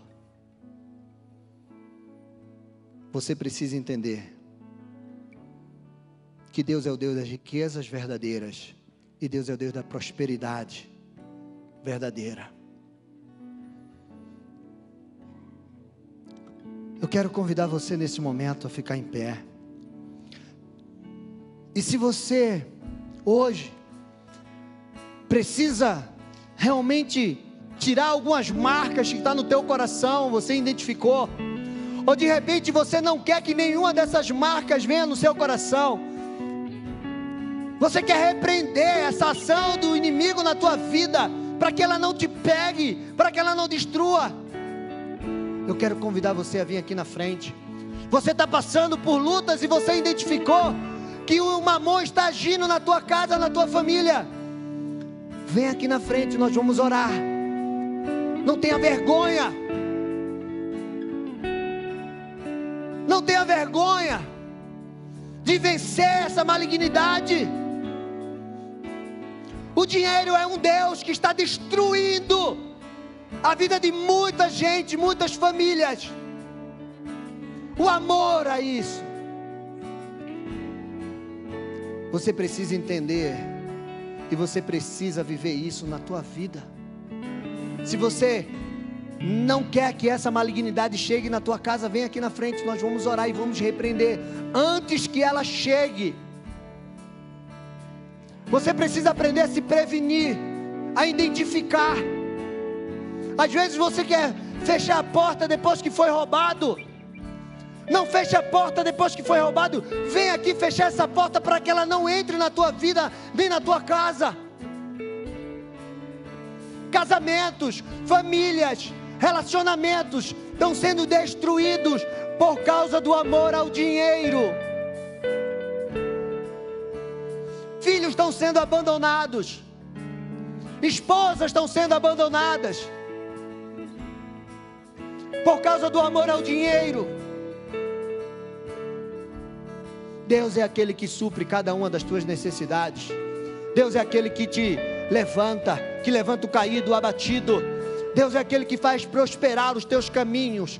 Você 3.11 3.35
precisa 3.35 3.77
entender 3.77 4.38
que 6.59 6.63
Deus 6.65 6.87
é 6.87 6.91
o 6.91 6.97
Deus 6.97 7.15
das 7.15 7.29
riquezas 7.29 7.87
verdadeiras 7.87 8.75
e 9.21 9.29
Deus 9.29 9.49
é 9.49 9.55
o 9.55 9.57
Deus 9.57 9.73
da 9.73 9.85
prosperidade 9.85 10.91
verdadeira. 11.85 12.51
Eu 17.01 17.07
quero 17.07 17.31
convidar 17.31 17.69
você 17.69 17.97
nesse 17.97 18.21
momento 18.21 18.67
a 18.67 18.71
ficar 18.71 18.97
em 18.97 19.05
pé. 19.05 19.39
E 21.77 21.81
se 21.81 21.97
você 21.97 22.67
hoje 23.25 23.73
precisa 25.29 26.09
realmente 26.57 27.39
tirar 27.79 28.07
algumas 28.07 28.51
marcas 28.51 29.13
que 29.13 29.19
está 29.19 29.33
no 29.33 29.45
teu 29.45 29.63
coração, 29.63 30.29
você 30.29 30.57
identificou, 30.57 31.29
ou 32.05 32.17
de 32.17 32.27
repente 32.27 32.73
você 32.73 33.01
não 33.01 33.21
quer 33.21 33.41
que 33.43 33.55
nenhuma 33.55 33.95
dessas 33.95 34.29
marcas 34.33 34.85
venha 34.85 35.07
no 35.07 35.15
seu 35.15 35.37
coração, 35.37 36.18
você 37.79 38.03
quer 38.03 38.35
repreender 38.35 39.07
essa 39.07 39.31
ação 39.31 39.76
do 39.76 39.97
inimigo 39.97 40.43
na 40.43 40.55
tua 40.55 40.76
vida, 40.76 41.31
para 41.59 41.70
que 41.70 41.83
ela 41.83 41.99
não 41.99 42.12
te 42.12 42.26
pegue, 42.26 42.97
para 43.16 43.31
que 43.31 43.39
ela 43.39 43.55
não 43.55 43.68
destrua. 43.68 44.33
Eu 45.66 45.76
quero 45.76 45.97
convidar 45.97 46.33
você 46.33 46.61
a 46.61 46.64
vir 46.64 46.79
aqui 46.79 46.95
na 46.95 47.05
frente. 47.05 47.55
Você 48.11 48.33
está 48.33 48.47
passando 48.47 48.97
por 48.97 49.18
lutas 49.18 49.62
e 49.62 49.66
você 49.66 49.97
identificou 49.97 50.74
que 51.26 51.41
o 51.41 51.61
mamão 51.61 52.01
está 52.01 52.26
agindo 52.26 52.66
na 52.66 52.81
tua 52.81 53.01
casa, 53.01 53.39
na 53.39 53.51
tua 53.51 53.68
família. 53.68 54.26
Vem 55.47 55.68
aqui 55.68 55.87
na 55.87 56.01
frente, 56.01 56.39
nós 56.39 56.55
vamos 56.55 56.79
orar. 56.79 57.11
Não 58.45 58.57
tenha 58.57 58.79
vergonha. 58.79 59.53
Não 63.07 63.22
tenha 63.22 63.45
vergonha 63.45 64.20
de 65.45 65.59
vencer 65.59 66.26
essa 66.26 66.45
malignidade. 66.45 67.49
O 69.81 69.87
dinheiro 69.87 70.35
é 70.35 70.45
um 70.45 70.59
Deus 70.59 71.05
que 71.05 71.12
está 71.12 71.33
destruindo 71.33 72.59
a 73.41 73.55
vida 73.55 73.79
de 73.79 73.93
muita 73.93 74.51
gente, 74.51 74.97
muitas 74.97 75.35
famílias. 75.35 76.11
O 77.79 77.89
amor 77.89 78.49
a 78.49 78.61
isso. 78.61 79.01
Você 82.11 82.33
precisa 82.33 82.74
entender 82.74 83.37
e 84.33 84.35
você 84.35 84.61
precisa 84.61 85.22
viver 85.22 85.53
isso 85.53 85.87
na 85.87 86.01
tua 86.01 86.22
vida. 86.22 86.61
Se 87.85 87.97
você 87.97 88.49
não 89.20 89.62
quer 89.62 89.93
que 89.93 90.09
essa 90.09 90.29
malignidade 90.29 90.99
chegue 90.99 91.31
na 91.31 91.41
tua 91.41 91.57
casa, 91.57 91.89
vem 91.89 92.03
aqui 92.03 92.20
na 92.20 92.31
frente, 92.31 92.64
nós 92.64 92.83
vamos 92.83 93.07
orar 93.07 93.29
e 93.29 93.33
vamos 93.33 93.61
repreender 93.61 94.18
antes 94.53 95.07
que 95.07 95.22
ela 95.22 95.45
chegue. 95.45 96.16
Você 98.51 98.72
precisa 98.72 99.11
aprender 99.11 99.42
a 99.42 99.49
se 99.49 99.61
prevenir, 99.61 100.36
a 100.96 101.07
identificar. 101.07 101.96
Às 103.36 103.53
vezes 103.53 103.76
você 103.76 104.03
quer 104.05 104.34
fechar 104.64 104.99
a 104.99 105.05
porta 105.05 105.46
depois 105.46 105.82
que 105.82 105.90
foi 105.90 106.11
roubado. 106.11 106.76
Não 107.90 108.05
feche 108.05 108.36
a 108.36 108.42
porta 108.42 108.82
depois 108.82 109.14
que 109.14 109.22
foi 109.22 109.38
roubado. 109.38 109.82
Vem 110.11 110.30
aqui 110.30 110.55
fechar 110.55 110.88
essa 110.88 111.07
porta 111.07 111.40
para 111.40 111.61
que 111.61 111.70
ela 111.70 111.86
não 111.86 112.09
entre 112.09 112.36
na 112.36 112.51
tua 112.51 112.70
vida, 112.70 113.12
nem 113.34 113.49
na 113.49 113.61
tua 113.61 113.80
casa. 113.80 114.36
Casamentos, 116.90 117.82
famílias, 118.07 118.92
relacionamentos 119.18 120.34
estão 120.53 120.74
sendo 120.74 121.07
destruídos 121.07 122.03
por 122.38 122.61
causa 122.61 123.01
do 123.01 123.12
amor 123.12 123.55
ao 123.55 123.68
dinheiro. 123.68 124.68
Filhos 127.89 128.11
estão 128.11 128.30
sendo 128.30 128.59
abandonados. 128.59 129.62
Esposas 130.82 131.47
estão 131.47 131.66
sendo 131.66 131.95
abandonadas. 131.95 132.86
Por 135.43 135.62
causa 135.62 135.89
do 135.89 135.99
amor 135.99 136.28
ao 136.28 136.43
dinheiro. 136.43 137.09
Deus 140.26 140.59
é 140.59 140.62
aquele 140.62 140.93
que 140.93 141.09
supre 141.09 141.47
cada 141.47 141.72
uma 141.72 141.89
das 141.89 142.03
tuas 142.03 142.26
necessidades. 142.26 143.09
Deus 143.74 143.95
é 143.97 144.01
aquele 144.01 144.28
que 144.28 144.47
te 144.47 144.78
levanta, 145.11 145.78
que 146.05 146.11
levanta 146.11 146.47
o 146.47 146.51
caído, 146.51 146.91
o 146.91 146.95
abatido. 146.95 147.62
Deus 148.14 148.34
é 148.34 148.41
aquele 148.41 148.66
que 148.66 148.76
faz 148.76 149.07
prosperar 149.07 149.78
os 149.78 149.86
teus 149.86 150.11
caminhos. 150.11 150.78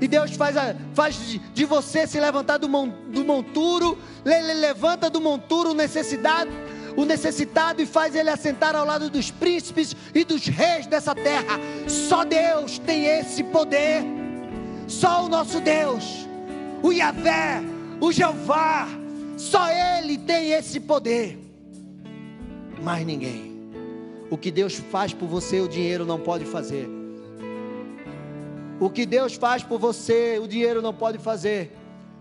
E 0.00 0.06
Deus 0.06 0.32
faz, 0.32 0.54
faz 0.94 1.40
de 1.52 1.64
você 1.64 2.06
se 2.06 2.20
levantar 2.20 2.58
do, 2.58 2.68
do 2.68 3.24
monturo, 3.24 3.98
ele 4.24 4.54
levanta 4.54 5.10
do 5.10 5.20
monturo 5.20 5.70
o 5.70 5.74
necessidade, 5.74 6.50
o 6.96 7.04
necessitado 7.04 7.82
e 7.82 7.86
faz 7.86 8.14
ele 8.14 8.30
assentar 8.30 8.76
ao 8.76 8.86
lado 8.86 9.10
dos 9.10 9.30
príncipes 9.30 9.96
e 10.14 10.24
dos 10.24 10.46
reis 10.46 10.86
dessa 10.86 11.14
terra. 11.14 11.58
Só 11.88 12.24
Deus 12.24 12.78
tem 12.78 13.06
esse 13.06 13.42
poder. 13.42 14.02
Só 14.86 15.26
o 15.26 15.28
nosso 15.28 15.60
Deus, 15.60 16.26
o 16.82 16.90
Yahvé, 16.90 17.62
o 18.00 18.10
Jeová, 18.10 18.88
só 19.36 19.68
Ele 19.68 20.16
tem 20.16 20.52
esse 20.52 20.80
poder. 20.80 21.38
Mais 22.82 23.04
ninguém. 23.04 23.58
O 24.30 24.38
que 24.38 24.50
Deus 24.50 24.74
faz 24.90 25.12
por 25.12 25.28
você, 25.28 25.60
o 25.60 25.68
dinheiro 25.68 26.06
não 26.06 26.18
pode 26.18 26.44
fazer. 26.44 26.97
O 28.80 28.88
que 28.88 29.04
Deus 29.04 29.34
faz 29.34 29.62
por 29.62 29.78
você, 29.78 30.38
o 30.42 30.46
dinheiro 30.46 30.80
não 30.80 30.94
pode 30.94 31.18
fazer. 31.18 31.76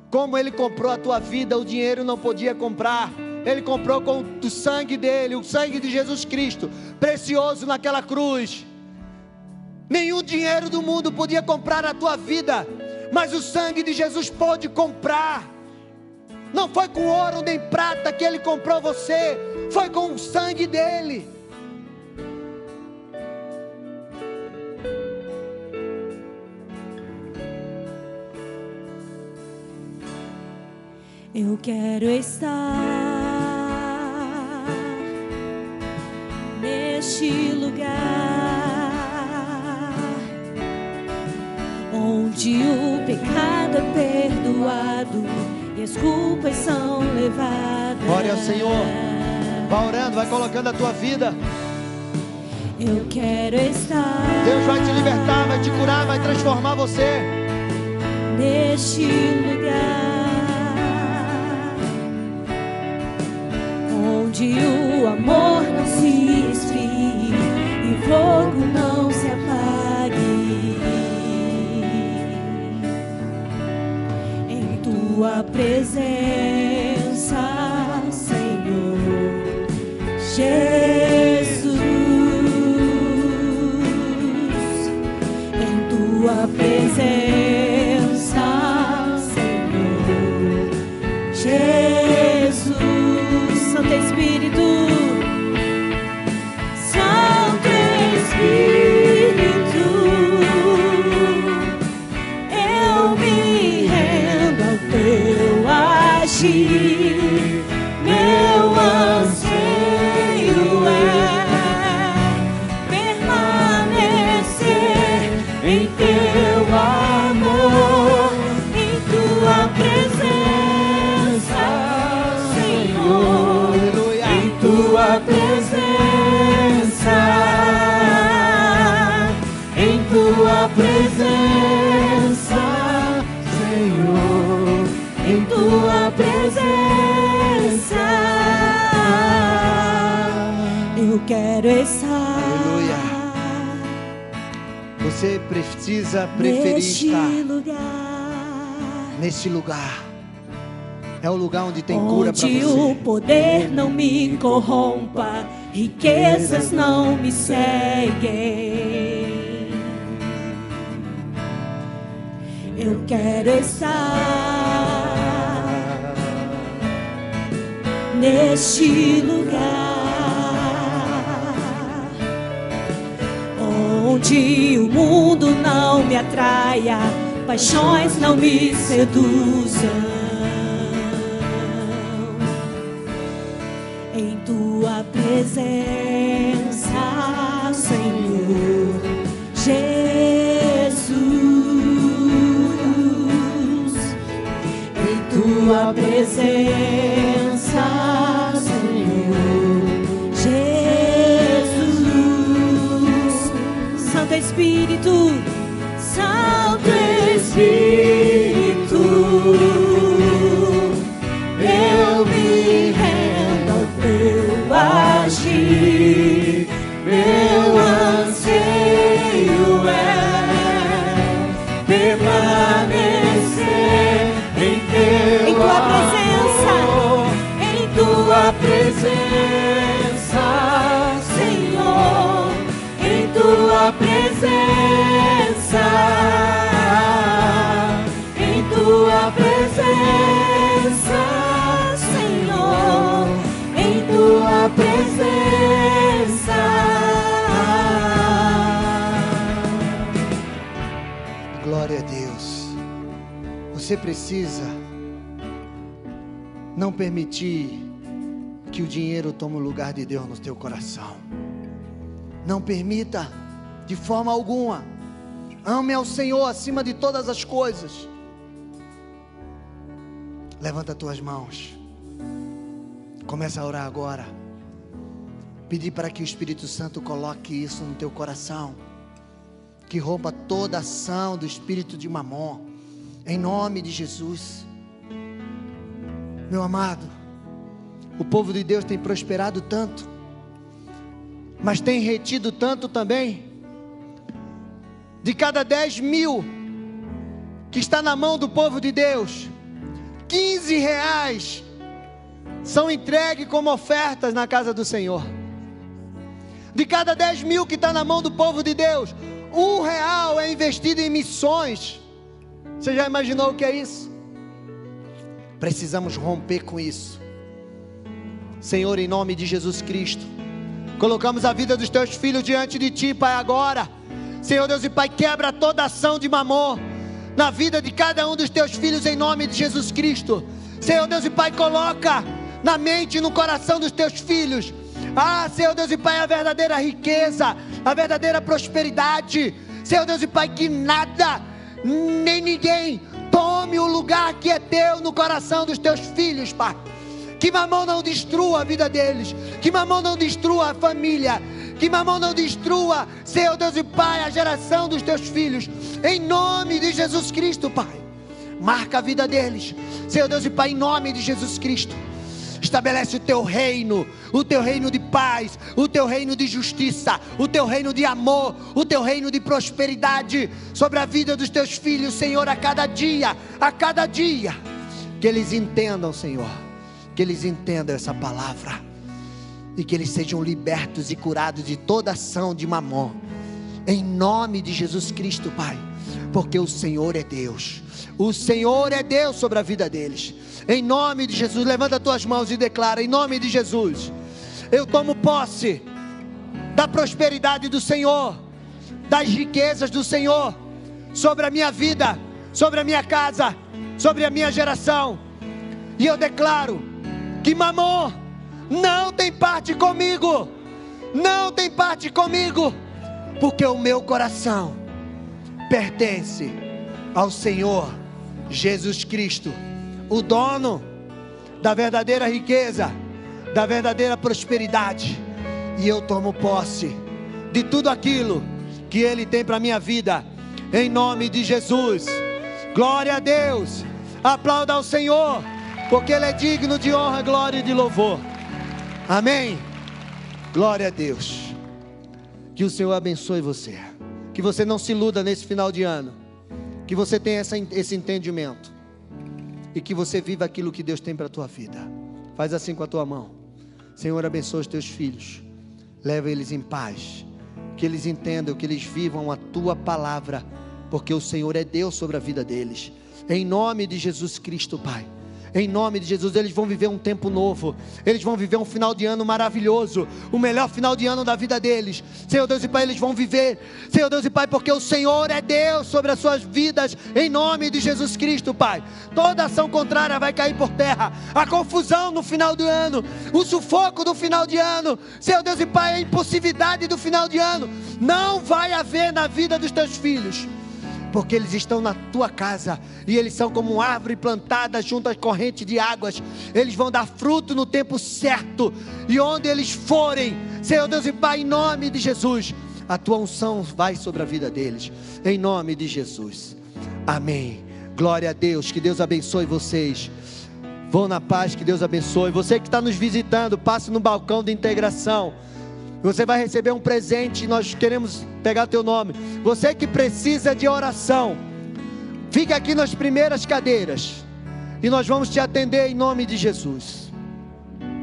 Como 0.10 0.38
Ele 0.38 0.52
comprou 0.52 0.92
a 0.92 0.98
tua 0.98 1.20
vida, 1.20 1.58
o 1.58 1.66
dinheiro 1.66 2.04
não 2.04 2.18
podia 2.18 2.56
comprar. 2.56 3.12
Ele 3.46 3.62
comprou 3.62 4.02
com 4.02 4.24
o 4.44 4.50
sangue 4.50 4.98
dele, 4.98 5.36
o 5.36 5.44
sangue 5.44 5.80
de 5.80 5.90
Jesus 5.90 6.26
Cristo, 6.26 6.70
precioso 7.00 7.66
naquela 7.66 8.02
cruz. 8.02 8.66
Nenhum 9.90 10.22
dinheiro 10.22 10.70
do 10.70 10.82
mundo 10.82 11.12
podia 11.12 11.42
comprar 11.42 11.86
a 11.86 11.94
tua 11.94 12.18
vida, 12.18 12.68
mas 13.12 13.34
o 13.34 13.42
sangue 13.42 13.84
de 13.84 13.94
Jesus 13.94 14.30
pode 14.30 14.68
comprar. 14.68 15.48
Não 16.54 16.68
foi 16.68 16.88
com 16.88 17.06
ouro 17.06 17.42
nem 17.42 17.60
prata 17.60 18.12
que 18.12 18.24
ele 18.24 18.40
comprou 18.40 18.82
você, 18.82 19.38
foi 19.72 19.90
com 19.90 20.14
o 20.14 20.20
sangue 20.20 20.68
dele. 20.68 21.37
Eu 31.36 31.60
quero 31.62 32.06
estar 32.06 32.48
neste 36.62 37.52
lugar 37.52 37.88
onde 41.94 42.62
o 42.62 43.06
pecado 43.06 43.78
é 43.78 43.94
perdoado 43.94 45.24
e 45.78 45.84
as 45.84 45.98
culpas 45.98 46.56
são 46.56 47.00
levadas. 47.14 48.04
Glória 48.06 48.32
ao 48.32 48.38
Senhor. 48.38 48.86
Vai 49.70 49.88
orando, 49.88 50.16
vai 50.16 50.26
colocando 50.28 50.68
a 50.68 50.74
tua 50.74 50.94
vida. 50.94 51.36
Eu 52.80 53.06
quero 53.10 53.58
estar. 53.58 54.24
Deus 54.46 54.66
vai 54.66 54.80
te 54.80 54.92
libertar, 54.92 55.46
vai 55.48 55.62
te 55.62 55.70
curar, 55.72 56.06
vai 56.06 56.22
transformar 56.22 56.76
você. 56.76 57.20
Neste 58.38 59.04
lugar. 59.06 60.07
Onde 64.38 64.54
o 64.60 65.08
amor 65.08 65.64
não 65.64 65.86
se 65.86 66.52
esfrie 66.52 67.34
e 67.84 67.98
fogo 68.08 68.60
não 68.72 69.12
se 69.12 69.26
apague. 69.28 70.78
Em 74.48 74.78
tua 74.84 75.44
presença, 75.44 76.06
Senhor 78.12 78.98
precisa 145.74 146.28
preferir 146.38 146.74
neste 146.76 147.06
estar 147.08 147.28
lugar. 147.48 149.18
neste 149.20 149.50
lugar. 149.50 150.04
É 151.22 151.30
o 151.30 151.36
lugar 151.36 151.64
onde 151.64 151.82
tem 151.82 152.00
cura 152.00 152.32
para 152.32 152.46
Onde 152.48 152.64
o 152.66 152.70
você. 152.70 152.96
poder 153.04 153.70
não 153.72 153.90
me 153.90 154.38
corrompa, 154.38 155.48
riquezas 155.74 156.72
não 156.72 157.18
me 157.18 157.32
seguem. 157.32 158.18
Eu 162.78 163.04
quero 163.08 163.50
estar 163.50 163.98
neste 168.20 169.22
lugar 169.22 169.87
onde 174.18 174.80
o 174.80 174.92
mundo 174.92 175.52
não 175.52 176.04
me 176.04 176.16
atraia, 176.16 176.98
paixões 177.46 178.18
não 178.18 178.36
me 178.36 178.74
seduzam. 178.74 180.18
Em 184.16 184.36
tua 184.44 185.06
presença, 185.12 185.70
Senhor 187.74 189.00
Jesus. 189.54 189.78
Em 194.98 195.18
tua 195.30 195.94
presença, 195.94 197.84
Espírito, 204.58 205.36
Santo 206.00 206.90
Espírito. 207.36 207.87
Você 253.88 253.96
precisa 253.96 254.66
não 256.76 256.92
permitir 256.92 257.70
que 258.70 258.82
o 258.82 258.86
dinheiro 258.86 259.32
tome 259.32 259.56
o 259.56 259.60
lugar 259.60 259.94
de 259.94 260.06
Deus 260.06 260.28
no 260.28 260.38
teu 260.38 260.54
coração. 260.58 261.16
Não 262.46 262.62
permita 262.62 263.32
de 263.86 263.96
forma 263.96 264.30
alguma. 264.30 264.84
Ame 265.64 265.94
ao 265.94 266.04
Senhor 266.04 266.46
acima 266.48 266.84
de 266.84 266.94
todas 266.94 267.30
as 267.30 267.46
coisas. 267.46 268.10
Levanta 270.60 270.94
tuas 270.94 271.22
mãos. 271.22 271.74
Começa 273.26 273.62
a 273.62 273.66
orar 273.66 273.86
agora. 273.86 274.26
Pedir 275.70 275.92
para 275.92 276.10
que 276.10 276.22
o 276.22 276.26
Espírito 276.26 276.68
Santo 276.68 277.02
coloque 277.02 277.54
isso 277.54 277.86
no 277.86 277.96
teu 277.96 278.12
coração 278.12 278.76
que 279.88 279.98
rompa 279.98 280.34
toda 280.34 280.80
ação 280.80 281.38
do 281.38 281.46
espírito 281.46 281.98
de 281.98 282.10
mamon, 282.10 282.76
em 283.28 283.38
nome 283.38 283.82
de 283.82 283.92
Jesus. 283.92 284.66
Meu 286.50 286.64
amado, 286.64 287.06
o 288.18 288.24
povo 288.24 288.54
de 288.54 288.64
Deus 288.64 288.86
tem 288.86 288.98
prosperado 288.98 289.60
tanto, 289.60 290.08
mas 291.62 291.82
tem 291.82 292.00
retido 292.00 292.54
tanto 292.54 292.88
também. 292.88 293.46
De 295.22 295.34
cada 295.34 295.64
10 295.64 296.00
mil 296.00 296.44
que 297.70 297.80
está 297.80 298.02
na 298.02 298.16
mão 298.16 298.38
do 298.38 298.48
povo 298.48 298.80
de 298.80 298.94
Deus, 298.94 299.50
15 300.30 300.78
reais 300.78 301.64
são 302.64 302.90
entregues 302.90 303.48
como 303.48 303.70
ofertas 303.72 304.34
na 304.34 304.48
casa 304.48 304.74
do 304.74 304.86
Senhor. 304.86 305.22
De 306.74 306.86
cada 306.86 307.14
10 307.14 307.44
mil 307.44 307.66
que 307.66 307.76
está 307.76 307.92
na 307.92 308.06
mão 308.06 308.22
do 308.22 308.32
povo 308.32 308.64
de 308.64 308.74
Deus, 308.74 309.14
um 309.54 309.82
real 309.82 310.40
é 310.40 310.50
investido 310.50 311.02
em 311.02 311.10
missões. 311.10 312.07
Você 312.80 312.96
já 312.96 313.08
imaginou 313.08 313.50
o 313.50 313.54
que 313.54 313.66
é 313.66 313.76
isso? 313.76 314.12
Precisamos 315.60 316.16
romper 316.16 316.64
com 316.64 316.80
isso. 316.80 317.20
Senhor, 318.60 319.00
em 319.00 319.08
nome 319.08 319.36
de 319.36 319.46
Jesus 319.46 319.82
Cristo, 319.82 320.26
colocamos 321.00 321.46
a 321.46 321.54
vida 321.54 321.76
dos 321.76 321.90
teus 321.90 322.16
filhos 322.16 322.44
diante 322.44 322.78
de 322.78 322.90
ti, 322.92 323.14
Pai, 323.14 323.34
agora. 323.34 323.90
Senhor 324.42 324.68
Deus 324.68 324.84
e 324.84 324.90
Pai, 324.90 325.10
quebra 325.10 325.52
toda 325.52 325.86
ação 325.86 326.20
de 326.20 326.30
mamor 326.30 326.80
na 327.36 327.52
vida 327.52 327.82
de 327.82 327.92
cada 327.92 328.28
um 328.28 328.36
dos 328.36 328.50
teus 328.50 328.72
filhos, 328.72 329.06
em 329.06 329.16
nome 329.16 329.48
de 329.48 329.56
Jesus 329.56 329.92
Cristo. 329.92 330.44
Senhor 330.80 331.08
Deus 331.08 331.26
e 331.26 331.30
Pai, 331.30 331.52
coloca 331.52 332.24
na 332.64 332.78
mente 332.78 333.18
e 333.18 333.22
no 333.22 333.32
coração 333.32 333.80
dos 333.80 333.92
teus 333.92 334.14
filhos. 334.20 334.74
Ah, 335.16 335.50
Senhor 335.50 335.74
Deus 335.74 335.92
e 335.92 335.98
Pai, 335.98 336.20
a 336.20 336.26
verdadeira 336.26 336.80
riqueza, 336.80 337.56
a 337.84 337.94
verdadeira 337.94 338.42
prosperidade. 338.42 339.54
Senhor 339.84 340.06
Deus 340.06 340.22
e 340.22 340.28
Pai, 340.28 340.50
que 340.50 340.68
nada, 340.68 341.42
nem 341.84 342.42
ninguém 342.42 343.02
tome 343.32 343.80
o 343.80 343.88
lugar 343.88 344.34
que 344.36 344.50
é 344.50 344.60
teu 344.60 345.00
no 345.00 345.14
coração 345.14 345.66
dos 345.66 345.78
teus 345.78 346.00
filhos, 346.00 346.52
Pai. 346.54 346.76
Que 347.40 347.52
mamão 347.52 347.86
não 347.86 348.02
destrua 348.02 348.62
a 348.62 348.64
vida 348.64 348.90
deles, 348.90 349.36
que 349.62 349.72
mamão 349.72 350.02
não 350.02 350.18
destrua 350.18 350.72
a 350.72 350.74
família, 350.74 351.42
que 351.80 351.90
mamão 351.90 352.18
não 352.18 352.34
destrua, 352.34 353.08
Senhor 353.24 353.56
Deus 353.56 353.76
e 353.76 353.84
Pai, 353.84 354.24
a 354.24 354.30
geração 354.30 354.90
dos 354.90 355.02
teus 355.02 355.22
filhos, 355.22 355.70
em 356.04 356.20
nome 356.20 356.80
de 356.80 356.92
Jesus 356.92 357.32
Cristo, 357.32 357.70
Pai. 357.70 358.02
Marca 358.60 358.98
a 358.98 359.02
vida 359.02 359.28
deles, 359.28 359.76
Senhor 360.10 360.28
Deus 360.28 360.46
e 360.46 360.50
Pai, 360.50 360.72
em 360.72 360.76
nome 360.76 361.14
de 361.14 361.22
Jesus 361.22 361.60
Cristo. 361.60 361.96
Estabelece 362.62 363.18
o 363.18 363.20
teu 363.20 363.44
reino, 363.44 364.08
o 364.34 364.44
teu 364.44 364.62
reino 364.62 364.90
de 364.90 365.00
paz, 365.00 365.58
o 365.76 365.88
teu 365.88 366.06
reino 366.06 366.36
de 366.36 366.48
justiça, 366.48 367.20
o 367.38 367.48
teu 367.48 367.66
reino 367.66 367.94
de 367.94 368.06
amor, 368.06 368.56
o 368.76 368.84
teu 368.84 369.02
reino 369.02 369.30
de 369.30 369.40
prosperidade 369.40 370.50
sobre 370.74 371.00
a 371.00 371.06
vida 371.06 371.36
dos 371.36 371.50
teus 371.50 371.78
filhos, 371.78 372.14
Senhor, 372.14 372.48
a 372.48 372.56
cada 372.56 372.86
dia, 372.86 373.36
a 373.60 373.72
cada 373.72 374.06
dia. 374.06 374.56
Que 375.22 375.28
eles 375.28 375.54
entendam, 375.54 376.12
Senhor, 376.14 376.50
que 377.16 377.22
eles 377.22 377.44
entendam 377.44 377.96
essa 377.96 378.14
palavra 378.14 378.82
e 379.78 379.84
que 379.84 379.94
eles 379.94 380.10
sejam 380.10 380.42
libertos 380.42 381.12
e 381.12 381.16
curados 381.16 381.64
de 381.64 381.78
toda 381.78 382.12
ação 382.12 382.54
de 382.54 382.66
mamon. 382.66 383.12
Em 383.86 384.04
nome 384.04 384.62
de 384.62 384.74
Jesus 384.74 385.12
Cristo, 385.12 385.52
Pai, 385.52 385.78
porque 386.34 386.60
o 386.60 386.68
Senhor 386.68 387.16
é 387.16 387.24
Deus. 387.24 387.82
O 388.18 388.34
Senhor 388.34 388.92
é 388.92 389.04
Deus 389.04 389.36
sobre 389.36 389.60
a 389.60 389.62
vida 389.62 389.88
deles. 389.88 390.34
Em 390.68 390.82
nome 390.82 391.26
de 391.26 391.36
Jesus, 391.36 391.66
levanta 391.66 392.00
tuas 392.00 392.26
mãos 392.26 392.52
e 392.52 392.58
declara: 392.58 393.02
em 393.02 393.08
nome 393.08 393.40
de 393.40 393.48
Jesus, 393.48 394.12
eu 394.72 394.86
tomo 394.86 395.16
posse 395.16 395.82
da 396.76 396.88
prosperidade 396.88 397.70
do 397.70 397.80
Senhor, 397.80 398.38
das 399.10 399.30
riquezas 399.30 399.90
do 399.90 400.04
Senhor 400.04 400.54
sobre 401.14 401.46
a 401.46 401.50
minha 401.50 401.72
vida, 401.72 402.20
sobre 402.52 402.80
a 402.80 402.84
minha 402.84 403.04
casa, 403.04 403.56
sobre 403.98 404.26
a 404.26 404.30
minha 404.30 404.52
geração. 404.52 405.18
E 405.98 406.06
eu 406.06 406.18
declaro 406.18 406.82
que 407.44 407.56
mamon 407.56 408.12
não 408.70 409.12
tem 409.12 409.32
parte 409.32 409.74
comigo, 409.74 410.50
não 411.14 411.52
tem 411.52 411.72
parte 411.72 412.10
comigo, 412.10 412.74
porque 413.40 413.66
o 413.66 413.78
meu 413.78 414.02
coração 414.02 414.76
pertence 415.70 416.52
ao 417.16 417.32
Senhor 417.32 417.92
Jesus 418.50 419.04
Cristo, 419.04 419.52
o 420.10 420.22
dono 420.22 420.82
da 421.62 421.74
verdadeira 421.74 422.30
riqueza, 422.30 422.92
da 423.54 423.66
verdadeira 423.66 424.16
prosperidade, 424.16 425.20
e 425.78 425.88
eu 425.88 426.02
tomo 426.02 426.34
posse 426.34 426.96
de 427.52 427.64
tudo 427.64 427.90
aquilo 427.90 428.44
que 428.90 429.00
Ele 429.00 429.26
tem 429.26 429.44
para 429.44 429.60
minha 429.60 429.80
vida, 429.80 430.24
em 430.72 430.90
nome 430.90 431.30
de 431.30 431.44
Jesus. 431.44 432.06
Glória 432.76 433.16
a 433.16 433.20
Deus, 433.20 433.84
Aplauda 434.24 434.74
ao 434.74 434.84
Senhor, 434.84 435.42
porque 435.90 436.12
Ele 436.12 436.26
é 436.26 436.34
digno 436.34 436.78
de 436.78 436.94
honra, 436.94 437.22
glória 437.22 437.60
e 437.60 437.64
de 437.64 437.74
louvor. 437.74 438.20
Amém. 439.08 439.58
Glória 440.54 440.88
a 440.88 440.90
Deus. 440.90 441.54
Que 442.56 442.64
o 442.64 442.70
Senhor 442.70 442.92
abençoe 442.94 443.42
você. 443.42 443.78
Que 444.34 444.42
você 444.42 444.66
não 444.66 444.78
se 444.78 444.92
iluda 444.92 445.24
nesse 445.24 445.46
final 445.46 445.72
de 445.72 445.84
ano. 445.84 446.14
Que 446.86 446.96
você 446.96 447.20
tenha 447.20 447.40
essa, 447.40 447.58
esse 447.58 447.96
entendimento. 447.96 448.74
E 449.78 449.82
que 449.82 449.94
você 449.94 450.20
viva 450.20 450.44
aquilo 450.44 450.72
que 450.72 450.82
Deus 450.82 451.00
tem 451.00 451.16
para 451.16 451.28
a 451.28 451.30
tua 451.30 451.46
vida. 451.46 451.78
Faz 452.36 452.52
assim 452.52 452.74
com 452.74 452.82
a 452.82 452.88
tua 452.88 453.06
mão. 453.06 453.30
Senhor, 453.96 454.26
abençoa 454.26 454.62
os 454.62 454.66
teus 454.66 454.88
filhos. 454.88 455.44
Leva 456.04 456.32
eles 456.32 456.52
em 456.52 456.60
paz. 456.60 457.24
Que 457.78 457.86
eles 457.86 458.08
entendam, 458.08 458.56
que 458.56 458.66
eles 458.66 458.82
vivam 458.82 459.32
a 459.32 459.38
tua 459.38 459.76
palavra. 459.76 460.44
Porque 460.90 461.14
o 461.14 461.22
Senhor 461.22 461.56
é 461.56 461.64
Deus 461.64 461.94
sobre 461.94 462.18
a 462.18 462.20
vida 462.20 462.44
deles. 462.44 462.92
Em 463.30 463.46
nome 463.46 463.86
de 463.86 464.00
Jesus 464.00 464.40
Cristo, 464.40 464.80
Pai. 464.80 465.06
Em 465.58 465.68
nome 465.68 466.00
de 466.00 466.06
Jesus, 466.06 466.36
eles 466.36 466.52
vão 466.52 466.68
viver 466.68 466.88
um 466.88 467.00
tempo 467.00 467.32
novo. 467.32 467.76
Eles 468.06 468.22
vão 468.22 468.38
viver 468.38 468.58
um 468.58 468.64
final 468.64 468.94
de 468.94 469.08
ano 469.08 469.26
maravilhoso. 469.26 470.08
O 470.32 470.38
melhor 470.38 470.70
final 470.70 470.96
de 470.96 471.08
ano 471.08 471.24
da 471.24 471.36
vida 471.36 471.60
deles. 471.60 472.04
Senhor 472.28 472.46
Deus 472.46 472.64
e 472.64 472.68
Pai, 472.68 472.84
eles 472.84 473.00
vão 473.00 473.12
viver. 473.12 473.58
Senhor 473.92 474.08
Deus 474.08 474.24
e 474.24 474.30
Pai, 474.30 474.46
porque 474.46 474.72
o 474.72 474.80
Senhor 474.80 475.32
é 475.32 475.42
Deus 475.42 475.88
sobre 475.88 476.12
as 476.12 476.20
suas 476.20 476.44
vidas. 476.44 476.96
Em 477.16 477.28
nome 477.28 477.72
de 477.72 477.80
Jesus 477.80 478.16
Cristo, 478.16 478.54
Pai. 478.54 478.84
Toda 479.16 479.46
ação 479.46 479.68
contrária 479.68 480.20
vai 480.20 480.32
cair 480.32 480.56
por 480.56 480.70
terra. 480.70 481.12
A 481.34 481.48
confusão 481.48 482.12
no 482.12 482.22
final 482.22 482.56
do 482.56 482.68
ano. 482.68 483.04
O 483.34 483.44
sufoco 483.44 484.04
do 484.06 484.14
final 484.14 484.46
de 484.46 484.58
ano. 484.58 485.00
Senhor 485.20 485.42
Deus 485.42 485.60
e 485.60 485.66
Pai, 485.66 485.96
a 485.96 486.00
impulsividade 486.02 486.86
do 486.86 487.00
final 487.00 487.28
de 487.28 487.40
ano. 487.40 487.68
Não 488.00 488.42
vai 488.42 488.74
haver 488.74 489.12
na 489.12 489.26
vida 489.26 489.58
dos 489.58 489.72
teus 489.72 489.98
filhos 489.98 490.48
porque 491.18 491.36
eles 491.36 491.52
estão 491.52 491.82
na 491.82 491.96
tua 491.96 492.30
casa 492.30 492.80
e 493.08 493.18
eles 493.18 493.34
são 493.34 493.50
como 493.50 493.74
uma 493.74 493.84
árvore 493.88 494.16
plantada 494.16 494.80
junto 494.84 495.10
às 495.10 495.18
correntes 495.18 495.66
de 495.66 495.80
águas. 495.80 496.22
Eles 496.54 496.76
vão 496.76 496.92
dar 496.92 497.08
fruto 497.08 497.56
no 497.56 497.66
tempo 497.66 497.98
certo 497.98 498.72
e 499.10 499.20
onde 499.20 499.50
eles 499.50 499.72
forem, 499.72 500.38
Senhor 500.62 500.88
Deus 500.88 501.08
e 501.08 501.12
Pai, 501.12 501.42
em 501.42 501.44
nome 501.44 501.90
de 501.90 501.98
Jesus, 501.98 502.54
a 502.88 503.00
tua 503.00 503.18
unção 503.18 503.64
vai 503.64 503.96
sobre 503.96 504.22
a 504.22 504.26
vida 504.26 504.52
deles, 504.52 504.92
em 505.26 505.40
nome 505.40 505.76
de 505.76 505.88
Jesus. 505.88 506.56
Amém. 507.08 507.66
Glória 507.96 508.30
a 508.30 508.34
Deus, 508.34 508.72
que 508.72 508.80
Deus 508.80 509.02
abençoe 509.02 509.48
vocês. 509.48 510.12
Vão 510.92 511.08
na 511.08 511.20
paz, 511.20 511.56
que 511.56 511.64
Deus 511.64 511.82
abençoe. 511.82 512.30
Você 512.30 512.60
que 512.60 512.68
está 512.68 512.80
nos 512.80 512.96
visitando, 512.96 513.58
passe 513.58 513.90
no 513.90 514.00
balcão 514.00 514.44
de 514.44 514.52
integração. 514.52 515.34
Você 516.08 516.26
vai 516.26 516.40
receber 516.40 516.72
um 516.72 516.80
presente, 516.80 517.46
nós 517.48 517.76
queremos 517.76 518.26
pegar 518.42 518.66
teu 518.66 518.82
nome. 518.82 519.14
Você 519.44 519.76
que 519.76 519.86
precisa 519.86 520.56
de 520.56 520.66
oração, 520.66 521.36
fique 522.32 522.54
aqui 522.54 522.74
nas 522.74 522.96
primeiras 522.96 523.46
cadeiras. 523.46 524.24
E 524.82 524.90
nós 524.90 525.06
vamos 525.06 525.28
te 525.28 525.38
atender 525.38 525.90
em 525.90 525.94
nome 525.94 526.26
de 526.26 526.38
Jesus. 526.38 527.07